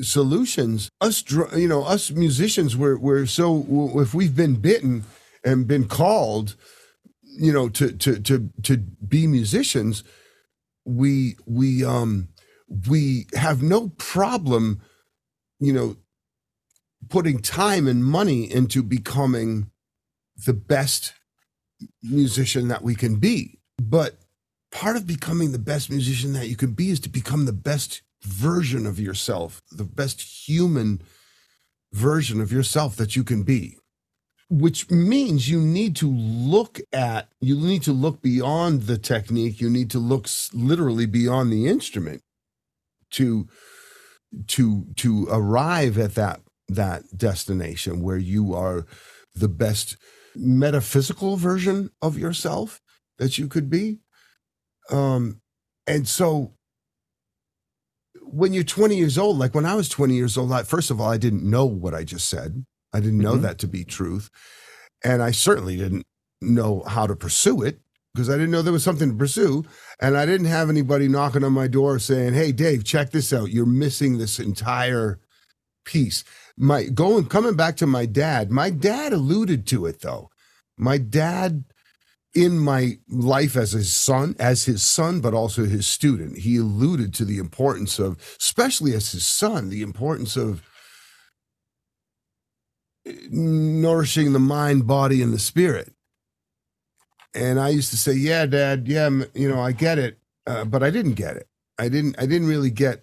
solutions. 0.00 0.90
Us, 1.00 1.24
you 1.56 1.68
know, 1.68 1.84
us 1.84 2.10
musicians, 2.10 2.76
we're 2.76 2.98
we're 2.98 3.26
so 3.26 3.64
if 3.96 4.14
we've 4.14 4.36
been 4.36 4.56
bitten 4.56 5.04
and 5.44 5.66
been 5.66 5.88
called, 5.88 6.56
you 7.22 7.52
know, 7.52 7.68
to 7.70 7.92
to 7.92 8.18
to 8.20 8.50
to 8.62 8.76
be 8.76 9.26
musicians, 9.26 10.04
we 10.84 11.36
we 11.46 11.84
um 11.84 12.28
we 12.88 13.26
have 13.34 13.62
no 13.62 13.88
problem, 13.98 14.80
you 15.58 15.72
know, 15.72 15.96
putting 17.08 17.40
time 17.40 17.86
and 17.86 18.04
money 18.04 18.50
into 18.50 18.82
becoming 18.82 19.70
the 20.44 20.52
best 20.52 21.14
musician 22.02 22.68
that 22.68 22.82
we 22.82 22.94
can 22.94 23.16
be. 23.16 23.58
But 23.80 24.18
part 24.70 24.96
of 24.96 25.06
becoming 25.06 25.52
the 25.52 25.58
best 25.58 25.90
musician 25.90 26.32
that 26.34 26.48
you 26.48 26.56
can 26.56 26.72
be 26.72 26.90
is 26.90 27.00
to 27.00 27.08
become 27.08 27.44
the 27.44 27.52
best 27.52 28.02
version 28.22 28.86
of 28.86 29.00
yourself, 29.00 29.62
the 29.70 29.84
best 29.84 30.46
human 30.48 31.02
version 31.92 32.40
of 32.40 32.52
yourself 32.52 32.96
that 32.96 33.16
you 33.16 33.24
can 33.24 33.42
be. 33.42 33.76
Which 34.48 34.90
means 34.90 35.48
you 35.48 35.60
need 35.60 35.96
to 35.96 36.10
look 36.10 36.78
at, 36.92 37.28
you 37.40 37.56
need 37.56 37.82
to 37.84 37.92
look 37.92 38.20
beyond 38.20 38.82
the 38.82 38.98
technique. 38.98 39.60
You 39.60 39.70
need 39.70 39.90
to 39.92 39.98
look 39.98 40.28
literally 40.52 41.06
beyond 41.06 41.50
the 41.50 41.66
instrument 41.66 42.22
to 43.12 43.48
to 44.48 44.86
to 44.96 45.26
arrive 45.30 45.98
at 45.98 46.14
that 46.16 46.40
that 46.68 47.16
destination 47.16 48.02
where 48.02 48.18
you 48.18 48.54
are 48.54 48.86
the 49.34 49.48
best 49.48 49.96
metaphysical 50.36 51.36
version 51.36 51.90
of 52.00 52.18
yourself 52.18 52.80
that 53.18 53.38
you 53.38 53.48
could 53.48 53.68
be. 53.70 53.98
Um 54.90 55.40
and 55.86 56.06
so 56.08 56.54
when 58.22 58.52
you're 58.52 58.64
20 58.64 58.96
years 58.96 59.18
old 59.18 59.38
like 59.38 59.54
when 59.54 59.66
i 59.66 59.74
was 59.74 59.88
20 59.88 60.14
years 60.14 60.36
old 60.38 60.52
I, 60.52 60.62
first 60.62 60.90
of 60.90 61.00
all 61.00 61.08
i 61.10 61.16
didn't 61.18 61.48
know 61.48 61.64
what 61.66 61.94
i 61.94 62.04
just 62.04 62.28
said. 62.28 62.64
I 62.94 63.00
didn't 63.00 63.18
know 63.18 63.34
Mhm. 63.34 63.42
that 63.42 63.58
to 63.58 63.66
be 63.66 63.84
truth. 63.84 64.30
And 65.04 65.22
i 65.22 65.30
certainly 65.30 65.76
didn't 65.76 66.06
know 66.40 66.82
how 66.86 67.06
to 67.06 67.16
pursue 67.16 67.62
it 67.62 67.80
because 68.14 68.28
i 68.28 68.32
didn't 68.34 68.50
know 68.50 68.62
there 68.62 68.72
was 68.72 68.84
something 68.84 69.10
to 69.10 69.16
pursue. 69.16 69.64
And 70.00 70.16
i 70.16 70.24
didn't 70.26 70.46
have 70.46 70.70
anybody 70.70 71.08
knocking 71.08 71.44
on 71.44 71.52
my 71.52 71.66
door 71.68 71.98
saying 71.98 72.34
hey 72.34 72.52
dave 72.52 72.84
check 72.84 73.10
this 73.10 73.32
out. 73.32 73.50
You're 73.50 73.66
missing 73.66 74.18
this 74.18 74.38
entire 74.38 75.18
piece 75.84 76.22
my 76.56 76.84
going 76.84 77.26
coming 77.26 77.56
back 77.56 77.76
to 77.76 77.86
my 77.86 78.06
dad 78.06 78.50
my 78.50 78.70
dad 78.70 79.12
alluded 79.12 79.66
to 79.68 79.86
it 79.86 80.00
though. 80.00 80.30
My 80.76 80.98
dad 80.98 81.64
in 82.34 82.58
my 82.58 82.98
life 83.08 83.56
as 83.56 83.72
his 83.72 83.94
son 83.94 84.34
as 84.38 84.64
his 84.64 84.82
son 84.82 85.20
but 85.20 85.34
also 85.34 85.64
his 85.64 85.86
student 85.86 86.38
he 86.38 86.56
alluded 86.56 87.12
to 87.12 87.24
the 87.24 87.38
importance 87.38 87.98
of 87.98 88.16
especially 88.40 88.94
as 88.94 89.12
his 89.12 89.26
son 89.26 89.68
the 89.68 89.82
importance 89.82 90.36
of 90.36 90.62
nourishing 93.30 94.32
the 94.32 94.38
mind 94.38 94.86
body 94.86 95.20
and 95.22 95.32
the 95.32 95.38
spirit. 95.38 95.92
And 97.34 97.58
i 97.60 97.68
used 97.68 97.90
to 97.90 97.96
say 97.96 98.12
yeah 98.12 98.46
dad 98.46 98.88
yeah 98.88 99.08
you 99.34 99.48
know 99.48 99.60
i 99.60 99.72
get 99.72 99.98
it 99.98 100.18
uh, 100.46 100.64
but 100.64 100.82
i 100.82 100.90
didn't 100.90 101.14
get 101.14 101.36
it. 101.36 101.48
I 101.78 101.88
didn't 101.88 102.16
i 102.18 102.26
didn't 102.26 102.48
really 102.48 102.70
get 102.70 103.02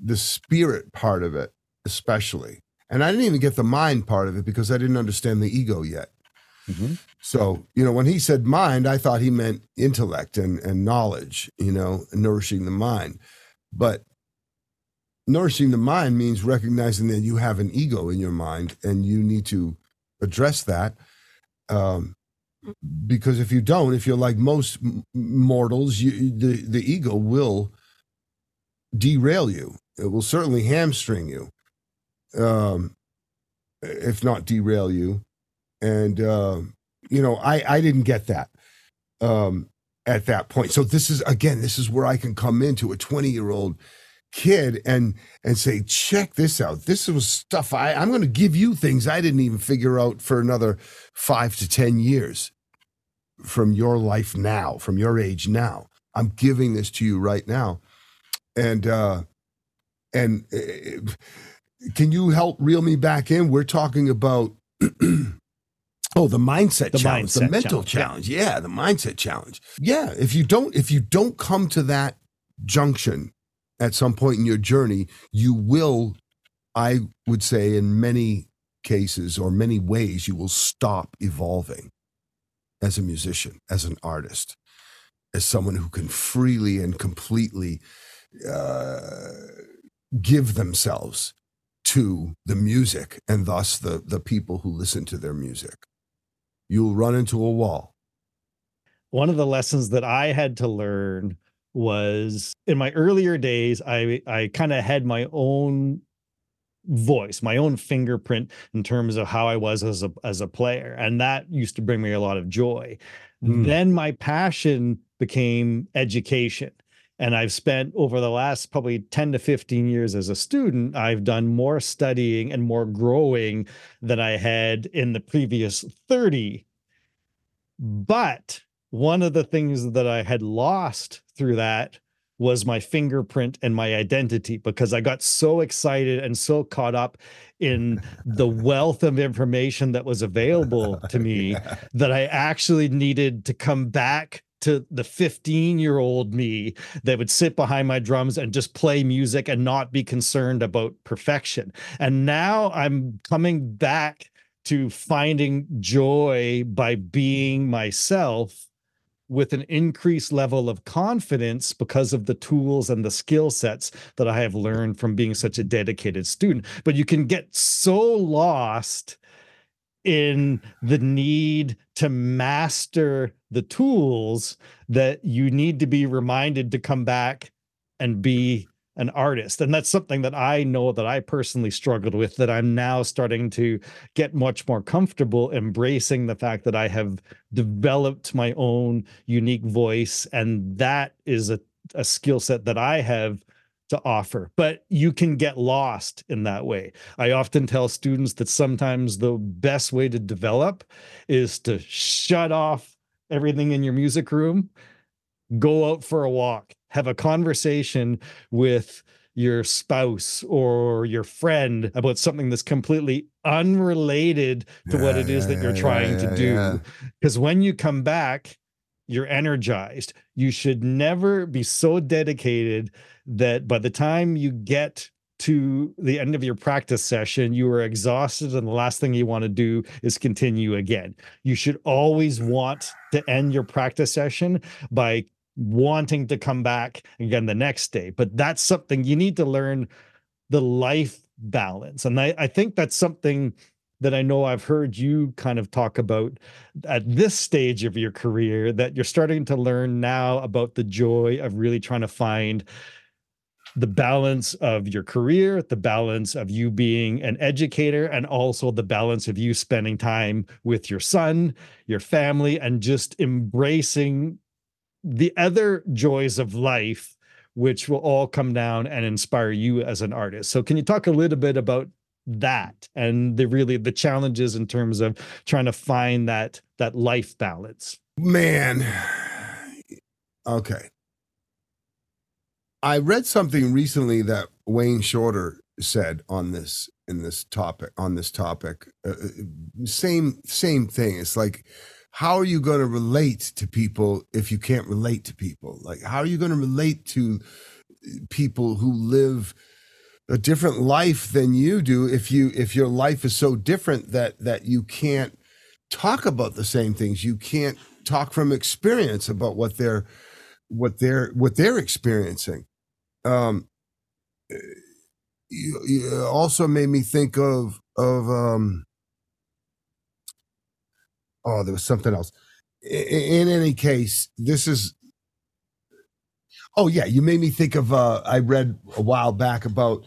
the 0.00 0.16
spirit 0.16 0.92
part 0.92 1.22
of 1.22 1.34
it 1.34 1.52
especially 1.84 2.63
and 2.94 3.04
i 3.04 3.10
didn't 3.10 3.26
even 3.26 3.40
get 3.40 3.56
the 3.56 3.64
mind 3.64 4.06
part 4.06 4.28
of 4.28 4.36
it 4.36 4.44
because 4.46 4.70
i 4.70 4.78
didn't 4.78 4.96
understand 4.96 5.42
the 5.42 5.58
ego 5.58 5.82
yet 5.82 6.08
so, 7.20 7.66
you 7.74 7.84
know, 7.84 7.92
when 7.92 8.06
he 8.06 8.18
said 8.18 8.46
mind, 8.46 8.86
I 8.86 8.98
thought 8.98 9.20
he 9.20 9.30
meant 9.30 9.62
intellect 9.76 10.38
and, 10.38 10.58
and 10.60 10.84
knowledge, 10.84 11.50
you 11.58 11.72
know, 11.72 12.04
nourishing 12.12 12.64
the 12.64 12.70
mind. 12.70 13.18
But 13.72 14.04
nourishing 15.26 15.70
the 15.70 15.76
mind 15.76 16.16
means 16.16 16.42
recognizing 16.42 17.08
that 17.08 17.20
you 17.20 17.36
have 17.36 17.58
an 17.58 17.70
ego 17.72 18.08
in 18.08 18.18
your 18.18 18.32
mind 18.32 18.76
and 18.82 19.04
you 19.04 19.22
need 19.22 19.46
to 19.46 19.76
address 20.20 20.62
that. 20.64 20.96
Um, 21.68 22.14
because 23.06 23.40
if 23.40 23.52
you 23.52 23.60
don't, 23.60 23.94
if 23.94 24.06
you're 24.06 24.16
like 24.16 24.36
most 24.36 24.78
mortals, 25.12 26.00
you, 26.00 26.30
the, 26.30 26.62
the 26.66 26.92
ego 26.92 27.14
will 27.14 27.72
derail 28.96 29.50
you. 29.50 29.76
It 29.98 30.06
will 30.06 30.22
certainly 30.22 30.64
hamstring 30.64 31.28
you. 31.28 31.50
Um, 32.38 32.96
if 33.84 34.24
not 34.24 34.44
derail 34.44 34.90
you. 34.90 35.22
And 35.80 36.20
uh, 36.20 36.60
you 37.10 37.22
know, 37.22 37.36
I 37.36 37.62
I 37.68 37.80
didn't 37.80 38.02
get 38.02 38.26
that 38.28 38.48
um, 39.20 39.68
at 40.06 40.26
that 40.26 40.48
point. 40.48 40.72
So 40.72 40.82
this 40.82 41.10
is 41.10 41.20
again, 41.22 41.60
this 41.60 41.78
is 41.78 41.90
where 41.90 42.06
I 42.06 42.16
can 42.16 42.34
come 42.34 42.62
into 42.62 42.92
a 42.92 42.96
20 42.96 43.28
year 43.28 43.50
old 43.50 43.76
kid 44.32 44.80
and 44.84 45.14
and 45.44 45.58
say, 45.58 45.82
check 45.82 46.34
this 46.34 46.60
out. 46.60 46.86
This 46.86 47.06
was 47.08 47.26
stuff 47.26 47.74
I 47.74 47.92
I'm 47.92 48.08
going 48.08 48.22
to 48.22 48.26
give 48.26 48.56
you 48.56 48.74
things 48.74 49.06
I 49.06 49.20
didn't 49.20 49.40
even 49.40 49.58
figure 49.58 49.98
out 49.98 50.22
for 50.22 50.40
another 50.40 50.78
five 51.12 51.56
to 51.56 51.68
ten 51.68 51.98
years 51.98 52.50
from 53.44 53.72
your 53.72 53.98
life 53.98 54.36
now, 54.36 54.78
from 54.78 54.96
your 54.96 55.18
age 55.18 55.48
now. 55.48 55.86
I'm 56.14 56.28
giving 56.28 56.74
this 56.74 56.90
to 56.92 57.04
you 57.04 57.18
right 57.18 57.46
now, 57.46 57.80
and 58.56 58.86
uh, 58.86 59.22
and 60.14 60.44
uh, 60.52 61.12
can 61.94 62.12
you 62.12 62.30
help 62.30 62.56
reel 62.58 62.82
me 62.82 62.96
back 62.96 63.30
in? 63.30 63.50
We're 63.50 63.64
talking 63.64 64.08
about. 64.08 64.52
Oh, 66.16 66.28
the 66.28 66.38
mindset 66.38 66.92
The 66.92 66.98
challenge, 66.98 67.34
the 67.34 67.48
mental 67.48 67.82
challenge, 67.82 68.26
challenge. 68.26 68.28
Yeah, 68.28 68.60
the 68.60 68.68
mindset 68.68 69.16
challenge. 69.16 69.60
Yeah, 69.80 70.14
if 70.16 70.32
you 70.32 70.44
don't 70.44 70.72
if 70.76 70.88
you 70.88 71.00
don't 71.00 71.36
come 71.36 71.68
to 71.70 71.82
that 71.82 72.18
junction 72.64 73.32
at 73.80 73.94
some 73.94 74.14
point 74.14 74.38
in 74.38 74.46
your 74.46 74.56
journey, 74.56 75.08
you 75.32 75.52
will 75.52 76.14
I 76.74 77.00
would 77.26 77.42
say 77.42 77.76
in 77.76 77.98
many 77.98 78.46
cases 78.84 79.38
or 79.38 79.50
many 79.50 79.80
ways 79.80 80.28
you 80.28 80.36
will 80.36 80.48
stop 80.48 81.16
evolving 81.18 81.90
as 82.80 82.96
a 82.98 83.02
musician, 83.02 83.58
as 83.68 83.84
an 83.84 83.96
artist, 84.02 84.56
as 85.34 85.44
someone 85.44 85.76
who 85.76 85.88
can 85.88 86.06
freely 86.06 86.78
and 86.78 86.96
completely 86.98 87.80
uh, 88.48 89.18
give 90.20 90.54
themselves 90.54 91.34
to 91.84 92.34
the 92.46 92.56
music 92.56 93.20
and 93.28 93.46
thus 93.46 93.78
the 93.78 94.02
the 94.04 94.20
people 94.20 94.58
who 94.58 94.70
listen 94.70 95.04
to 95.06 95.18
their 95.18 95.34
music. 95.34 95.86
You'll 96.68 96.94
run 96.94 97.14
into 97.14 97.44
a 97.44 97.50
wall. 97.50 97.94
one 99.10 99.30
of 99.30 99.36
the 99.36 99.46
lessons 99.46 99.90
that 99.90 100.02
I 100.04 100.28
had 100.32 100.56
to 100.58 100.68
learn 100.68 101.36
was 101.72 102.52
in 102.66 102.78
my 102.78 102.90
earlier 102.92 103.38
days, 103.38 103.80
I 103.86 104.22
I 104.26 104.50
kind 104.52 104.72
of 104.72 104.84
had 104.84 105.04
my 105.06 105.26
own 105.32 106.00
voice, 106.86 107.42
my 107.42 107.56
own 107.56 107.76
fingerprint 107.76 108.50
in 108.74 108.82
terms 108.82 109.16
of 109.16 109.26
how 109.28 109.46
I 109.46 109.56
was 109.56 109.82
as 109.84 110.02
a 110.02 110.10
as 110.24 110.40
a 110.40 110.48
player, 110.48 110.94
and 110.98 111.20
that 111.20 111.50
used 111.50 111.76
to 111.76 111.82
bring 111.82 112.02
me 112.02 112.12
a 112.12 112.20
lot 112.20 112.36
of 112.36 112.48
joy. 112.48 112.98
Mm. 113.42 113.66
Then 113.66 113.92
my 113.92 114.12
passion 114.12 114.98
became 115.20 115.88
education. 115.94 116.72
And 117.18 117.36
I've 117.36 117.52
spent 117.52 117.92
over 117.96 118.20
the 118.20 118.30
last 118.30 118.72
probably 118.72 118.98
10 118.98 119.32
to 119.32 119.38
15 119.38 119.88
years 119.88 120.14
as 120.14 120.28
a 120.28 120.34
student, 120.34 120.96
I've 120.96 121.22
done 121.22 121.46
more 121.46 121.78
studying 121.78 122.52
and 122.52 122.62
more 122.62 122.84
growing 122.84 123.66
than 124.02 124.18
I 124.18 124.36
had 124.36 124.86
in 124.86 125.12
the 125.12 125.20
previous 125.20 125.84
30 126.08 126.66
but 127.78 128.62
one 128.90 129.22
of 129.22 129.32
the 129.32 129.44
things 129.44 129.92
that 129.92 130.06
I 130.06 130.22
had 130.22 130.42
lost 130.42 131.22
through 131.36 131.56
that 131.56 131.98
was 132.38 132.66
my 132.66 132.80
fingerprint 132.80 133.58
and 133.62 133.74
my 133.74 133.94
identity 133.94 134.56
because 134.56 134.92
I 134.92 135.00
got 135.00 135.22
so 135.22 135.60
excited 135.60 136.18
and 136.22 136.36
so 136.36 136.64
caught 136.64 136.94
up 136.94 137.16
in 137.60 138.02
the 138.24 138.48
wealth 138.48 139.02
of 139.02 139.18
information 139.18 139.92
that 139.92 140.04
was 140.04 140.22
available 140.22 141.00
to 141.10 141.18
me 141.18 141.34
Yeah. 141.52 141.76
that 141.94 142.12
I 142.12 142.24
actually 142.26 142.88
needed 142.88 143.44
to 143.46 143.54
come 143.54 143.88
back 143.88 144.42
to 144.64 144.84
the 144.90 145.04
15 145.04 145.78
year 145.78 145.98
old 145.98 146.34
me 146.34 146.74
that 147.04 147.18
would 147.18 147.30
sit 147.30 147.54
behind 147.54 147.86
my 147.86 147.98
drums 147.98 148.38
and 148.38 148.52
just 148.52 148.74
play 148.74 149.04
music 149.04 149.48
and 149.48 149.62
not 149.62 149.92
be 149.92 150.02
concerned 150.02 150.62
about 150.62 150.94
perfection. 151.04 151.72
And 151.98 152.24
now 152.24 152.70
I'm 152.72 153.20
coming 153.28 153.74
back 153.74 154.30
to 154.64 154.88
finding 154.88 155.66
joy 155.80 156.64
by 156.66 156.94
being 156.94 157.68
myself 157.68 158.66
with 159.28 159.52
an 159.52 159.66
increased 159.68 160.32
level 160.32 160.70
of 160.70 160.84
confidence 160.84 161.72
because 161.72 162.12
of 162.12 162.24
the 162.24 162.34
tools 162.34 162.88
and 162.88 163.04
the 163.04 163.10
skill 163.10 163.50
sets 163.50 163.90
that 164.16 164.28
I 164.28 164.40
have 164.40 164.54
learned 164.54 164.98
from 164.98 165.14
being 165.14 165.34
such 165.34 165.58
a 165.58 165.64
dedicated 165.64 166.26
student. 166.26 166.64
But 166.84 166.94
you 166.94 167.04
can 167.04 167.26
get 167.26 167.54
so 167.54 168.00
lost 168.00 169.18
in 170.04 170.60
the 170.82 170.98
need 170.98 171.76
to 171.96 172.08
master 172.08 173.34
the 173.50 173.62
tools 173.62 174.56
that 174.88 175.24
you 175.24 175.50
need 175.50 175.80
to 175.80 175.86
be 175.86 176.06
reminded 176.06 176.70
to 176.72 176.78
come 176.78 177.04
back 177.04 177.50
and 177.98 178.20
be 178.20 178.68
an 178.96 179.10
artist. 179.10 179.60
And 179.60 179.74
that's 179.74 179.88
something 179.88 180.22
that 180.22 180.34
I 180.34 180.62
know 180.62 180.92
that 180.92 181.06
I 181.06 181.20
personally 181.20 181.70
struggled 181.70 182.14
with, 182.14 182.36
that 182.36 182.50
I'm 182.50 182.74
now 182.74 183.02
starting 183.02 183.50
to 183.50 183.80
get 184.14 184.34
much 184.34 184.68
more 184.68 184.82
comfortable 184.82 185.50
embracing 185.50 186.26
the 186.26 186.36
fact 186.36 186.64
that 186.64 186.76
I 186.76 186.88
have 186.88 187.20
developed 187.52 188.34
my 188.34 188.52
own 188.56 189.04
unique 189.26 189.64
voice. 189.64 190.26
And 190.26 190.78
that 190.78 191.14
is 191.26 191.50
a, 191.50 191.58
a 191.94 192.04
skill 192.04 192.38
set 192.38 192.64
that 192.66 192.78
I 192.78 193.00
have 193.00 193.44
to 193.90 194.00
offer. 194.04 194.50
But 194.56 194.84
you 194.88 195.12
can 195.12 195.36
get 195.36 195.58
lost 195.58 196.24
in 196.28 196.44
that 196.44 196.64
way. 196.64 196.92
I 197.18 197.32
often 197.32 197.66
tell 197.66 197.88
students 197.88 198.34
that 198.34 198.48
sometimes 198.48 199.18
the 199.18 199.32
best 199.32 199.92
way 199.92 200.08
to 200.08 200.18
develop 200.18 200.84
is 201.28 201.58
to 201.60 201.78
shut 201.78 202.52
off 202.52 202.96
everything 203.30 203.72
in 203.72 203.82
your 203.82 203.92
music 203.92 204.32
room, 204.32 204.70
go 205.58 205.90
out 205.90 206.02
for 206.04 206.24
a 206.24 206.30
walk, 206.30 206.72
have 206.88 207.06
a 207.06 207.14
conversation 207.14 208.18
with 208.50 209.02
your 209.34 209.64
spouse 209.64 210.44
or 210.44 211.04
your 211.06 211.24
friend 211.24 211.90
about 211.94 212.18
something 212.18 212.50
that's 212.50 212.62
completely 212.62 213.26
unrelated 213.44 214.64
to 214.90 214.96
what 214.98 215.16
Yeah, 215.16 215.22
it 215.22 215.30
is 215.30 215.44
yeah, 215.44 215.54
that 215.54 215.62
you're 215.62 215.74
yeah, 215.74 215.80
trying 215.80 216.16
to 216.18 216.36
do. 216.36 216.80
Because 217.20 217.38
when 217.38 217.60
you 217.60 217.74
come 217.74 218.02
back, 218.02 218.56
you're 219.06 219.26
energized. 219.26 220.12
You 220.34 220.50
should 220.50 220.82
never 220.82 221.46
be 221.46 221.62
so 221.62 222.00
dedicated 222.00 222.90
that 223.26 223.68
by 223.68 223.78
the 223.78 223.90
time 223.90 224.36
you 224.36 224.50
get 224.50 225.10
to 225.40 225.94
the 225.98 226.20
end 226.20 226.34
of 226.34 226.44
your 226.44 226.54
practice 226.54 227.04
session, 227.04 227.52
you 227.52 227.68
are 227.70 227.82
exhausted, 227.82 228.54
and 228.54 228.66
the 228.66 228.72
last 228.72 229.00
thing 229.00 229.12
you 229.14 229.26
want 229.26 229.42
to 229.42 229.48
do 229.48 229.82
is 230.02 230.16
continue 230.16 230.76
again. 230.76 231.14
You 231.42 231.54
should 231.54 231.80
always 231.84 232.40
want 232.40 232.92
to 233.12 233.28
end 233.28 233.52
your 233.52 233.64
practice 233.64 234.12
session 234.12 234.62
by 234.90 235.24
wanting 235.56 236.26
to 236.28 236.38
come 236.38 236.62
back 236.62 237.02
again 237.20 237.46
the 237.46 237.54
next 237.54 237.92
day. 237.92 238.10
But 238.10 238.36
that's 238.36 238.62
something 238.62 239.04
you 239.04 239.16
need 239.16 239.36
to 239.36 239.44
learn 239.44 239.88
the 240.50 240.60
life 240.60 241.20
balance. 241.38 242.04
And 242.04 242.20
I, 242.20 242.34
I 242.38 242.46
think 242.46 242.74
that's 242.76 242.96
something 242.96 243.54
that 244.00 244.14
I 244.14 244.22
know 244.22 244.44
I've 244.44 244.64
heard 244.64 244.96
you 244.96 245.32
kind 245.36 245.58
of 245.58 245.70
talk 245.70 245.98
about 245.98 246.38
at 246.86 247.02
this 247.06 247.38
stage 247.38 247.84
of 247.84 247.96
your 247.96 248.10
career 248.10 248.72
that 248.72 248.96
you're 248.96 249.04
starting 249.04 249.44
to 249.46 249.56
learn 249.56 250.00
now 250.00 250.38
about 250.38 250.74
the 250.74 250.84
joy 250.84 251.38
of 251.40 251.54
really 251.54 251.80
trying 251.80 252.02
to 252.02 252.08
find 252.08 252.64
the 253.76 253.86
balance 253.86 254.54
of 254.54 254.88
your 254.88 255.02
career, 255.02 255.62
the 255.62 255.76
balance 255.76 256.34
of 256.34 256.50
you 256.50 256.70
being 256.70 257.22
an 257.22 257.36
educator, 257.40 258.06
and 258.06 258.24
also 258.26 258.70
the 258.70 258.82
balance 258.82 259.26
of 259.26 259.36
you 259.36 259.52
spending 259.52 259.98
time 259.98 260.46
with 260.62 260.90
your 260.90 261.00
son, 261.00 261.54
your 261.86 262.00
family, 262.00 262.60
and 262.60 262.80
just 262.80 263.18
embracing 263.18 264.38
the 265.02 265.32
other 265.36 265.82
joys 265.92 266.38
of 266.38 266.54
life, 266.54 267.16
which 267.54 267.88
will 267.88 267.98
all 267.98 268.26
come 268.26 268.52
down 268.52 268.86
and 268.86 269.04
inspire 269.04 269.50
you 269.50 269.82
as 269.82 270.02
an 270.02 270.12
artist. 270.12 270.50
So, 270.50 270.62
can 270.62 270.76
you 270.76 270.82
talk 270.82 271.06
a 271.06 271.12
little 271.12 271.38
bit 271.38 271.56
about 271.56 271.88
that 272.26 272.88
and 272.94 273.36
the 273.36 273.46
really 273.46 273.76
the 273.76 273.92
challenges 273.92 274.56
in 274.56 274.66
terms 274.66 275.00
of 275.00 275.18
trying 275.44 275.66
to 275.66 275.72
find 275.72 276.28
that 276.28 276.60
that 276.78 276.94
life 276.94 277.36
balance? 277.38 277.98
Man. 278.18 278.86
Okay. 280.46 280.90
I 282.82 282.98
read 282.98 283.24
something 283.24 283.72
recently 283.72 284.22
that 284.22 284.48
Wayne 284.66 285.00
Shorter 285.00 285.58
said 285.80 286.22
on 286.28 286.52
this 286.52 286.88
in 287.08 287.22
this 287.22 287.44
topic 287.44 287.90
on 287.96 288.14
this 288.14 288.30
topic. 288.30 288.86
Uh, 289.06 289.10
uh, 289.10 289.84
same 289.84 290.40
same 290.44 290.86
thing. 290.86 291.18
It's 291.18 291.36
like 291.36 291.64
how 292.10 292.36
are 292.36 292.44
you 292.44 292.60
going 292.60 292.78
to 292.78 292.86
relate 292.86 293.40
to 293.56 293.66
people 293.66 294.22
if 294.32 294.52
you 294.52 294.58
can't 294.58 294.86
relate 294.86 295.24
to 295.24 295.34
people? 295.34 295.80
Like 295.82 296.02
how 296.02 296.18
are 296.18 296.26
you 296.26 296.38
going 296.38 296.52
to 296.52 296.56
relate 296.56 297.04
to 297.06 297.40
people 298.30 298.76
who 298.76 298.92
live 298.92 299.54
a 300.28 300.38
different 300.38 300.80
life 300.80 301.30
than 301.32 301.54
you 301.54 301.82
do 301.82 302.06
if 302.06 302.32
you 302.32 302.50
if 302.54 302.74
your 302.74 302.88
life 302.88 303.24
is 303.24 303.36
so 303.36 303.56
different 303.56 304.12
that 304.12 304.38
that 304.38 304.64
you 304.64 304.82
can't 304.82 305.38
talk 305.90 306.26
about 306.26 306.54
the 306.54 306.64
same 306.64 306.94
things. 306.94 307.24
You 307.24 307.36
can't 307.36 307.78
talk 308.04 308.32
from 308.32 308.52
experience 308.52 309.28
about 309.28 309.56
what 309.56 309.76
they're 309.76 310.06
what 310.68 310.98
they're 310.98 311.30
what 311.34 311.56
they're 311.56 311.78
experiencing. 311.78 312.66
Um 313.24 313.68
you, 315.50 315.80
you 315.86 316.24
also 316.26 316.66
made 316.66 316.88
me 316.88 317.00
think 317.02 317.36
of 317.38 317.80
of 317.98 318.28
um 318.28 318.84
oh 321.44 321.62
there 321.62 321.72
was 321.72 321.84
something 321.84 322.14
else. 322.14 322.32
I- 322.84 322.88
in 322.88 323.48
any 323.48 323.74
case 323.74 324.28
this 324.38 324.66
is 324.68 324.94
oh 326.76 326.88
yeah 326.88 327.04
you 327.04 327.22
made 327.22 327.40
me 327.40 327.50
think 327.50 327.74
of 327.74 327.92
uh 327.92 328.22
i 328.24 328.38
read 328.38 328.78
a 328.96 329.02
while 329.02 329.32
back 329.32 329.64
about 329.64 330.04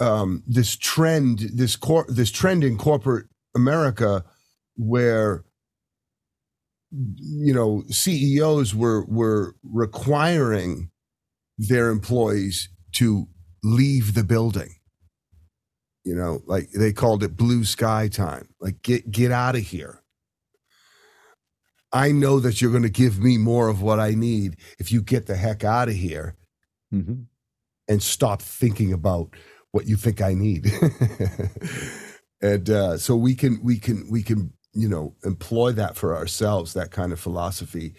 um, 0.00 0.42
this 0.46 0.76
trend, 0.76 1.40
this 1.54 1.76
cor- 1.76 2.06
this 2.08 2.30
trend 2.30 2.64
in 2.64 2.78
corporate 2.78 3.26
America, 3.54 4.24
where 4.76 5.44
you 6.90 7.54
know 7.54 7.84
CEOs 7.88 8.74
were 8.74 9.04
were 9.06 9.54
requiring 9.62 10.90
their 11.58 11.90
employees 11.90 12.68
to 12.96 13.28
leave 13.62 14.14
the 14.14 14.24
building. 14.24 14.74
You 16.04 16.16
know, 16.16 16.42
like 16.46 16.70
they 16.72 16.92
called 16.92 17.22
it 17.22 17.36
blue 17.36 17.64
sky 17.64 18.08
time. 18.08 18.48
Like 18.60 18.82
get 18.82 19.10
get 19.10 19.30
out 19.30 19.54
of 19.54 19.62
here. 19.62 20.01
I 21.92 22.12
know 22.12 22.40
that 22.40 22.60
you're 22.60 22.70
going 22.70 22.82
to 22.84 22.88
give 22.90 23.18
me 23.18 23.36
more 23.38 23.68
of 23.68 23.82
what 23.82 24.00
I 24.00 24.10
need 24.12 24.56
if 24.78 24.90
you 24.90 25.02
get 25.02 25.26
the 25.26 25.36
heck 25.36 25.64
out 25.64 25.88
of 25.88 25.94
here 25.94 26.36
Mm-hmm. 26.94 27.22
and 27.88 28.02
stop 28.02 28.42
thinking 28.42 28.92
about 28.92 29.34
what 29.70 29.86
you 29.86 29.96
think 29.96 30.20
I 30.20 30.34
need. 30.34 30.70
and 32.42 32.68
uh, 32.68 32.98
so 32.98 33.16
we 33.16 33.34
can 33.34 33.60
we 33.62 33.78
can 33.78 34.06
we 34.10 34.22
can 34.22 34.52
you 34.74 34.88
know 34.88 35.14
employ 35.24 35.72
that 35.72 35.96
for 35.96 36.14
ourselves 36.14 36.74
that 36.74 36.90
kind 36.90 37.12
of 37.12 37.20
philosophy 37.20 37.94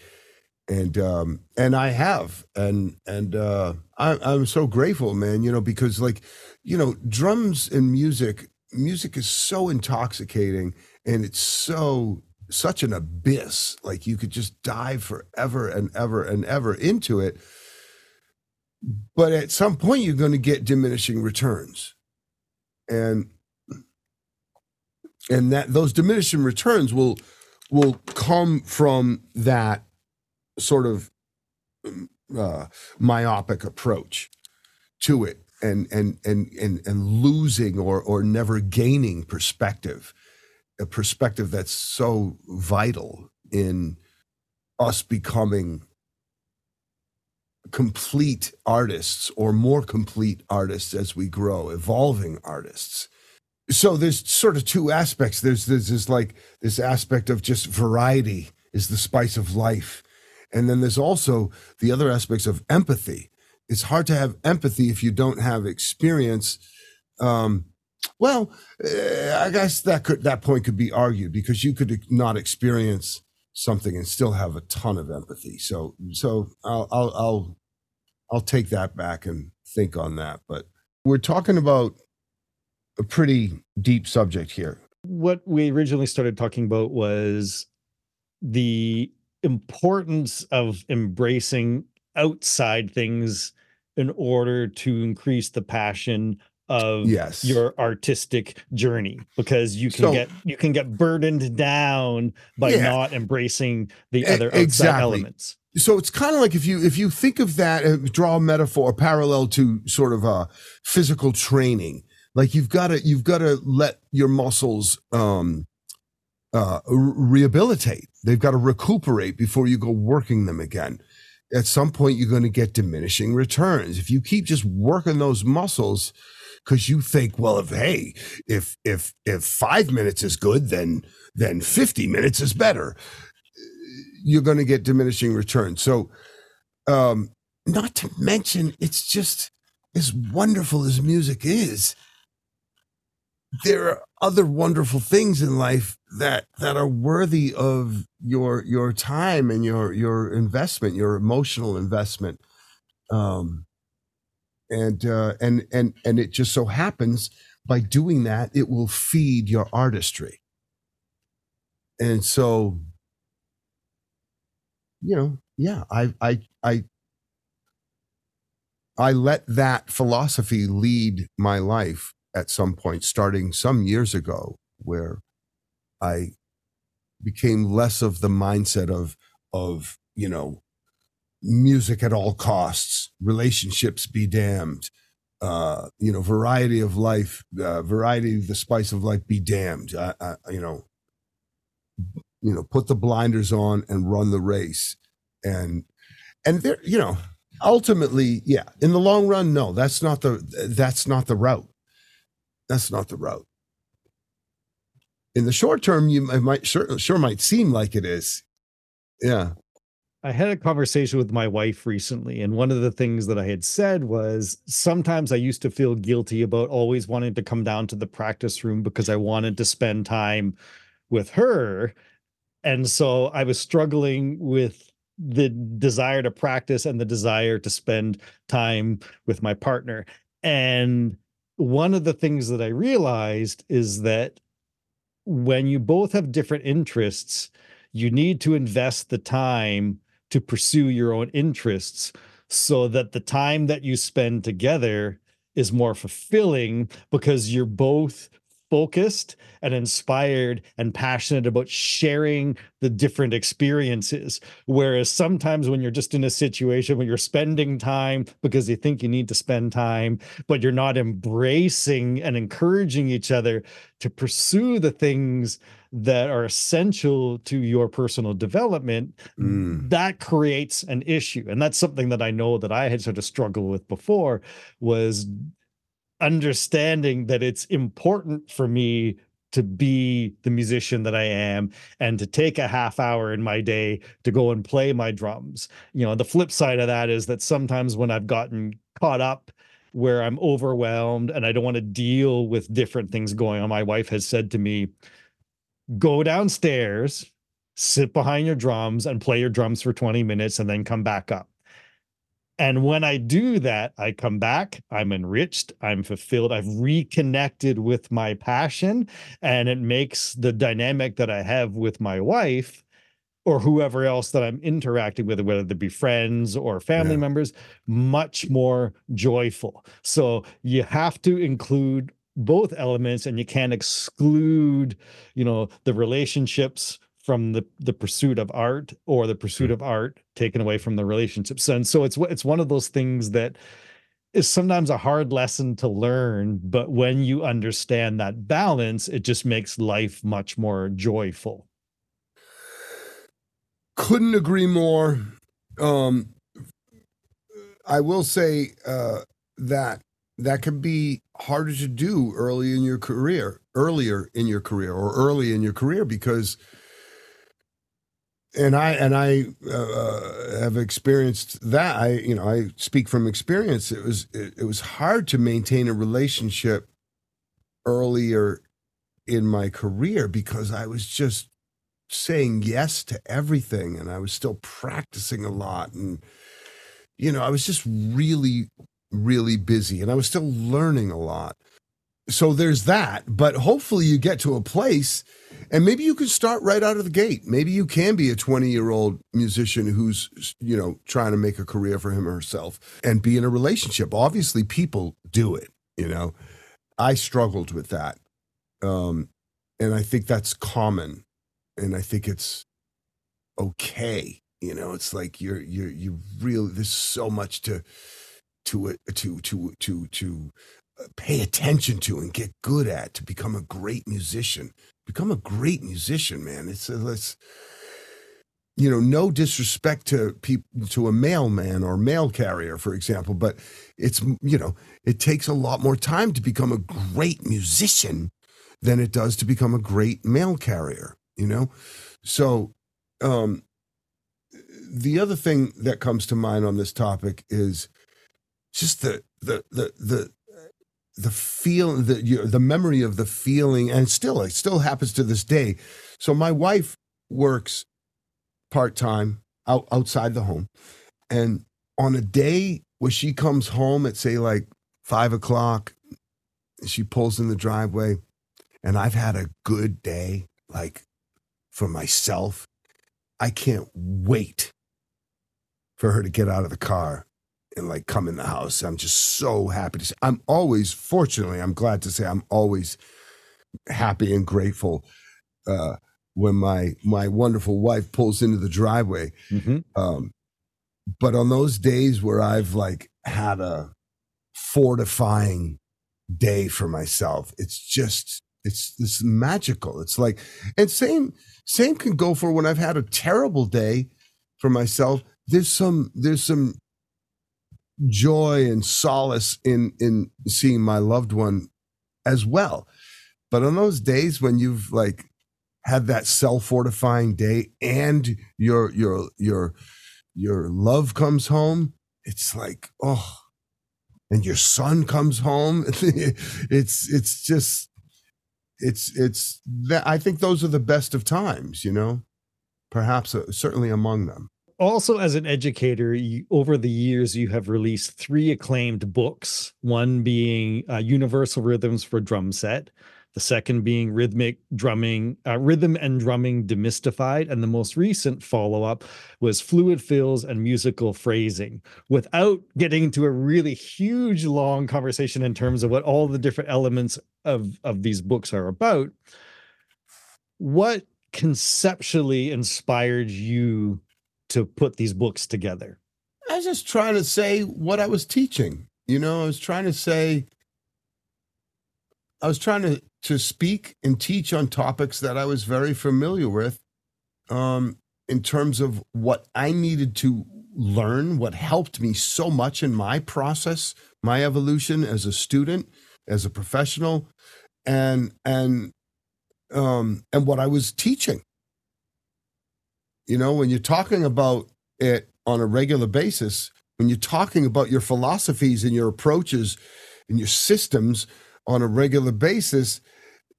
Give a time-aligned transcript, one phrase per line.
[0.67, 5.61] and um and i have and and uh I, i'm so grateful man you know
[5.61, 6.21] because like
[6.63, 10.73] you know drums and music music is so intoxicating
[11.05, 12.23] and it's so
[12.53, 17.39] such an abyss like you could just dive forever and ever and ever into it.
[19.15, 21.95] But at some point you're going to get diminishing returns.
[22.89, 23.29] And
[25.29, 27.17] and that those diminishing returns will
[27.71, 29.83] will come from that
[30.59, 31.11] sort of
[31.85, 32.67] um, uh,
[32.99, 34.29] myopic approach
[35.01, 40.13] to it and and and and and losing or or never gaining perspective
[40.83, 43.97] a perspective that's so vital in
[44.79, 45.81] us becoming
[47.71, 53.07] complete artists or more complete artists as we grow evolving artists.
[53.69, 55.39] So there's sort of two aspects.
[55.39, 60.03] There's there's this like this aspect of just variety is the spice of life.
[60.51, 63.31] And then there's also the other aspects of empathy.
[63.69, 66.59] It's hard to have empathy if you don't have experience
[67.19, 67.65] um
[68.19, 68.51] well
[68.83, 73.21] uh, i guess that could that point could be argued because you could not experience
[73.53, 77.57] something and still have a ton of empathy so so i'll i'll i'll,
[78.31, 80.65] I'll take that back and think on that but
[81.05, 81.95] we're talking about
[82.99, 83.51] a pretty
[83.81, 84.79] deep subject here.
[85.01, 87.67] What we originally started talking about was
[88.41, 91.85] the importance of embracing
[92.15, 93.53] outside things
[93.97, 96.39] in order to increase the passion
[96.73, 97.43] of Yes.
[97.43, 102.83] your artistic journey because you can So- get you can get burdened down by Yeah.
[102.83, 105.01] not embracing the other outside exactly.
[105.03, 108.35] elements So it's kind of like if you if you think of that uh, draw
[108.37, 110.45] a metaphor a parallel to sort of uh
[110.83, 112.03] physical training
[112.35, 115.65] like you've got to you've got to let your muscles um
[116.53, 120.99] uh rehabilitate they've got to recuperate before you go working them again
[121.53, 125.43] at some point you're going to get diminishing returns if you keep just working those
[125.43, 126.13] muscles
[126.63, 128.13] because you think well if hey
[128.47, 131.03] if if if five minutes is good then
[131.35, 132.95] then 50 minutes is better.
[134.23, 135.81] You're going to get diminishing returns.
[135.81, 136.09] So
[136.87, 137.29] um
[137.65, 139.51] not to mention it's just
[139.95, 141.95] as wonderful as music is.
[143.63, 149.51] There are other wonderful things in life that that are worthy of your your time
[149.51, 152.39] and your your investment your emotional investment.
[153.11, 153.65] Um
[154.69, 157.29] and uh and and and it just so happens
[157.65, 160.39] by doing that it will feed your artistry.
[161.99, 162.79] And so
[165.01, 166.83] you know yeah i i i
[168.97, 175.19] i let that philosophy lead my life at some point starting some years ago where
[176.01, 176.29] i
[177.23, 179.17] became less of the mindset of
[179.53, 180.61] of you know
[181.43, 184.89] music at all costs relationships be damned
[185.41, 189.93] uh you know variety of life uh, variety the spice of life be damned.
[189.93, 190.85] I, I, you know
[192.41, 194.95] you know put the blinders on and run the race.
[195.43, 195.83] And
[196.45, 197.17] and there you know
[197.61, 200.37] ultimately yeah in the long run no that's not the
[200.69, 201.67] that's not the route.
[202.69, 203.45] That's not the route.
[205.35, 208.43] In the short term you might- sure sure might seem like it is.
[209.21, 209.53] Yeah
[210.25, 213.45] I had a conversation with my wife recently, and one of the things that I
[213.45, 217.87] had said was sometimes I used to feel guilty about always wanting to come down
[217.87, 220.55] to the practice room because I wanted to spend time
[221.09, 221.93] with her.
[222.63, 228.21] And so I was struggling with the desire to practice and the desire to spend
[228.47, 230.05] time with my partner.
[230.41, 231.17] And
[231.57, 234.39] one of the things that I realized is that
[235.25, 237.51] when you both have different interests,
[237.91, 239.99] you need to invest the time
[240.33, 242.11] to pursue your own interests
[242.49, 245.19] so that the time that you spend together
[245.55, 248.29] is more fulfilling because you're both
[248.71, 254.41] focused and inspired and passionate about sharing the different experiences.
[254.65, 259.03] Whereas sometimes when you're just in a situation where you're spending time because you think
[259.03, 260.17] you need to spend time,
[260.47, 263.61] but you're not embracing and encouraging each other
[263.99, 265.59] to pursue the things
[265.93, 269.87] that are essential to your personal development, mm.
[269.89, 271.45] that creates an issue.
[271.47, 274.41] And that's something that I know that I had sort of struggled with before
[274.79, 275.27] was
[276.19, 279.17] understanding that it's important for me
[279.51, 283.61] to be the musician that I am and to take a half hour in my
[283.61, 285.67] day to go and play my drums.
[285.93, 289.51] You know, the flip side of that is that sometimes when I've gotten caught up
[289.91, 293.83] where I'm overwhelmed and I don't want to deal with different things going on, my
[293.83, 294.87] wife has said to me,
[295.97, 297.31] go downstairs,
[297.75, 301.31] sit behind your drums and play your drums for 20 minutes and then come back
[301.31, 301.49] up.
[302.59, 308.11] And when I do that, I come back, I'm enriched, I'm fulfilled, I've reconnected with
[308.11, 309.09] my passion,
[309.41, 312.83] and it makes the dynamic that I have with my wife
[313.45, 317.17] or whoever else that I'm interacting with, whether it be friends or family yeah.
[317.17, 317.53] members,
[317.87, 319.83] much more joyful.
[320.03, 324.97] So you have to include both elements and you can't exclude
[325.35, 329.73] you know the relationships from the the pursuit of art or the pursuit mm.
[329.73, 331.67] of art taken away from the relationships.
[331.69, 333.57] And so it's it's one of those things that
[334.33, 339.45] is sometimes a hard lesson to learn but when you understand that balance it just
[339.45, 341.65] makes life much more joyful.
[343.95, 345.19] Couldn't agree more.
[345.79, 346.29] Um
[347.85, 349.19] i will say uh
[349.57, 349.99] that
[350.37, 355.13] that can be harder to do early in your career, earlier in your career, or
[355.15, 356.57] early in your career because.
[358.55, 361.95] And I and I uh, have experienced that.
[361.95, 363.91] I you know I speak from experience.
[363.91, 366.87] It was it, it was hard to maintain a relationship
[367.83, 368.61] earlier
[369.27, 371.49] in my career because I was just
[372.09, 376.23] saying yes to everything and I was still practicing a lot and
[377.17, 378.69] you know I was just really
[379.13, 381.55] really busy and I was still learning a lot.
[382.29, 385.23] So there's that, but hopefully you get to a place
[385.71, 387.45] and maybe you can start right out of the gate.
[387.45, 391.59] Maybe you can be a 20 year old musician who's, you know, trying to make
[391.59, 394.13] a career for him or herself and be in a relationship.
[394.13, 396.33] Obviously, people do it, you know.
[396.97, 398.19] I struggled with that.
[398.81, 399.29] Um,
[399.79, 401.25] and I think that's common.
[401.77, 402.65] And I think it's
[403.59, 404.41] okay.
[404.61, 407.83] You know, it's like you're, you're, you really, there's so much to,
[408.65, 410.51] to to to to to
[410.99, 414.71] uh, pay attention to and get good at to become a great musician.
[415.05, 416.69] Become a great musician, man.
[416.69, 417.35] It's a, it's
[418.75, 423.57] you know no disrespect to people to a mailman or mail carrier for example but
[423.97, 428.29] it's you know it takes a lot more time to become a great musician
[428.81, 431.69] than it does to become a great mail carrier you know
[432.23, 432.71] so
[433.21, 433.61] um
[434.91, 437.89] the other thing that comes to mind on this topic is
[438.73, 440.29] just the the the the
[441.15, 445.13] the feel the you know, the memory of the feeling and still it still happens
[445.13, 445.77] to this day.
[446.19, 446.97] So my wife
[447.29, 447.85] works
[448.71, 450.67] part-time out outside the home.
[451.29, 451.65] And
[451.97, 454.67] on a day where she comes home at say like
[455.03, 455.93] five o'clock
[456.85, 458.15] she pulls in the driveway
[458.83, 461.03] and i've had a good day like
[461.73, 462.67] for myself.
[463.39, 464.71] I can't wait
[465.97, 467.25] for her to get out of the car
[467.75, 468.81] and like come in the house.
[468.83, 470.15] I'm just so happy to see.
[470.21, 472.97] I'm always, fortunately, I'm glad to say I'm always
[473.89, 475.03] happy and grateful
[475.67, 475.95] uh,
[476.33, 479.31] when my my wonderful wife pulls into the driveway.
[479.51, 479.79] Mm-hmm.
[479.95, 480.31] Um,
[481.19, 483.91] but on those days where I've like had a
[484.53, 485.79] fortifying
[486.35, 490.01] day for myself, it's just it's this magical.
[490.01, 490.39] It's like
[490.77, 491.33] and same
[491.65, 494.07] same can go for when I've had a terrible day
[494.57, 495.23] for myself.
[495.47, 496.75] There's some there's some
[498.07, 501.69] joy and solace in in seeing my loved one
[502.25, 502.87] as well.
[503.51, 505.25] But on those days when you've like
[505.85, 509.73] had that self fortifying day and your your your
[510.33, 513.37] your love comes home, it's like oh,
[514.31, 515.85] and your son comes home.
[515.87, 517.89] it's it's just
[518.79, 522.23] it's it's that I think those are the best of times, you know,
[522.89, 524.49] perhaps uh, certainly among them
[524.83, 530.23] also as an educator you, over the years you have released three acclaimed books one
[530.23, 532.89] being uh, universal rhythms for drum set
[533.33, 538.83] the second being rhythmic drumming, uh, rhythm and drumming demystified, and the most recent follow
[538.83, 539.03] up
[539.39, 541.81] was fluid fills and musical phrasing.
[542.09, 546.69] Without getting into a really huge long conversation in terms of what all the different
[546.69, 549.09] elements of of these books are about,
[550.59, 553.99] what conceptually inspired you
[554.49, 555.99] to put these books together?
[556.49, 558.87] I was just trying to say what I was teaching.
[559.07, 560.45] You know, I was trying to say,
[562.41, 566.49] I was trying to to speak and teach on topics that I was very familiar
[566.49, 566.79] with,
[567.49, 572.93] um, in terms of what I needed to learn, what helped me so much in
[572.93, 575.89] my process, my evolution as a student,
[576.27, 577.29] as a professional,
[577.85, 578.91] and and
[579.73, 581.41] um, and what I was teaching.
[583.27, 584.69] You know, when you're talking about
[584.99, 589.77] it on a regular basis, when you're talking about your philosophies and your approaches
[590.29, 591.27] and your systems
[591.67, 593.01] on a regular basis,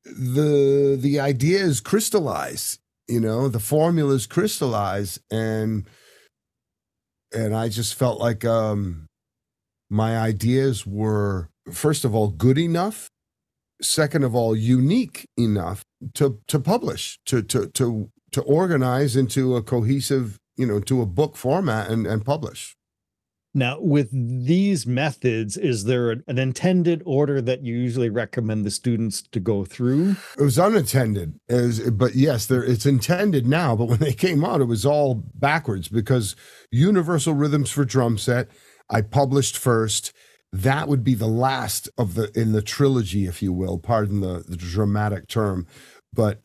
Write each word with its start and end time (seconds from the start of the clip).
the 0.05 0.99
the 1.01 1.19
ideas 1.19 1.81
crystallize. 1.81 2.79
You 3.09 3.21
know, 3.21 3.49
the 3.49 3.61
formulas 3.61 4.27
crystallize, 4.27 5.19
and 5.31 5.87
and 7.33 7.55
I 7.55 7.69
just 7.69 7.95
felt 7.95 8.19
like 8.21 8.45
um, 8.45 9.07
my 9.91 10.19
ideas 10.19 10.87
were 10.87 11.51
first 11.71 12.05
of 12.05 12.15
all 12.15 12.29
good 12.29 12.59
enough, 12.59 13.09
second 13.83 14.25
of 14.25 14.35
all 14.35 14.57
unique 14.57 15.27
enough 15.37 15.85
to 16.15 16.41
to 16.49 16.59
publish 16.59 17.19
to 17.27 17.43
to 17.43 17.67
to 17.69 18.11
to 18.35 18.43
organize 18.43 19.17
into 19.17 19.57
a 19.57 19.63
cohesive 19.63 20.39
you 20.57 20.67
know 20.67 20.81
to 20.81 21.01
a 21.01 21.07
book 21.07 21.37
format 21.37 21.91
and 21.91 22.07
and 22.07 22.25
publish. 22.25 22.77
Now 23.57 23.79
with 23.81 24.11
these 24.11 24.85
methods 24.85 25.57
is 25.57 25.85
there 25.85 26.11
an 26.11 26.39
intended 26.39 27.03
order 27.07 27.41
that 27.41 27.63
you 27.63 27.77
usually 27.77 28.11
recommend 28.11 28.65
the 28.65 28.71
students 28.71 29.23
to 29.23 29.39
go 29.39 29.65
through? 29.65 30.17
It 30.37 30.43
was 30.43 30.59
unintended 30.59 31.39
as 31.49 31.91
but 31.91 32.17
yes 32.17 32.47
there 32.47 32.65
it's 32.65 32.87
intended 32.87 33.47
now 33.47 33.77
but 33.77 33.87
when 33.87 34.01
they 34.01 34.13
came 34.13 34.45
out 34.45 34.61
it 34.61 34.65
was 34.65 34.85
all 34.85 35.23
backwards 35.35 35.89
because 35.89 36.35
universal 36.73 37.35
rhythms 37.35 37.71
for 37.71 37.85
drum 37.85 38.19
set 38.19 38.49
i 38.91 39.01
published 39.01 39.57
first. 39.57 40.13
That 40.53 40.87
would 40.87 41.03
be 41.03 41.15
the 41.15 41.27
last 41.27 41.89
of 41.99 42.15
the 42.15 42.31
in 42.39 42.53
the 42.53 42.63
trilogy 42.63 43.27
if 43.27 43.43
you 43.43 43.53
will 43.53 43.79
pardon 43.79 44.21
the, 44.21 44.45
the 44.47 44.57
dramatic 44.57 45.29
term 45.29 45.67
but 46.13 46.41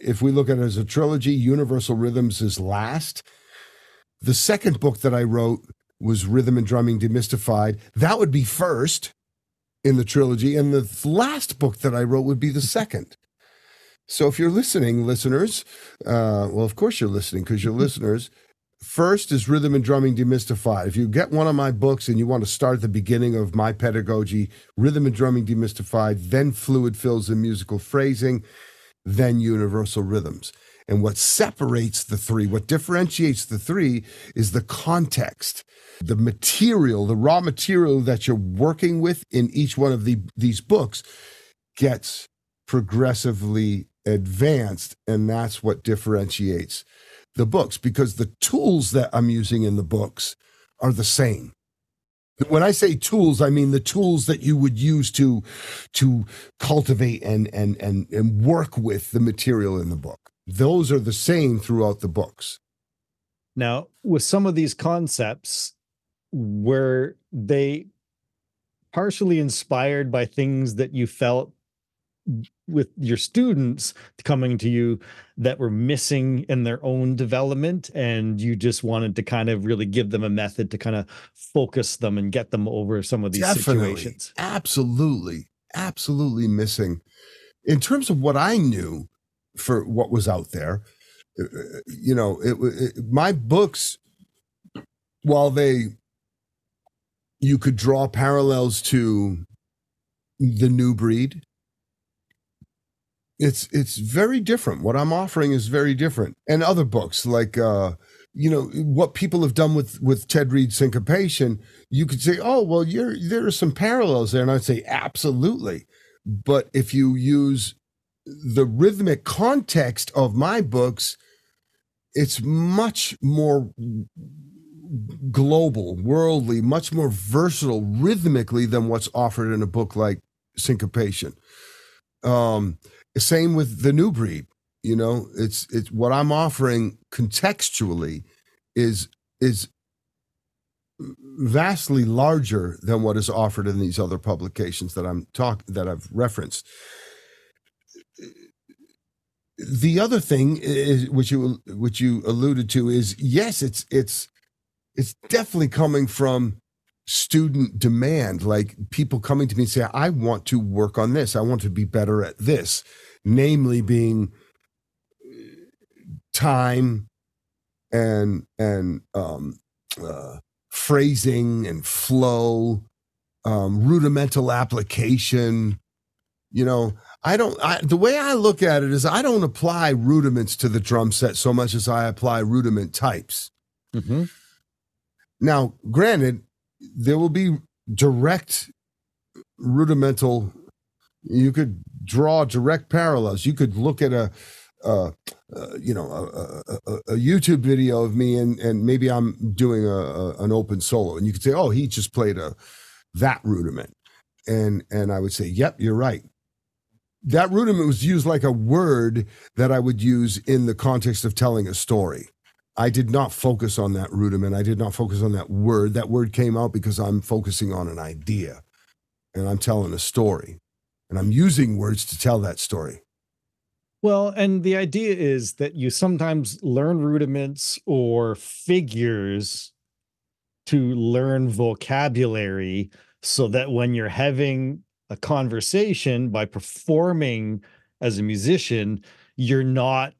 if 0.00 0.22
we 0.22 0.32
look 0.32 0.48
at 0.48 0.58
it 0.58 0.62
as 0.62 0.76
a 0.76 0.84
trilogy, 0.84 1.32
Universal 1.32 1.96
Rhythms 1.96 2.40
is 2.40 2.58
last. 2.58 3.22
The 4.20 4.34
second 4.34 4.80
book 4.80 5.00
that 5.00 5.14
I 5.14 5.22
wrote 5.22 5.60
was 6.00 6.26
Rhythm 6.26 6.58
and 6.58 6.66
Drumming 6.66 6.98
Demystified. 6.98 7.78
That 7.94 8.18
would 8.18 8.30
be 8.30 8.44
first 8.44 9.12
in 9.84 9.96
the 9.96 10.04
trilogy. 10.04 10.56
And 10.56 10.72
the 10.72 11.08
last 11.08 11.58
book 11.58 11.78
that 11.78 11.94
I 11.94 12.02
wrote 12.02 12.22
would 12.22 12.40
be 12.40 12.50
the 12.50 12.60
second. 12.60 13.16
So 14.06 14.26
if 14.26 14.38
you're 14.38 14.50
listening, 14.50 15.06
listeners, 15.06 15.64
uh, 16.04 16.48
well, 16.50 16.64
of 16.64 16.74
course 16.74 17.00
you're 17.00 17.08
listening 17.08 17.44
because 17.44 17.62
you're 17.62 17.72
listeners. 17.86 18.30
First 18.82 19.30
is 19.30 19.46
Rhythm 19.46 19.74
and 19.74 19.84
Drumming 19.84 20.16
Demystified. 20.16 20.86
If 20.86 20.96
you 20.96 21.06
get 21.06 21.30
one 21.30 21.46
of 21.46 21.54
my 21.54 21.70
books 21.70 22.08
and 22.08 22.18
you 22.18 22.26
want 22.26 22.42
to 22.42 22.50
start 22.50 22.76
at 22.76 22.80
the 22.80 22.88
beginning 22.88 23.36
of 23.36 23.54
my 23.54 23.72
pedagogy, 23.72 24.48
Rhythm 24.76 25.04
and 25.04 25.14
Drumming 25.14 25.44
Demystified, 25.44 26.30
then 26.30 26.50
Fluid 26.52 26.96
Fills 26.96 27.28
and 27.28 27.42
Musical 27.42 27.78
Phrasing, 27.78 28.42
than 29.04 29.40
universal 29.40 30.02
rhythms. 30.02 30.52
And 30.88 31.02
what 31.02 31.16
separates 31.16 32.02
the 32.02 32.16
three, 32.16 32.46
what 32.46 32.66
differentiates 32.66 33.44
the 33.44 33.58
three 33.58 34.02
is 34.34 34.50
the 34.50 34.60
context, 34.60 35.64
the 36.00 36.16
material, 36.16 37.06
the 37.06 37.14
raw 37.14 37.40
material 37.40 38.00
that 38.00 38.26
you're 38.26 38.36
working 38.36 39.00
with 39.00 39.22
in 39.30 39.50
each 39.52 39.78
one 39.78 39.92
of 39.92 40.04
the, 40.04 40.18
these 40.36 40.60
books 40.60 41.04
gets 41.76 42.26
progressively 42.66 43.86
advanced. 44.04 44.96
And 45.06 45.30
that's 45.30 45.62
what 45.62 45.84
differentiates 45.84 46.84
the 47.36 47.46
books 47.46 47.78
because 47.78 48.16
the 48.16 48.32
tools 48.40 48.90
that 48.90 49.10
I'm 49.12 49.30
using 49.30 49.62
in 49.62 49.76
the 49.76 49.84
books 49.84 50.34
are 50.80 50.92
the 50.92 51.04
same. 51.04 51.52
When 52.48 52.62
I 52.62 52.70
say 52.70 52.96
tools, 52.96 53.40
I 53.40 53.50
mean 53.50 53.70
the 53.70 53.80
tools 53.80 54.26
that 54.26 54.42
you 54.42 54.56
would 54.56 54.78
use 54.78 55.10
to 55.12 55.42
to 55.94 56.24
cultivate 56.58 57.22
and 57.22 57.52
and 57.52 57.76
and 57.76 58.10
and 58.10 58.44
work 58.44 58.76
with 58.76 59.10
the 59.10 59.20
material 59.20 59.80
in 59.80 59.90
the 59.90 59.96
book. 59.96 60.30
Those 60.46 60.90
are 60.90 60.98
the 60.98 61.12
same 61.12 61.58
throughout 61.58 62.00
the 62.00 62.08
books. 62.08 62.58
Now, 63.54 63.88
with 64.02 64.22
some 64.22 64.46
of 64.46 64.54
these 64.54 64.74
concepts, 64.74 65.74
were 66.32 67.16
they 67.32 67.86
partially 68.92 69.38
inspired 69.38 70.10
by 70.10 70.24
things 70.24 70.76
that 70.76 70.94
you 70.94 71.06
felt 71.06 71.52
with 72.68 72.88
your 72.96 73.16
students 73.16 73.94
coming 74.24 74.58
to 74.58 74.68
you 74.68 75.00
that 75.36 75.58
were 75.58 75.70
missing 75.70 76.44
in 76.48 76.64
their 76.64 76.84
own 76.84 77.16
development 77.16 77.90
and 77.94 78.40
you 78.40 78.54
just 78.54 78.84
wanted 78.84 79.16
to 79.16 79.22
kind 79.22 79.48
of 79.48 79.64
really 79.64 79.86
give 79.86 80.10
them 80.10 80.22
a 80.22 80.28
method 80.30 80.70
to 80.70 80.78
kind 80.78 80.96
of 80.96 81.06
focus 81.34 81.96
them 81.96 82.18
and 82.18 82.30
get 82.30 82.50
them 82.50 82.68
over 82.68 83.02
some 83.02 83.24
of 83.24 83.32
these 83.32 83.42
Definitely. 83.42 83.96
situations? 83.96 84.32
Absolutely. 84.38 85.48
Absolutely 85.74 86.46
missing. 86.46 87.00
In 87.64 87.80
terms 87.80 88.10
of 88.10 88.20
what 88.20 88.36
i 88.36 88.56
knew 88.56 89.08
for 89.56 89.84
what 89.84 90.10
was 90.10 90.28
out 90.28 90.52
there 90.52 90.82
uh, 91.40 91.44
you 91.86 92.14
know 92.14 92.40
it, 92.42 92.56
it 92.60 93.04
my 93.10 93.32
books 93.32 93.98
while 95.22 95.50
they 95.50 95.86
you 97.40 97.58
could 97.58 97.76
draw 97.76 98.06
parallels 98.06 98.82
to 98.82 99.44
the 100.38 100.68
new 100.68 100.94
breed 100.94 101.42
it's 103.40 103.68
it's 103.72 103.96
very 103.96 104.38
different. 104.38 104.82
What 104.82 104.96
I'm 104.96 105.12
offering 105.12 105.52
is 105.52 105.68
very 105.68 105.94
different. 105.94 106.36
And 106.46 106.62
other 106.62 106.84
books 106.84 107.24
like 107.24 107.56
uh, 107.56 107.92
you 108.34 108.50
know 108.50 108.64
what 108.74 109.14
people 109.14 109.42
have 109.42 109.54
done 109.54 109.74
with 109.74 110.00
with 110.02 110.28
Ted 110.28 110.52
Reed's 110.52 110.76
syncopation, 110.76 111.58
you 111.88 112.06
could 112.06 112.20
say, 112.20 112.38
oh 112.40 112.62
well, 112.62 112.84
you're 112.84 113.16
there 113.18 113.46
are 113.46 113.50
some 113.50 113.72
parallels 113.72 114.32
there, 114.32 114.42
and 114.42 114.50
I'd 114.50 114.62
say 114.62 114.84
absolutely. 114.86 115.86
But 116.26 116.68
if 116.74 116.92
you 116.92 117.16
use 117.16 117.74
the 118.26 118.66
rhythmic 118.66 119.24
context 119.24 120.12
of 120.14 120.34
my 120.34 120.60
books, 120.60 121.16
it's 122.12 122.42
much 122.42 123.16
more 123.22 123.70
global, 125.30 125.96
worldly, 125.96 126.60
much 126.60 126.92
more 126.92 127.08
versatile 127.08 127.82
rhythmically 127.82 128.66
than 128.66 128.88
what's 128.88 129.08
offered 129.14 129.50
in 129.50 129.62
a 129.62 129.66
book 129.66 129.96
like 129.96 130.18
Syncopation. 130.58 131.32
Um, 132.22 132.78
same 133.18 133.54
with 133.54 133.82
the 133.82 133.92
new 133.92 134.12
breed. 134.12 134.46
You 134.82 134.96
know, 134.96 135.26
it's 135.36 135.66
it's 135.70 135.90
what 135.90 136.12
I'm 136.12 136.32
offering 136.32 136.98
contextually 137.12 138.24
is 138.74 139.08
is 139.40 139.68
vastly 140.98 142.04
larger 142.04 142.78
than 142.82 143.02
what 143.02 143.16
is 143.16 143.30
offered 143.30 143.66
in 143.66 143.80
these 143.80 143.98
other 143.98 144.18
publications 144.18 144.94
that 144.94 145.06
I'm 145.06 145.26
talk 145.32 145.64
that 145.66 145.88
I've 145.88 146.08
referenced. 146.12 146.66
The 149.58 150.00
other 150.00 150.20
thing 150.20 150.56
is 150.56 151.10
which 151.10 151.30
you 151.30 151.60
which 151.66 152.00
you 152.00 152.22
alluded 152.26 152.70
to 152.70 152.88
is 152.88 153.16
yes, 153.18 153.62
it's 153.62 153.84
it's 153.90 154.28
it's 154.94 155.14
definitely 155.28 155.68
coming 155.68 156.06
from 156.06 156.60
student 157.06 157.78
demand, 157.78 158.42
like 158.42 158.76
people 158.90 159.20
coming 159.20 159.48
to 159.48 159.56
me 159.56 159.64
and 159.64 159.70
say, 159.70 159.86
I 159.92 160.10
want 160.10 160.46
to 160.46 160.60
work 160.60 160.98
on 160.98 161.12
this. 161.12 161.34
I 161.34 161.40
want 161.40 161.60
to 161.62 161.70
be 161.70 161.84
better 161.84 162.24
at 162.24 162.38
this, 162.38 162.84
namely 163.24 163.80
being 163.80 164.32
time 166.32 167.08
and 167.92 168.46
and 168.58 169.02
um, 169.14 169.58
uh, 170.02 170.36
phrasing 170.68 171.66
and 171.66 171.84
flow, 171.84 172.84
um, 173.44 173.86
rudimental 173.86 174.52
application. 174.52 175.80
You 176.52 176.64
know, 176.64 176.94
I 177.22 177.36
don't. 177.36 177.58
I, 177.62 177.80
the 177.82 177.96
way 177.96 178.18
I 178.18 178.34
look 178.34 178.62
at 178.62 178.82
it 178.82 178.90
is, 178.90 179.06
I 179.06 179.22
don't 179.22 179.44
apply 179.44 179.90
rudiments 179.90 180.56
to 180.58 180.68
the 180.68 180.80
drum 180.80 181.12
set 181.12 181.36
so 181.36 181.52
much 181.52 181.74
as 181.74 181.88
I 181.88 182.08
apply 182.08 182.40
rudiment 182.40 182.94
types. 182.94 183.50
Mm-hmm. 183.94 184.24
Now, 185.40 185.74
granted, 185.90 186.42
there 186.94 187.18
will 187.18 187.28
be 187.28 187.56
direct 187.94 188.70
rudimental 189.58 190.52
you 191.22 191.52
could 191.52 191.82
draw 192.04 192.44
direct 192.44 192.88
parallels. 192.88 193.46
You 193.46 193.52
could 193.52 193.76
look 193.76 194.00
at 194.00 194.12
a, 194.12 194.30
uh, 194.84 195.10
uh, 195.54 195.76
you 195.78 195.92
know, 195.92 196.10
a, 196.10 196.62
a, 196.72 196.94
a, 197.08 197.16
YouTube 197.16 197.58
video 197.58 198.02
of 198.02 198.16
me, 198.16 198.38
and 198.38 198.58
and 198.58 198.86
maybe 198.86 199.10
I'm 199.10 199.52
doing 199.52 199.84
a, 199.86 200.30
an 200.38 200.52
open 200.52 200.80
solo, 200.80 201.16
and 201.16 201.26
you 201.26 201.32
could 201.32 201.42
say, 201.42 201.52
oh, 201.52 201.68
he 201.68 201.86
just 201.86 202.14
played 202.14 202.38
a 202.38 202.54
that 203.14 203.40
rudiment, 203.44 203.92
and 204.46 204.84
and 204.90 205.12
I 205.12 205.20
would 205.20 205.32
say, 205.32 205.46
yep, 205.46 205.76
you're 205.78 205.94
right. 205.94 206.22
That 207.22 207.50
rudiment 207.50 207.86
was 207.86 208.06
used 208.06 208.24
like 208.24 208.42
a 208.42 208.52
word 208.52 209.26
that 209.56 209.70
I 209.70 209.78
would 209.78 210.02
use 210.02 210.38
in 210.38 210.64
the 210.64 210.74
context 210.74 211.26
of 211.26 211.34
telling 211.34 211.68
a 211.68 211.74
story. 211.74 212.30
I 212.80 212.88
did 212.88 213.10
not 213.10 213.30
focus 213.30 213.78
on 213.78 213.92
that 213.92 214.10
rudiment. 214.10 214.54
I 214.54 214.62
did 214.62 214.78
not 214.78 214.94
focus 214.94 215.20
on 215.20 215.32
that 215.32 215.50
word. 215.50 215.92
That 215.92 216.08
word 216.08 216.32
came 216.32 216.56
out 216.56 216.72
because 216.72 216.98
I'm 216.98 217.20
focusing 217.20 217.74
on 217.74 217.88
an 217.88 217.98
idea 217.98 218.62
and 219.34 219.46
I'm 219.46 219.58
telling 219.58 219.92
a 219.92 219.98
story 219.98 220.60
and 221.10 221.18
I'm 221.18 221.30
using 221.30 221.76
words 221.76 222.06
to 222.06 222.18
tell 222.18 222.38
that 222.38 222.58
story. 222.58 223.02
Well, 224.00 224.28
and 224.28 224.62
the 224.62 224.78
idea 224.78 225.14
is 225.14 225.52
that 225.56 225.74
you 225.74 225.90
sometimes 225.90 226.58
learn 226.62 227.00
rudiments 227.00 227.78
or 227.84 228.34
figures 228.34 229.72
to 230.64 230.94
learn 230.94 231.50
vocabulary 231.50 232.88
so 233.20 233.46
that 233.48 233.70
when 233.70 233.92
you're 233.92 234.08
having 234.08 234.84
a 235.10 235.18
conversation 235.18 236.30
by 236.30 236.46
performing 236.46 237.62
as 238.00 238.18
a 238.18 238.22
musician, 238.22 239.04
you're 239.36 239.62
not 239.62 240.14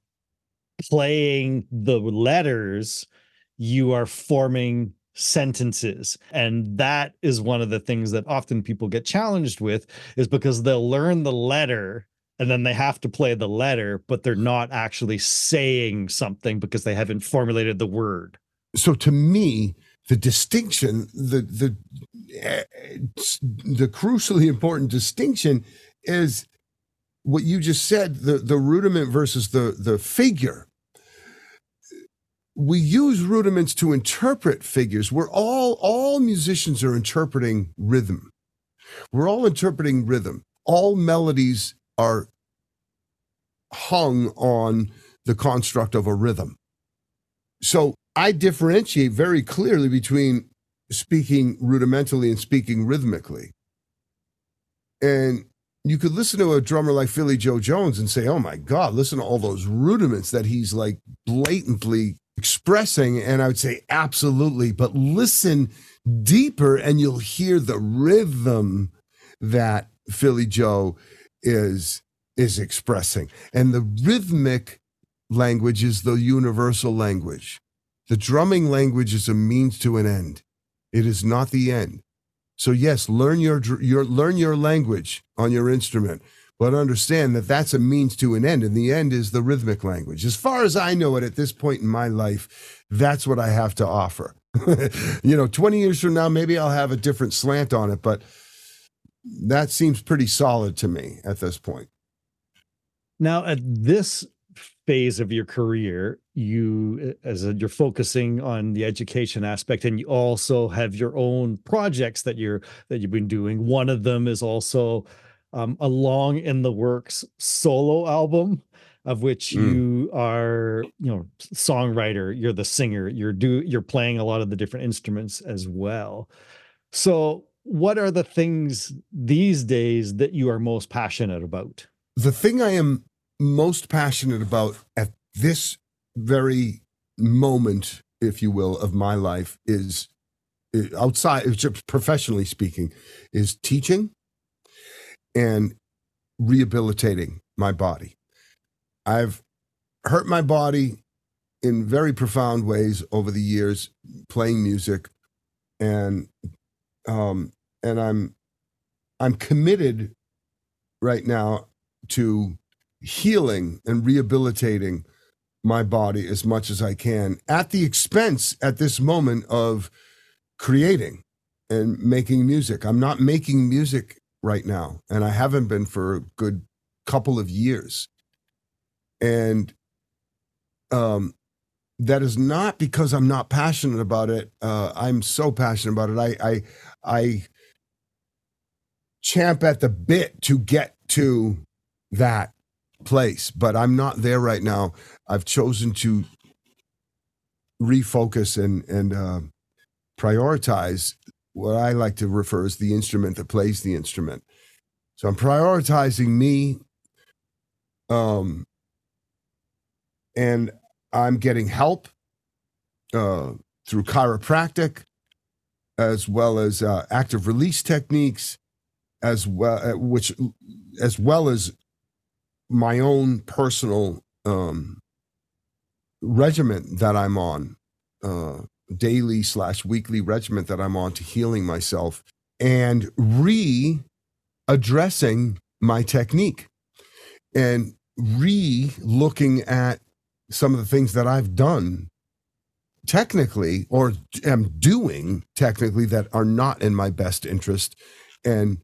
playing 0.89 1.67
the 1.71 1.99
letters, 1.99 3.07
you 3.59 3.93
are 3.93 4.07
forming 4.07 4.95
sentences. 5.15 6.17
And 6.31 6.79
that 6.79 7.15
is 7.23 7.41
one 7.41 7.61
of 7.61 7.71
the 7.71 7.81
things 7.81 8.11
that 8.13 8.27
often 8.27 8.63
people 8.63 8.89
get 8.89 9.05
challenged 9.05 9.61
with 9.61 9.87
is 10.17 10.29
because 10.29 10.63
they'll 10.63 10.89
learn 10.89 11.23
the 11.23 11.33
letter 11.33 12.07
and 12.39 12.51
then 12.51 12.63
they 12.63 12.73
have 12.73 13.01
to 13.03 13.09
play 13.09 13.35
the 13.35 13.49
letter, 13.49 14.03
but 14.09 14.23
they're 14.23 14.35
not 14.35 14.73
actually 14.73 15.19
saying 15.19 16.09
something 16.09 16.59
because 16.59 16.85
they 16.85 16.95
haven't 16.95 17.21
formulated 17.21 17.79
the 17.79 17.87
word. 17.87 18.39
So 18.75 18.95
to 18.95 19.13
me, 19.13 19.75
the 20.09 20.17
distinction, 20.17 21.07
the 21.13 21.43
the 21.43 21.77
eh, 22.35 22.65
the 23.17 23.89
crucially 23.89 24.47
important 24.47 24.91
distinction 24.91 25.65
is 26.05 26.47
what 27.25 27.45
you 27.45 27.61
just 27.61 27.85
said, 27.85 28.17
the 28.17 28.39
the 28.39 28.57
rudiment 28.57 29.11
versus 29.11 29.51
the 29.51 29.77
the 29.79 29.99
figure 29.99 30.67
we 32.61 32.79
use 32.79 33.23
rudiments 33.23 33.75
to 33.77 33.93
interpret 33.93 34.63
figures. 34.63 35.11
We're 35.11 35.31
all, 35.31 35.79
all 35.81 36.21
musicians 36.21 36.85
are 36.85 36.95
interpreting 36.95 37.73
rhythm. 37.79 38.31
We're 39.13 39.31
all 39.31 39.47
interpreting 39.47 40.05
rhythm. 40.05 40.43
All 40.67 40.95
melodies 40.95 41.75
are 41.97 42.29
hung 43.73 44.29
on 44.37 44.91
the 45.25 45.35
construct 45.35 45.95
of 45.95 46.07
a 46.07 46.15
rhythm. 46.15 46.57
So 47.63 47.95
I 48.15 48.33
differentiate 48.33 49.13
very 49.13 49.43
clearly 49.43 49.89
between 49.89 50.51
speaking 50.91 51.57
rudimentally 51.61 52.29
and 52.29 52.39
speaking 52.39 52.85
rhythmically. 52.85 53.53
And 55.01 55.47
you 55.85 55.97
could 55.97 56.13
listen 56.13 56.41
to 56.41 56.53
a 56.53 56.61
drummer 56.61 56.93
like 56.93 57.09
Philly 57.09 57.39
Joe 57.39 57.59
Jones 57.59 57.99
and 57.99 58.11
say, 58.11 58.27
oh 58.27 58.39
my 58.39 58.57
God, 58.57 58.93
listen 58.93 59.19
to 59.19 59.25
all 59.25 59.39
those 59.39 59.65
rudiments 59.65 60.31
that 60.31 60.45
he's 60.45 60.75
like 60.75 60.99
blatantly 61.25 62.17
expressing. 62.41 63.19
And 63.21 63.43
I 63.43 63.49
would 63.49 63.59
say, 63.59 63.83
absolutely. 63.91 64.73
But 64.73 64.95
listen 64.97 65.71
deeper 66.23 66.75
and 66.75 66.99
you'll 66.99 67.19
hear 67.19 67.61
the 67.61 67.79
rhythm 67.79 68.91
that 69.43 69.91
Philly 70.09 70.47
Joe 70.47 70.97
is 71.43 72.03
is 72.39 72.59
expressing. 72.59 73.31
And 73.53 73.75
the 73.75 73.83
rhythmic 74.03 74.81
language 75.29 75.85
is 75.85 76.03
the 76.03 76.15
universal 76.15 76.95
language. 76.97 77.61
The 78.09 78.17
drumming 78.17 78.71
language 78.71 79.13
is 79.13 79.29
a 79.29 79.35
means 79.35 79.79
to 79.81 79.99
an 79.99 80.07
end. 80.07 80.43
It 80.93 81.05
is 81.05 81.23
not 81.23 81.51
the 81.51 81.71
end. 81.71 82.01
So 82.57 82.71
yes, 82.71 83.11
learn 83.11 83.41
your 83.41 83.61
your 83.83 84.05
learn 84.07 84.39
your 84.39 84.57
language 84.57 85.23
on 85.37 85.53
your 85.53 85.69
instrument 85.69 86.23
but 86.61 86.75
understand 86.75 87.35
that 87.35 87.49
that's 87.49 87.73
a 87.73 87.79
means 87.79 88.15
to 88.15 88.35
an 88.35 88.45
end. 88.45 88.63
And 88.63 88.77
the 88.77 88.93
end 88.93 89.15
is 89.15 89.31
the 89.31 89.41
rhythmic 89.41 89.83
language. 89.83 90.27
As 90.27 90.37
far 90.37 90.63
as 90.63 90.77
I 90.77 90.93
know 90.93 91.17
it 91.17 91.25
at 91.25 91.35
this 91.35 91.53
point 91.53 91.81
in 91.81 91.89
my 91.89 92.07
life, 92.07 92.85
that's 92.91 93.27
what 93.27 93.39
I 93.39 93.49
have 93.49 93.75
to 93.77 93.87
offer. 93.87 94.35
you 95.23 95.39
know, 95.39 95.47
20 95.47 95.81
years 95.81 96.03
from 96.03 96.13
now, 96.13 96.29
maybe 96.29 96.59
I'll 96.59 96.69
have 96.69 96.93
a 96.93 96.99
different 96.99 97.33
slant 97.33 97.73
on 97.73 97.91
it, 97.91 98.03
but 98.03 98.21
that 99.25 99.71
seems 99.71 100.03
pretty 100.03 100.27
solid 100.27 100.77
to 100.79 100.89
me 100.89 101.21
at 101.25 101.41
this 101.41 101.57
point. 101.57 101.89
Now, 103.19 103.43
at 103.47 103.61
this 103.63 104.27
phase 104.87 105.19
of 105.19 105.33
your 105.33 105.47
career, 105.47 106.19
you 106.35 107.15
as 107.25 107.43
a, 107.43 107.55
you're 107.55 107.71
focusing 107.71 108.39
on 108.43 108.75
the 108.75 108.85
education 108.85 109.45
aspect, 109.45 109.87
and 109.87 109.99
you 109.99 110.07
also 110.07 110.69
have 110.69 110.95
your 110.95 111.17
own 111.17 111.57
projects 111.59 112.21
that 112.23 112.37
you're 112.37 112.61
that 112.89 112.99
you've 112.99 113.11
been 113.11 113.29
doing. 113.29 113.67
One 113.67 113.89
of 113.89 114.03
them 114.03 114.29
is 114.29 114.43
also 114.43 115.07
um, 115.53 115.77
a 115.81 115.89
long 115.89 116.39
in 116.39 116.63
the 116.63 116.73
works 116.73 117.25
solo 117.39 118.09
album 118.09 118.63
of 119.05 119.23
which 119.23 119.51
mm. 119.51 119.73
you 119.73 120.11
are 120.13 120.85
you 120.99 121.11
know 121.11 121.27
songwriter 121.55 122.39
you're 122.39 122.53
the 122.53 122.65
singer 122.65 123.09
you're 123.09 123.33
do 123.33 123.63
you're 123.65 123.81
playing 123.81 124.19
a 124.19 124.25
lot 124.25 124.41
of 124.41 124.51
the 124.51 124.57
different 124.57 124.85
instruments 124.85 125.41
as 125.41 125.67
well. 125.67 126.29
So 126.93 127.45
what 127.63 127.99
are 127.99 128.11
the 128.11 128.25
things 128.25 128.93
these 129.13 129.65
days 129.65 130.17
that 130.17 130.33
you 130.33 130.51
are 130.51 130.59
most 130.59 130.89
passionate 130.89 131.43
about? 131.43 131.87
The 132.17 132.33
thing 132.33 132.61
i 132.61 132.71
am 132.71 133.05
most 133.39 133.89
passionate 133.89 134.43
about 134.43 134.77
at 134.97 135.13
this 135.35 135.79
very 136.17 136.83
moment 137.19 138.03
if 138.21 138.43
you 138.43 138.51
will 138.51 138.77
of 138.79 138.93
my 138.93 139.15
life 139.15 139.59
is 139.65 140.09
outside 140.97 141.45
professionally 141.87 142.45
speaking 142.45 142.93
is 143.33 143.57
teaching 143.57 144.11
and 145.35 145.75
rehabilitating 146.39 147.41
my 147.57 147.73
body. 147.73 148.17
I've 149.07 149.43
hurt 150.05 150.27
my 150.27 150.43
body 150.43 151.03
in 151.63 151.85
very 151.85 152.13
profound 152.13 152.65
ways 152.65 153.03
over 153.13 153.31
the 153.31 153.41
years 153.41 153.91
playing 154.29 154.63
music 154.63 155.09
and 155.79 156.29
um 157.07 157.53
and 157.83 158.01
I'm 158.01 158.35
I'm 159.19 159.35
committed 159.35 160.15
right 161.03 161.27
now 161.27 161.67
to 162.09 162.59
healing 163.01 163.81
and 163.87 164.05
rehabilitating 164.05 165.05
my 165.63 165.83
body 165.83 166.27
as 166.27 166.45
much 166.45 166.71
as 166.71 166.81
I 166.81 166.95
can 166.95 167.39
at 167.47 167.71
the 167.71 167.85
expense 167.85 168.57
at 168.63 168.79
this 168.79 168.99
moment 169.01 169.45
of 169.47 169.91
creating 170.59 171.25
and 171.69 171.99
making 172.03 172.47
music. 172.47 172.85
I'm 172.85 172.99
not 173.01 173.21
making 173.21 173.69
music 173.69 174.20
right 174.43 174.65
now, 174.65 175.01
and 175.11 175.25
I 175.25 175.31
haven't 175.31 175.67
been 175.67 175.87
for 175.87 176.17
a 176.17 176.21
good 176.37 176.63
couple 177.07 177.39
of 177.39 177.51
years. 177.51 178.09
And 179.21 179.75
um, 180.91 181.35
that 181.99 182.23
is 182.23 182.39
not 182.39 182.79
because 182.79 183.13
I'm 183.13 183.29
not 183.29 183.51
passionate 183.51 184.01
about 184.01 184.31
it. 184.31 184.51
Uh, 184.63 184.93
I'm 184.97 185.23
so 185.23 185.53
passionate 185.53 185.93
about 185.93 186.11
it. 186.11 186.19
I, 186.19 186.49
I, 186.49 186.63
I 187.05 187.47
champ 189.23 189.63
at 189.63 189.81
the 189.81 189.89
bit 189.89 190.41
to 190.43 190.59
get 190.59 190.97
to 191.09 191.59
that 192.13 192.53
place, 193.05 193.51
but 193.51 193.77
I'm 193.77 193.97
not 193.97 194.17
there 194.19 194.41
right 194.41 194.63
now. 194.63 194.95
I've 195.29 195.45
chosen 195.45 195.93
to 195.95 196.25
refocus 197.81 198.63
and 198.63 198.87
and 198.89 199.13
uh, 199.13 199.41
prioritize 200.19 201.15
what 201.53 201.77
I 201.77 201.93
like 201.93 202.17
to 202.17 202.29
refer 202.29 202.65
as 202.65 202.77
the 202.77 202.95
instrument 202.95 203.37
that 203.37 203.49
plays 203.49 203.83
the 203.83 203.95
instrument. 203.95 204.45
So 205.17 205.29
I'm 205.29 205.37
prioritizing 205.37 206.29
me. 206.29 206.79
Um, 208.09 208.67
and 210.37 210.71
I'm 211.13 211.39
getting 211.39 211.69
help 211.69 212.09
uh, 213.13 213.53
through 213.87 214.05
chiropractic, 214.05 215.05
as 215.99 216.29
well 216.29 216.59
as 216.59 216.83
uh, 216.83 217.07
active 217.11 217.47
release 217.47 217.83
techniques, 217.83 218.59
as 219.23 219.47
well, 219.47 219.79
uh, 219.79 219.99
which, 219.99 220.33
as 221.03 221.19
well 221.19 221.49
as 221.49 221.73
my 222.69 222.99
own 223.01 223.41
personal 223.41 224.23
um, 224.45 225.01
regimen 226.23 226.97
that 226.97 227.17
I'm 227.17 227.37
on. 227.37 227.77
Uh, 228.23 228.63
daily 228.97 229.43
slash 229.43 229.85
weekly 229.85 230.21
regiment 230.21 230.69
that 230.69 230.81
I'm 230.81 230.97
on 230.97 231.13
to 231.13 231.25
healing 231.25 231.65
myself 231.65 232.23
and 232.59 233.11
re 233.17 234.01
addressing 234.69 235.59
my 235.81 236.03
technique 236.03 236.67
and 237.55 237.95
re 238.17 238.93
looking 239.01 239.63
at 239.63 240.01
some 240.51 240.75
of 240.75 240.81
the 240.81 240.87
things 240.87 241.13
that 241.13 241.27
I've 241.27 241.55
done 241.55 242.09
technically 243.07 243.87
or 243.89 244.13
am 244.45 244.75
doing 244.79 245.45
technically 245.57 246.07
that 246.07 246.27
are 246.33 246.45
not 246.45 246.83
in 246.83 246.95
my 246.95 247.11
best 247.11 247.47
interest 247.47 247.97
and 248.45 248.79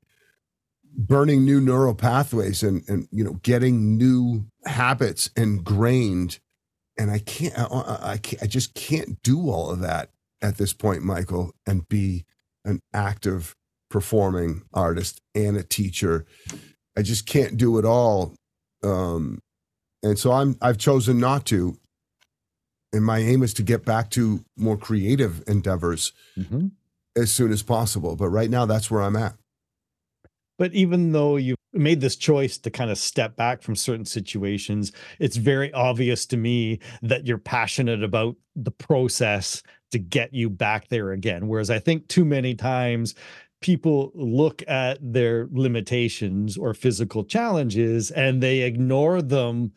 burning 0.97 1.45
new 1.45 1.61
neural 1.61 1.95
pathways 1.95 2.63
and 2.63 2.83
and 2.89 3.07
you 3.11 3.23
know 3.23 3.35
getting 3.43 3.99
new 3.99 4.47
habits 4.65 5.29
ingrained 5.37 6.39
and 6.99 7.11
i 7.11 7.19
can't 7.19 7.59
I, 7.59 7.99
I 8.13 8.17
can't 8.19 8.43
i 8.43 8.47
just 8.47 8.75
can't 8.75 9.23
do 9.23 9.51
all 9.51 9.71
of 9.71 9.81
that 9.81 10.11
at 10.43 10.57
this 10.59 10.73
point 10.73 11.03
michael 11.03 11.53
and 11.67 11.89
be 11.89 12.25
an 12.65 12.81
active 12.93 13.55
performing 13.89 14.63
artist 14.75 15.21
and 15.35 15.57
a 15.57 15.63
teacher. 15.63 16.27
I 16.99 17.03
just 17.03 17.27
can't 17.27 17.57
do 17.57 17.79
it 17.79 17.85
all. 17.85 18.35
Um 18.83 19.41
and 20.03 20.19
so 20.19 20.33
i'm 20.33 20.57
i've 20.61 20.79
chosen 20.79 21.19
not 21.19 21.47
to. 21.47 21.79
And 22.93 23.05
my 23.05 23.19
aim 23.19 23.43
is 23.43 23.53
to 23.55 23.63
get 23.63 23.85
back 23.85 24.11
to 24.11 24.45
more 24.57 24.77
creative 24.77 25.43
endeavors 25.47 26.13
mm-hmm. 26.39 26.69
as 27.17 27.31
soon 27.31 27.53
as 27.53 27.63
possible. 27.63 28.17
But 28.17 28.29
right 28.29 28.51
now 28.51 28.67
that's 28.67 28.91
where 28.91 29.03
i'm 29.03 29.17
at. 29.17 29.35
But 30.59 30.73
even 30.75 31.13
though 31.13 31.37
you 31.37 31.56
made 31.77 32.01
this 32.01 32.17
choice 32.17 32.59
to 32.59 32.71
kind 32.71 32.91
of 32.91 32.99
step 32.99 33.37
back 33.37 33.63
from 33.63 33.77
certain 33.77 34.05
situations, 34.05 34.93
it's 35.19 35.37
very 35.37 35.73
obvious 35.73 36.27
to 36.27 36.37
me 36.37 36.81
that 37.03 37.27
you're 37.27 37.39
passionate 37.39 38.03
about 38.03 38.37
the 38.55 38.71
process 38.71 39.63
to 39.91 39.99
get 39.99 40.33
you 40.33 40.51
back 40.51 40.89
there 40.89 41.13
again. 41.13 41.49
Whereas 41.49 41.71
I 41.71 41.79
think 41.79 42.09
too 42.09 42.25
many 42.25 42.55
times 42.55 43.15
people 43.61 44.13
look 44.15 44.63
at 44.69 44.99
their 45.01 45.49
limitations 45.51 46.57
or 46.57 46.75
physical 46.75 47.25
challenges 47.25 48.11
and 48.11 48.43
they 48.43 48.61
ignore 48.61 49.23
them 49.23 49.73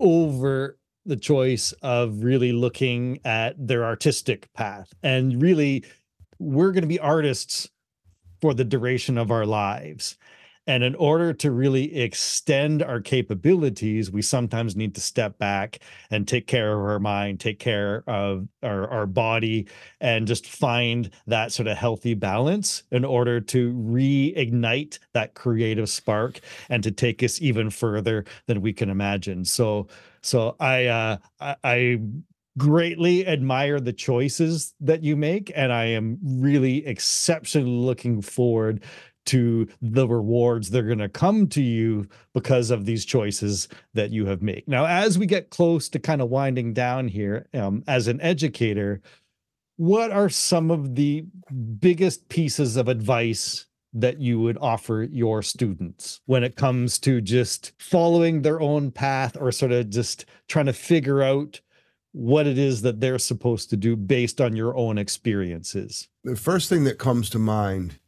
over 0.00 0.78
the 1.04 1.16
choice 1.16 1.72
of 1.82 2.22
really 2.24 2.52
looking 2.52 3.18
at 3.24 3.54
their 3.64 3.84
artistic 3.84 4.52
path 4.54 4.92
and 5.02 5.40
really 5.40 5.84
we're 6.38 6.72
going 6.72 6.82
to 6.82 6.88
be 6.88 6.98
artists 6.98 7.70
for 8.40 8.52
the 8.54 8.64
duration 8.64 9.16
of 9.16 9.30
our 9.30 9.46
lives. 9.46 10.16
And 10.66 10.82
in 10.82 10.94
order 10.96 11.32
to 11.34 11.50
really 11.52 11.96
extend 11.96 12.82
our 12.82 13.00
capabilities, 13.00 14.10
we 14.10 14.22
sometimes 14.22 14.74
need 14.74 14.94
to 14.96 15.00
step 15.00 15.38
back 15.38 15.78
and 16.10 16.26
take 16.26 16.46
care 16.46 16.72
of 16.72 16.80
our 16.80 16.98
mind, 16.98 17.38
take 17.38 17.60
care 17.60 18.02
of 18.08 18.48
our, 18.62 18.88
our 18.88 19.06
body, 19.06 19.68
and 20.00 20.26
just 20.26 20.46
find 20.46 21.10
that 21.26 21.52
sort 21.52 21.68
of 21.68 21.76
healthy 21.76 22.14
balance 22.14 22.82
in 22.90 23.04
order 23.04 23.40
to 23.40 23.72
reignite 23.74 24.98
that 25.12 25.34
creative 25.34 25.88
spark 25.88 26.40
and 26.68 26.82
to 26.82 26.90
take 26.90 27.22
us 27.22 27.40
even 27.40 27.70
further 27.70 28.24
than 28.46 28.60
we 28.60 28.72
can 28.72 28.90
imagine. 28.90 29.44
So, 29.44 29.86
so 30.22 30.56
I, 30.58 30.86
uh, 30.86 31.16
I, 31.40 31.56
I 31.62 32.00
greatly 32.58 33.26
admire 33.26 33.78
the 33.78 33.92
choices 33.92 34.74
that 34.80 35.04
you 35.04 35.14
make 35.14 35.52
and 35.54 35.70
i 35.70 35.84
am 35.84 36.18
really 36.22 36.86
exceptionally 36.86 37.68
looking 37.68 38.22
forward 38.22 38.82
to 39.26 39.68
the 39.82 40.06
rewards 40.08 40.70
they're 40.70 40.82
going 40.82 40.98
to 40.98 41.08
come 41.08 41.46
to 41.46 41.62
you 41.62 42.08
because 42.34 42.70
of 42.70 42.84
these 42.84 43.04
choices 43.04 43.68
that 43.94 44.10
you 44.10 44.26
have 44.26 44.42
made 44.42 44.64
now 44.66 44.86
as 44.86 45.18
we 45.18 45.26
get 45.26 45.50
close 45.50 45.88
to 45.88 45.98
kind 45.98 46.22
of 46.22 46.30
winding 46.30 46.72
down 46.72 47.08
here 47.08 47.46
um, 47.54 47.82
as 47.86 48.08
an 48.08 48.20
educator 48.20 49.00
what 49.76 50.10
are 50.10 50.30
some 50.30 50.70
of 50.70 50.94
the 50.94 51.26
biggest 51.78 52.28
pieces 52.28 52.76
of 52.76 52.88
advice 52.88 53.66
that 53.92 54.20
you 54.20 54.38
would 54.38 54.58
offer 54.58 55.08
your 55.10 55.42
students 55.42 56.20
when 56.26 56.44
it 56.44 56.56
comes 56.56 56.98
to 56.98 57.20
just 57.20 57.72
following 57.78 58.42
their 58.42 58.60
own 58.60 58.90
path 58.90 59.36
or 59.40 59.50
sort 59.50 59.72
of 59.72 59.88
just 59.88 60.26
trying 60.48 60.66
to 60.66 60.72
figure 60.72 61.22
out 61.22 61.60
what 62.12 62.46
it 62.46 62.58
is 62.58 62.82
that 62.82 63.00
they're 63.00 63.18
supposed 63.18 63.70
to 63.70 63.76
do 63.76 63.96
based 63.96 64.40
on 64.40 64.56
your 64.56 64.76
own 64.76 64.98
experiences. 64.98 66.08
The 66.24 66.36
first 66.36 66.68
thing 66.68 66.84
that 66.84 66.98
comes 66.98 67.30
to 67.30 67.38
mind 67.38 67.98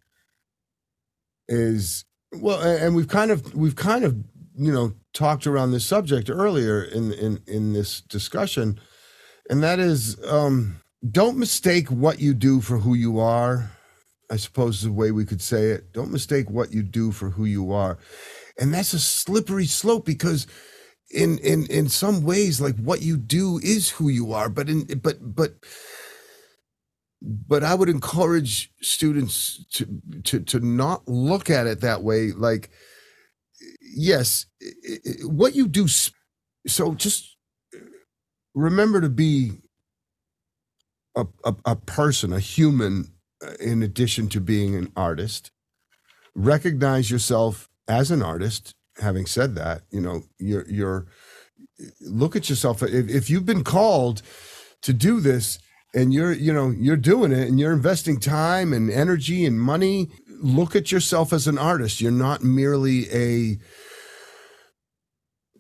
is 1.49 2.05
well 2.32 2.61
and 2.61 2.94
we've 2.94 3.09
kind 3.09 3.30
of 3.30 3.55
we've 3.55 3.76
kind 3.76 4.05
of 4.05 4.16
you 4.55 4.72
know 4.72 4.92
talked 5.14 5.46
around 5.46 5.70
this 5.72 5.86
subject 5.86 6.30
earlier 6.30 6.82
in 6.82 7.12
in 7.12 7.40
in 7.46 7.72
this 7.72 8.01
discussion 8.03 8.78
and 9.49 9.62
that 9.62 9.78
is 9.78 10.16
um 10.26 10.80
don't 11.11 11.38
mistake 11.38 11.88
what 11.88 12.20
you 12.20 12.34
do 12.34 12.61
for 12.61 12.78
who 12.78 12.94
you 12.94 13.18
are 13.18 13.70
i 14.30 14.36
suppose 14.36 14.78
is 14.78 14.84
the 14.84 14.92
way 14.92 15.11
we 15.11 15.24
could 15.24 15.40
say 15.40 15.70
it. 15.70 15.92
Don't 15.92 16.12
mistake 16.12 16.51
what 16.51 16.72
you 16.72 16.82
do 16.82 17.12
for 17.12 17.30
who 17.30 17.44
you 17.44 17.72
are. 17.72 17.99
And 18.59 18.74
that's 18.74 18.92
a 18.92 18.99
slippery 18.99 19.66
slope 19.66 20.05
because 20.05 20.46
in 21.11 21.38
in 21.38 21.66
in 21.66 21.88
some 21.88 22.22
ways 22.22 22.61
like 22.61 22.76
what 22.76 23.01
you 23.01 23.16
do 23.16 23.59
is 23.62 23.88
who 23.88 24.09
you 24.09 24.32
are 24.32 24.51
but 24.51 24.68
in 24.68 24.84
but 25.03 25.16
but 25.34 25.55
but 27.21 27.64
i 27.64 27.75
would 27.75 27.89
encourage 27.89 28.71
students 28.81 29.64
to 29.73 29.87
to 30.25 30.41
to 30.41 30.61
not 30.61 31.07
look 31.09 31.51
at 31.51 31.66
it 31.66 31.81
that 31.81 32.03
way 32.03 32.33
like 32.33 32.71
yes 33.81 34.47
what 35.25 35.55
you 35.55 35.66
do 35.66 35.87
so 36.66 36.95
just 36.95 37.37
remember 38.55 39.01
to 39.01 39.09
be 39.09 39.53
a, 41.16 41.27
a, 41.45 41.55
a 41.64 41.77
person 41.77 42.33
a 42.33 42.41
human 42.41 43.12
uh, 43.45 43.53
in 43.61 43.83
addition 43.83 44.29
to 44.29 44.41
being 44.41 44.75
an 44.75 44.93
artist 44.97 45.51
recognize 46.35 47.11
yourself 47.11 47.69
as 47.89 48.11
an 48.11 48.23
artist 48.23 48.75
having 49.01 49.27
said 49.27 49.55
that, 49.55 49.83
you 49.91 50.01
know, 50.01 50.23
you're 50.39 50.69
you're 50.69 51.07
look 52.01 52.37
at 52.37 52.49
yourself. 52.49 52.83
If, 52.83 53.09
if 53.09 53.31
you've 53.31 53.47
been 53.47 53.64
called 53.64 54.23
to 54.83 54.93
do 54.93 55.21
this 55.21 55.59
and 55.99 56.14
you're 56.14 56.32
you 56.32 56.53
know 56.53 56.70
you're 56.70 56.96
doing 56.96 57.32
it 57.32 57.49
and 57.49 57.59
you're 57.59 57.72
investing 57.72 58.20
time 58.20 58.72
and 58.72 58.88
energy 58.88 59.44
and 59.44 59.61
money, 59.61 60.09
look 60.40 60.76
at 60.76 60.92
yourself 60.92 61.32
as 61.32 61.49
an 61.49 61.59
artist. 61.59 62.01
You're 62.01 62.12
not 62.12 62.44
merely 62.44 63.11
a 63.12 63.59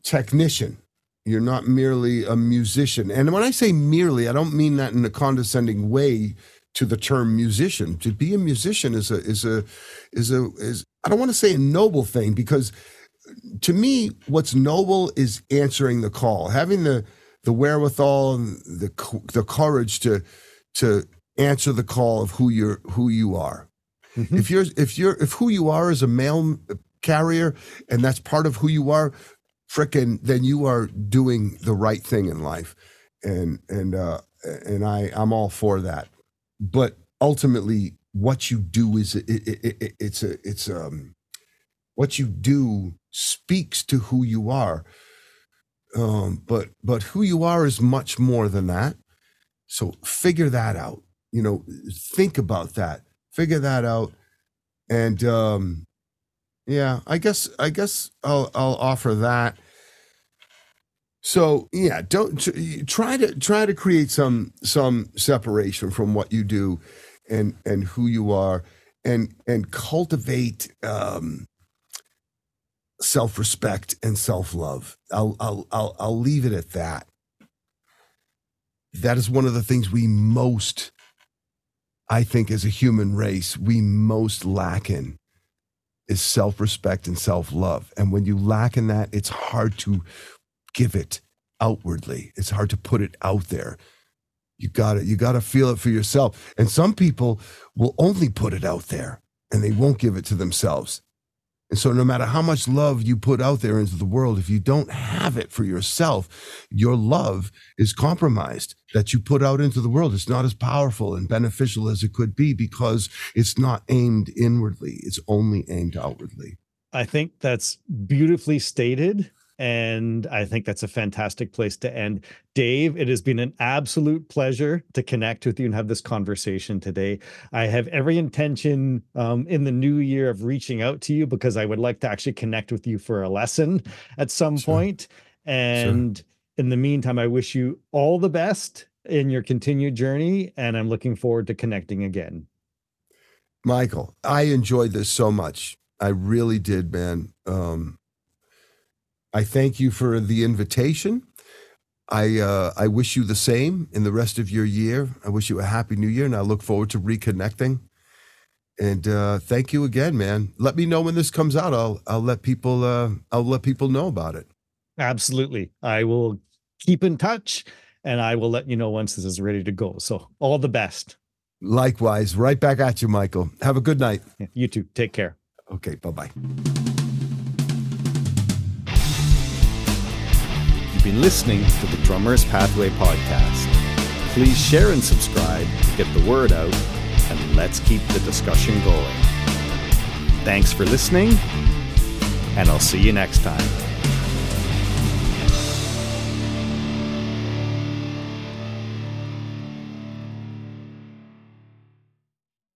technician. 0.04 0.78
You're 1.24 1.40
not 1.40 1.66
merely 1.66 2.24
a 2.24 2.36
musician. 2.36 3.10
And 3.10 3.32
when 3.32 3.42
I 3.42 3.50
say 3.50 3.72
merely, 3.72 4.28
I 4.28 4.32
don't 4.32 4.54
mean 4.54 4.76
that 4.76 4.92
in 4.92 5.04
a 5.04 5.10
condescending 5.10 5.90
way 5.90 6.36
to 6.74 6.86
the 6.86 6.96
term 6.96 7.34
musician. 7.34 7.98
To 7.98 8.12
be 8.12 8.32
a 8.32 8.38
musician 8.38 8.94
is 8.94 9.10
a 9.10 9.16
is 9.16 9.44
a 9.44 9.64
is 10.12 10.30
a 10.30 10.50
is 10.58 10.84
I 11.02 11.08
don't 11.08 11.18
want 11.18 11.32
to 11.32 11.36
say 11.36 11.54
a 11.54 11.58
noble 11.58 12.04
thing 12.04 12.32
because 12.32 12.70
to 13.62 13.72
me, 13.72 14.10
what's 14.28 14.54
noble 14.54 15.10
is 15.16 15.42
answering 15.50 16.00
the 16.00 16.10
call, 16.10 16.48
having 16.48 16.84
the 16.84 17.04
the 17.48 17.52
wherewithal 17.54 18.34
and 18.34 18.58
the 18.66 18.90
the 19.32 19.42
courage 19.42 20.00
to 20.00 20.22
to 20.74 21.04
answer 21.38 21.72
the 21.72 21.82
call 21.82 22.20
of 22.20 22.32
who 22.32 22.50
you're 22.50 22.82
who 22.90 23.08
you 23.08 23.36
are. 23.36 23.70
Mm-hmm. 24.14 24.36
If 24.36 24.50
you're 24.50 24.66
if 24.76 24.98
you're 24.98 25.14
if 25.14 25.32
who 25.32 25.48
you 25.48 25.70
are 25.70 25.90
is 25.90 26.02
a 26.02 26.06
mail 26.06 26.58
carrier 27.00 27.54
and 27.88 28.04
that's 28.04 28.20
part 28.20 28.44
of 28.44 28.56
who 28.56 28.68
you 28.68 28.90
are, 28.90 29.14
frickin', 29.66 30.18
then 30.22 30.44
you 30.44 30.66
are 30.66 30.88
doing 30.88 31.56
the 31.62 31.72
right 31.72 32.02
thing 32.02 32.26
in 32.26 32.42
life, 32.42 32.76
and 33.22 33.60
and 33.70 33.94
uh, 33.94 34.20
and 34.44 34.84
I 34.84 35.10
I'm 35.14 35.32
all 35.32 35.48
for 35.48 35.80
that. 35.80 36.08
But 36.60 36.98
ultimately, 37.18 37.94
what 38.12 38.50
you 38.50 38.58
do 38.58 38.98
is 38.98 39.14
it, 39.14 39.24
it, 39.26 39.82
it, 39.82 39.94
it's 39.98 40.22
a 40.22 40.32
it's 40.44 40.68
um 40.68 41.14
what 41.94 42.18
you 42.18 42.26
do 42.26 42.92
speaks 43.10 43.82
to 43.84 44.00
who 44.00 44.22
you 44.22 44.50
are. 44.50 44.84
Um, 45.96 46.42
but 46.46 46.68
but 46.84 47.02
who 47.02 47.22
you 47.22 47.42
are 47.44 47.66
is 47.66 47.80
much 47.80 48.18
more 48.18 48.48
than 48.48 48.66
that. 48.66 48.96
So 49.66 49.94
figure 50.04 50.50
that 50.50 50.76
out. 50.76 51.02
You 51.32 51.42
know, 51.42 51.64
think 52.14 52.38
about 52.38 52.74
that. 52.74 53.02
Figure 53.32 53.58
that 53.58 53.84
out. 53.84 54.12
And 54.90 55.22
um, 55.24 55.86
yeah, 56.66 57.00
I 57.06 57.18
guess 57.18 57.48
I 57.58 57.70
guess 57.70 58.10
I'll 58.22 58.50
I'll 58.54 58.74
offer 58.76 59.14
that. 59.14 59.58
So 61.22 61.68
yeah, 61.72 62.02
don't 62.02 62.36
try 62.86 63.16
to 63.16 63.34
try 63.34 63.66
to 63.66 63.74
create 63.74 64.10
some 64.10 64.52
some 64.62 65.10
separation 65.16 65.90
from 65.90 66.14
what 66.14 66.32
you 66.32 66.44
do 66.44 66.80
and 67.28 67.54
and 67.64 67.84
who 67.84 68.06
you 68.06 68.32
are 68.32 68.64
and 69.04 69.34
and 69.46 69.70
cultivate 69.70 70.72
um 70.82 71.46
self-respect 73.00 73.96
and 74.02 74.18
self-love. 74.18 74.96
I'll, 75.12 75.36
I'll, 75.40 75.66
I'll, 75.70 75.96
I'll 75.98 76.18
leave 76.18 76.44
it 76.44 76.52
at 76.52 76.72
that. 76.72 77.06
That 78.92 79.18
is 79.18 79.30
one 79.30 79.46
of 79.46 79.54
the 79.54 79.62
things 79.62 79.90
we 79.90 80.06
most, 80.06 80.90
I 82.08 82.24
think, 82.24 82.50
as 82.50 82.64
a 82.64 82.70
human 82.70 83.14
race, 83.14 83.56
we 83.56 83.80
most 83.80 84.44
lack 84.44 84.90
in 84.90 85.18
is 86.08 86.22
self-respect 86.22 87.06
and 87.06 87.18
self-love. 87.18 87.92
And 87.96 88.10
when 88.10 88.24
you 88.24 88.36
lack 88.36 88.76
in 88.76 88.86
that, 88.88 89.10
it's 89.12 89.28
hard 89.28 89.76
to 89.78 90.02
give 90.74 90.94
it 90.94 91.20
outwardly. 91.60 92.32
It's 92.34 92.50
hard 92.50 92.70
to 92.70 92.76
put 92.76 93.02
it 93.02 93.16
out 93.22 93.48
there. 93.48 93.76
You 94.56 94.68
got 94.68 94.94
to 94.94 95.04
you 95.04 95.16
got 95.16 95.32
to 95.32 95.40
feel 95.40 95.70
it 95.70 95.78
for 95.78 95.90
yourself. 95.90 96.54
And 96.58 96.68
some 96.68 96.94
people 96.94 97.40
will 97.76 97.94
only 97.98 98.28
put 98.28 98.52
it 98.52 98.64
out 98.64 98.88
there 98.88 99.20
and 99.52 99.62
they 99.62 99.70
won't 99.70 99.98
give 99.98 100.16
it 100.16 100.24
to 100.26 100.34
themselves 100.34 101.02
And 101.70 101.78
so, 101.78 101.92
no 101.92 102.04
matter 102.04 102.24
how 102.24 102.40
much 102.40 102.66
love 102.66 103.02
you 103.02 103.16
put 103.16 103.42
out 103.42 103.60
there 103.60 103.78
into 103.78 103.96
the 103.96 104.06
world, 104.06 104.38
if 104.38 104.48
you 104.48 104.58
don't 104.58 104.90
have 104.90 105.36
it 105.36 105.52
for 105.52 105.64
yourself, 105.64 106.66
your 106.70 106.96
love 106.96 107.52
is 107.76 107.92
compromised 107.92 108.74
that 108.94 109.12
you 109.12 109.20
put 109.20 109.42
out 109.42 109.60
into 109.60 109.82
the 109.82 109.88
world. 109.88 110.14
It's 110.14 110.30
not 110.30 110.46
as 110.46 110.54
powerful 110.54 111.14
and 111.14 111.28
beneficial 111.28 111.90
as 111.90 112.02
it 112.02 112.14
could 112.14 112.34
be 112.34 112.54
because 112.54 113.10
it's 113.34 113.58
not 113.58 113.82
aimed 113.90 114.30
inwardly, 114.34 115.00
it's 115.02 115.20
only 115.28 115.66
aimed 115.68 115.96
outwardly. 115.96 116.56
I 116.90 117.04
think 117.04 117.40
that's 117.40 117.76
beautifully 118.06 118.58
stated. 118.58 119.30
And 119.58 120.26
I 120.28 120.44
think 120.44 120.64
that's 120.64 120.84
a 120.84 120.88
fantastic 120.88 121.52
place 121.52 121.76
to 121.78 121.94
end. 121.94 122.24
Dave, 122.54 122.96
it 122.96 123.08
has 123.08 123.20
been 123.20 123.40
an 123.40 123.54
absolute 123.58 124.28
pleasure 124.28 124.84
to 124.92 125.02
connect 125.02 125.46
with 125.46 125.58
you 125.58 125.66
and 125.66 125.74
have 125.74 125.88
this 125.88 126.00
conversation 126.00 126.78
today. 126.78 127.18
I 127.52 127.66
have 127.66 127.88
every 127.88 128.18
intention 128.18 129.02
um, 129.16 129.46
in 129.48 129.64
the 129.64 129.72
new 129.72 129.96
year 129.96 130.30
of 130.30 130.44
reaching 130.44 130.80
out 130.80 131.00
to 131.02 131.14
you 131.14 131.26
because 131.26 131.56
I 131.56 131.64
would 131.64 131.80
like 131.80 132.00
to 132.00 132.08
actually 132.08 132.34
connect 132.34 132.70
with 132.70 132.86
you 132.86 132.98
for 132.98 133.22
a 133.22 133.28
lesson 133.28 133.82
at 134.16 134.30
some 134.30 134.56
sure. 134.56 134.74
point. 134.74 135.08
And 135.44 136.18
sure. 136.18 136.24
in 136.58 136.68
the 136.68 136.76
meantime, 136.76 137.18
I 137.18 137.26
wish 137.26 137.54
you 137.54 137.80
all 137.90 138.20
the 138.20 138.30
best 138.30 138.86
in 139.06 139.28
your 139.28 139.42
continued 139.42 139.96
journey. 139.96 140.52
And 140.56 140.76
I'm 140.76 140.88
looking 140.88 141.16
forward 141.16 141.48
to 141.48 141.54
connecting 141.54 142.04
again. 142.04 142.46
Michael, 143.64 144.14
I 144.22 144.42
enjoyed 144.42 144.92
this 144.92 145.08
so 145.08 145.32
much. 145.32 145.78
I 146.00 146.08
really 146.08 146.60
did, 146.60 146.92
man. 146.92 147.34
Um, 147.44 147.97
I 149.32 149.44
thank 149.44 149.78
you 149.78 149.90
for 149.90 150.20
the 150.20 150.44
invitation. 150.44 151.22
I 152.08 152.38
uh, 152.38 152.72
I 152.76 152.88
wish 152.88 153.16
you 153.16 153.24
the 153.24 153.34
same 153.34 153.88
in 153.92 154.04
the 154.04 154.12
rest 154.12 154.38
of 154.38 154.50
your 154.50 154.64
year. 154.64 155.08
I 155.24 155.28
wish 155.28 155.50
you 155.50 155.60
a 155.60 155.64
happy 155.64 155.96
new 155.96 156.08
year, 156.08 156.24
and 156.24 156.34
I 156.34 156.40
look 156.40 156.62
forward 156.62 156.90
to 156.90 157.00
reconnecting. 157.00 157.80
And 158.80 159.06
uh, 159.08 159.40
thank 159.40 159.72
you 159.72 159.84
again, 159.84 160.16
man. 160.16 160.52
Let 160.56 160.76
me 160.76 160.86
know 160.86 161.02
when 161.02 161.14
this 161.14 161.30
comes 161.30 161.54
out. 161.54 161.74
I'll 161.74 162.00
I'll 162.06 162.22
let 162.22 162.42
people 162.42 162.84
uh, 162.84 163.10
I'll 163.30 163.44
let 163.44 163.62
people 163.62 163.88
know 163.88 164.06
about 164.06 164.36
it. 164.36 164.46
Absolutely, 164.98 165.70
I 165.82 166.04
will 166.04 166.40
keep 166.80 167.04
in 167.04 167.18
touch, 167.18 167.64
and 168.04 168.20
I 168.20 168.36
will 168.36 168.50
let 168.50 168.68
you 168.68 168.76
know 168.76 168.88
once 168.88 169.16
this 169.16 169.26
is 169.26 169.40
ready 169.40 169.62
to 169.64 169.72
go. 169.72 169.96
So 169.98 170.28
all 170.38 170.58
the 170.58 170.68
best. 170.68 171.18
Likewise, 171.60 172.36
right 172.36 172.58
back 172.58 172.78
at 172.78 173.02
you, 173.02 173.08
Michael. 173.08 173.50
Have 173.60 173.76
a 173.76 173.80
good 173.82 174.00
night. 174.00 174.22
You 174.54 174.68
too. 174.68 174.86
Take 174.94 175.12
care. 175.12 175.36
Okay. 175.70 175.96
Bye 175.96 176.10
bye. 176.10 176.77
Been 181.02 181.20
listening 181.20 181.64
to 181.80 181.86
the 181.86 181.96
Drummer's 182.02 182.44
Pathway 182.44 182.90
podcast. 182.90 183.66
Please 184.32 184.58
share 184.58 184.90
and 184.90 185.02
subscribe 185.02 185.66
to 185.82 185.96
get 185.96 186.12
the 186.14 186.28
word 186.28 186.52
out, 186.52 186.74
and 187.30 187.56
let's 187.56 187.80
keep 187.80 188.00
the 188.08 188.20
discussion 188.20 188.74
going. 188.84 189.16
Thanks 190.44 190.72
for 190.72 190.84
listening, 190.84 191.32
and 192.56 192.68
I'll 192.68 192.78
see 192.80 193.00
you 193.00 193.12
next 193.12 193.42
time. 193.42 193.87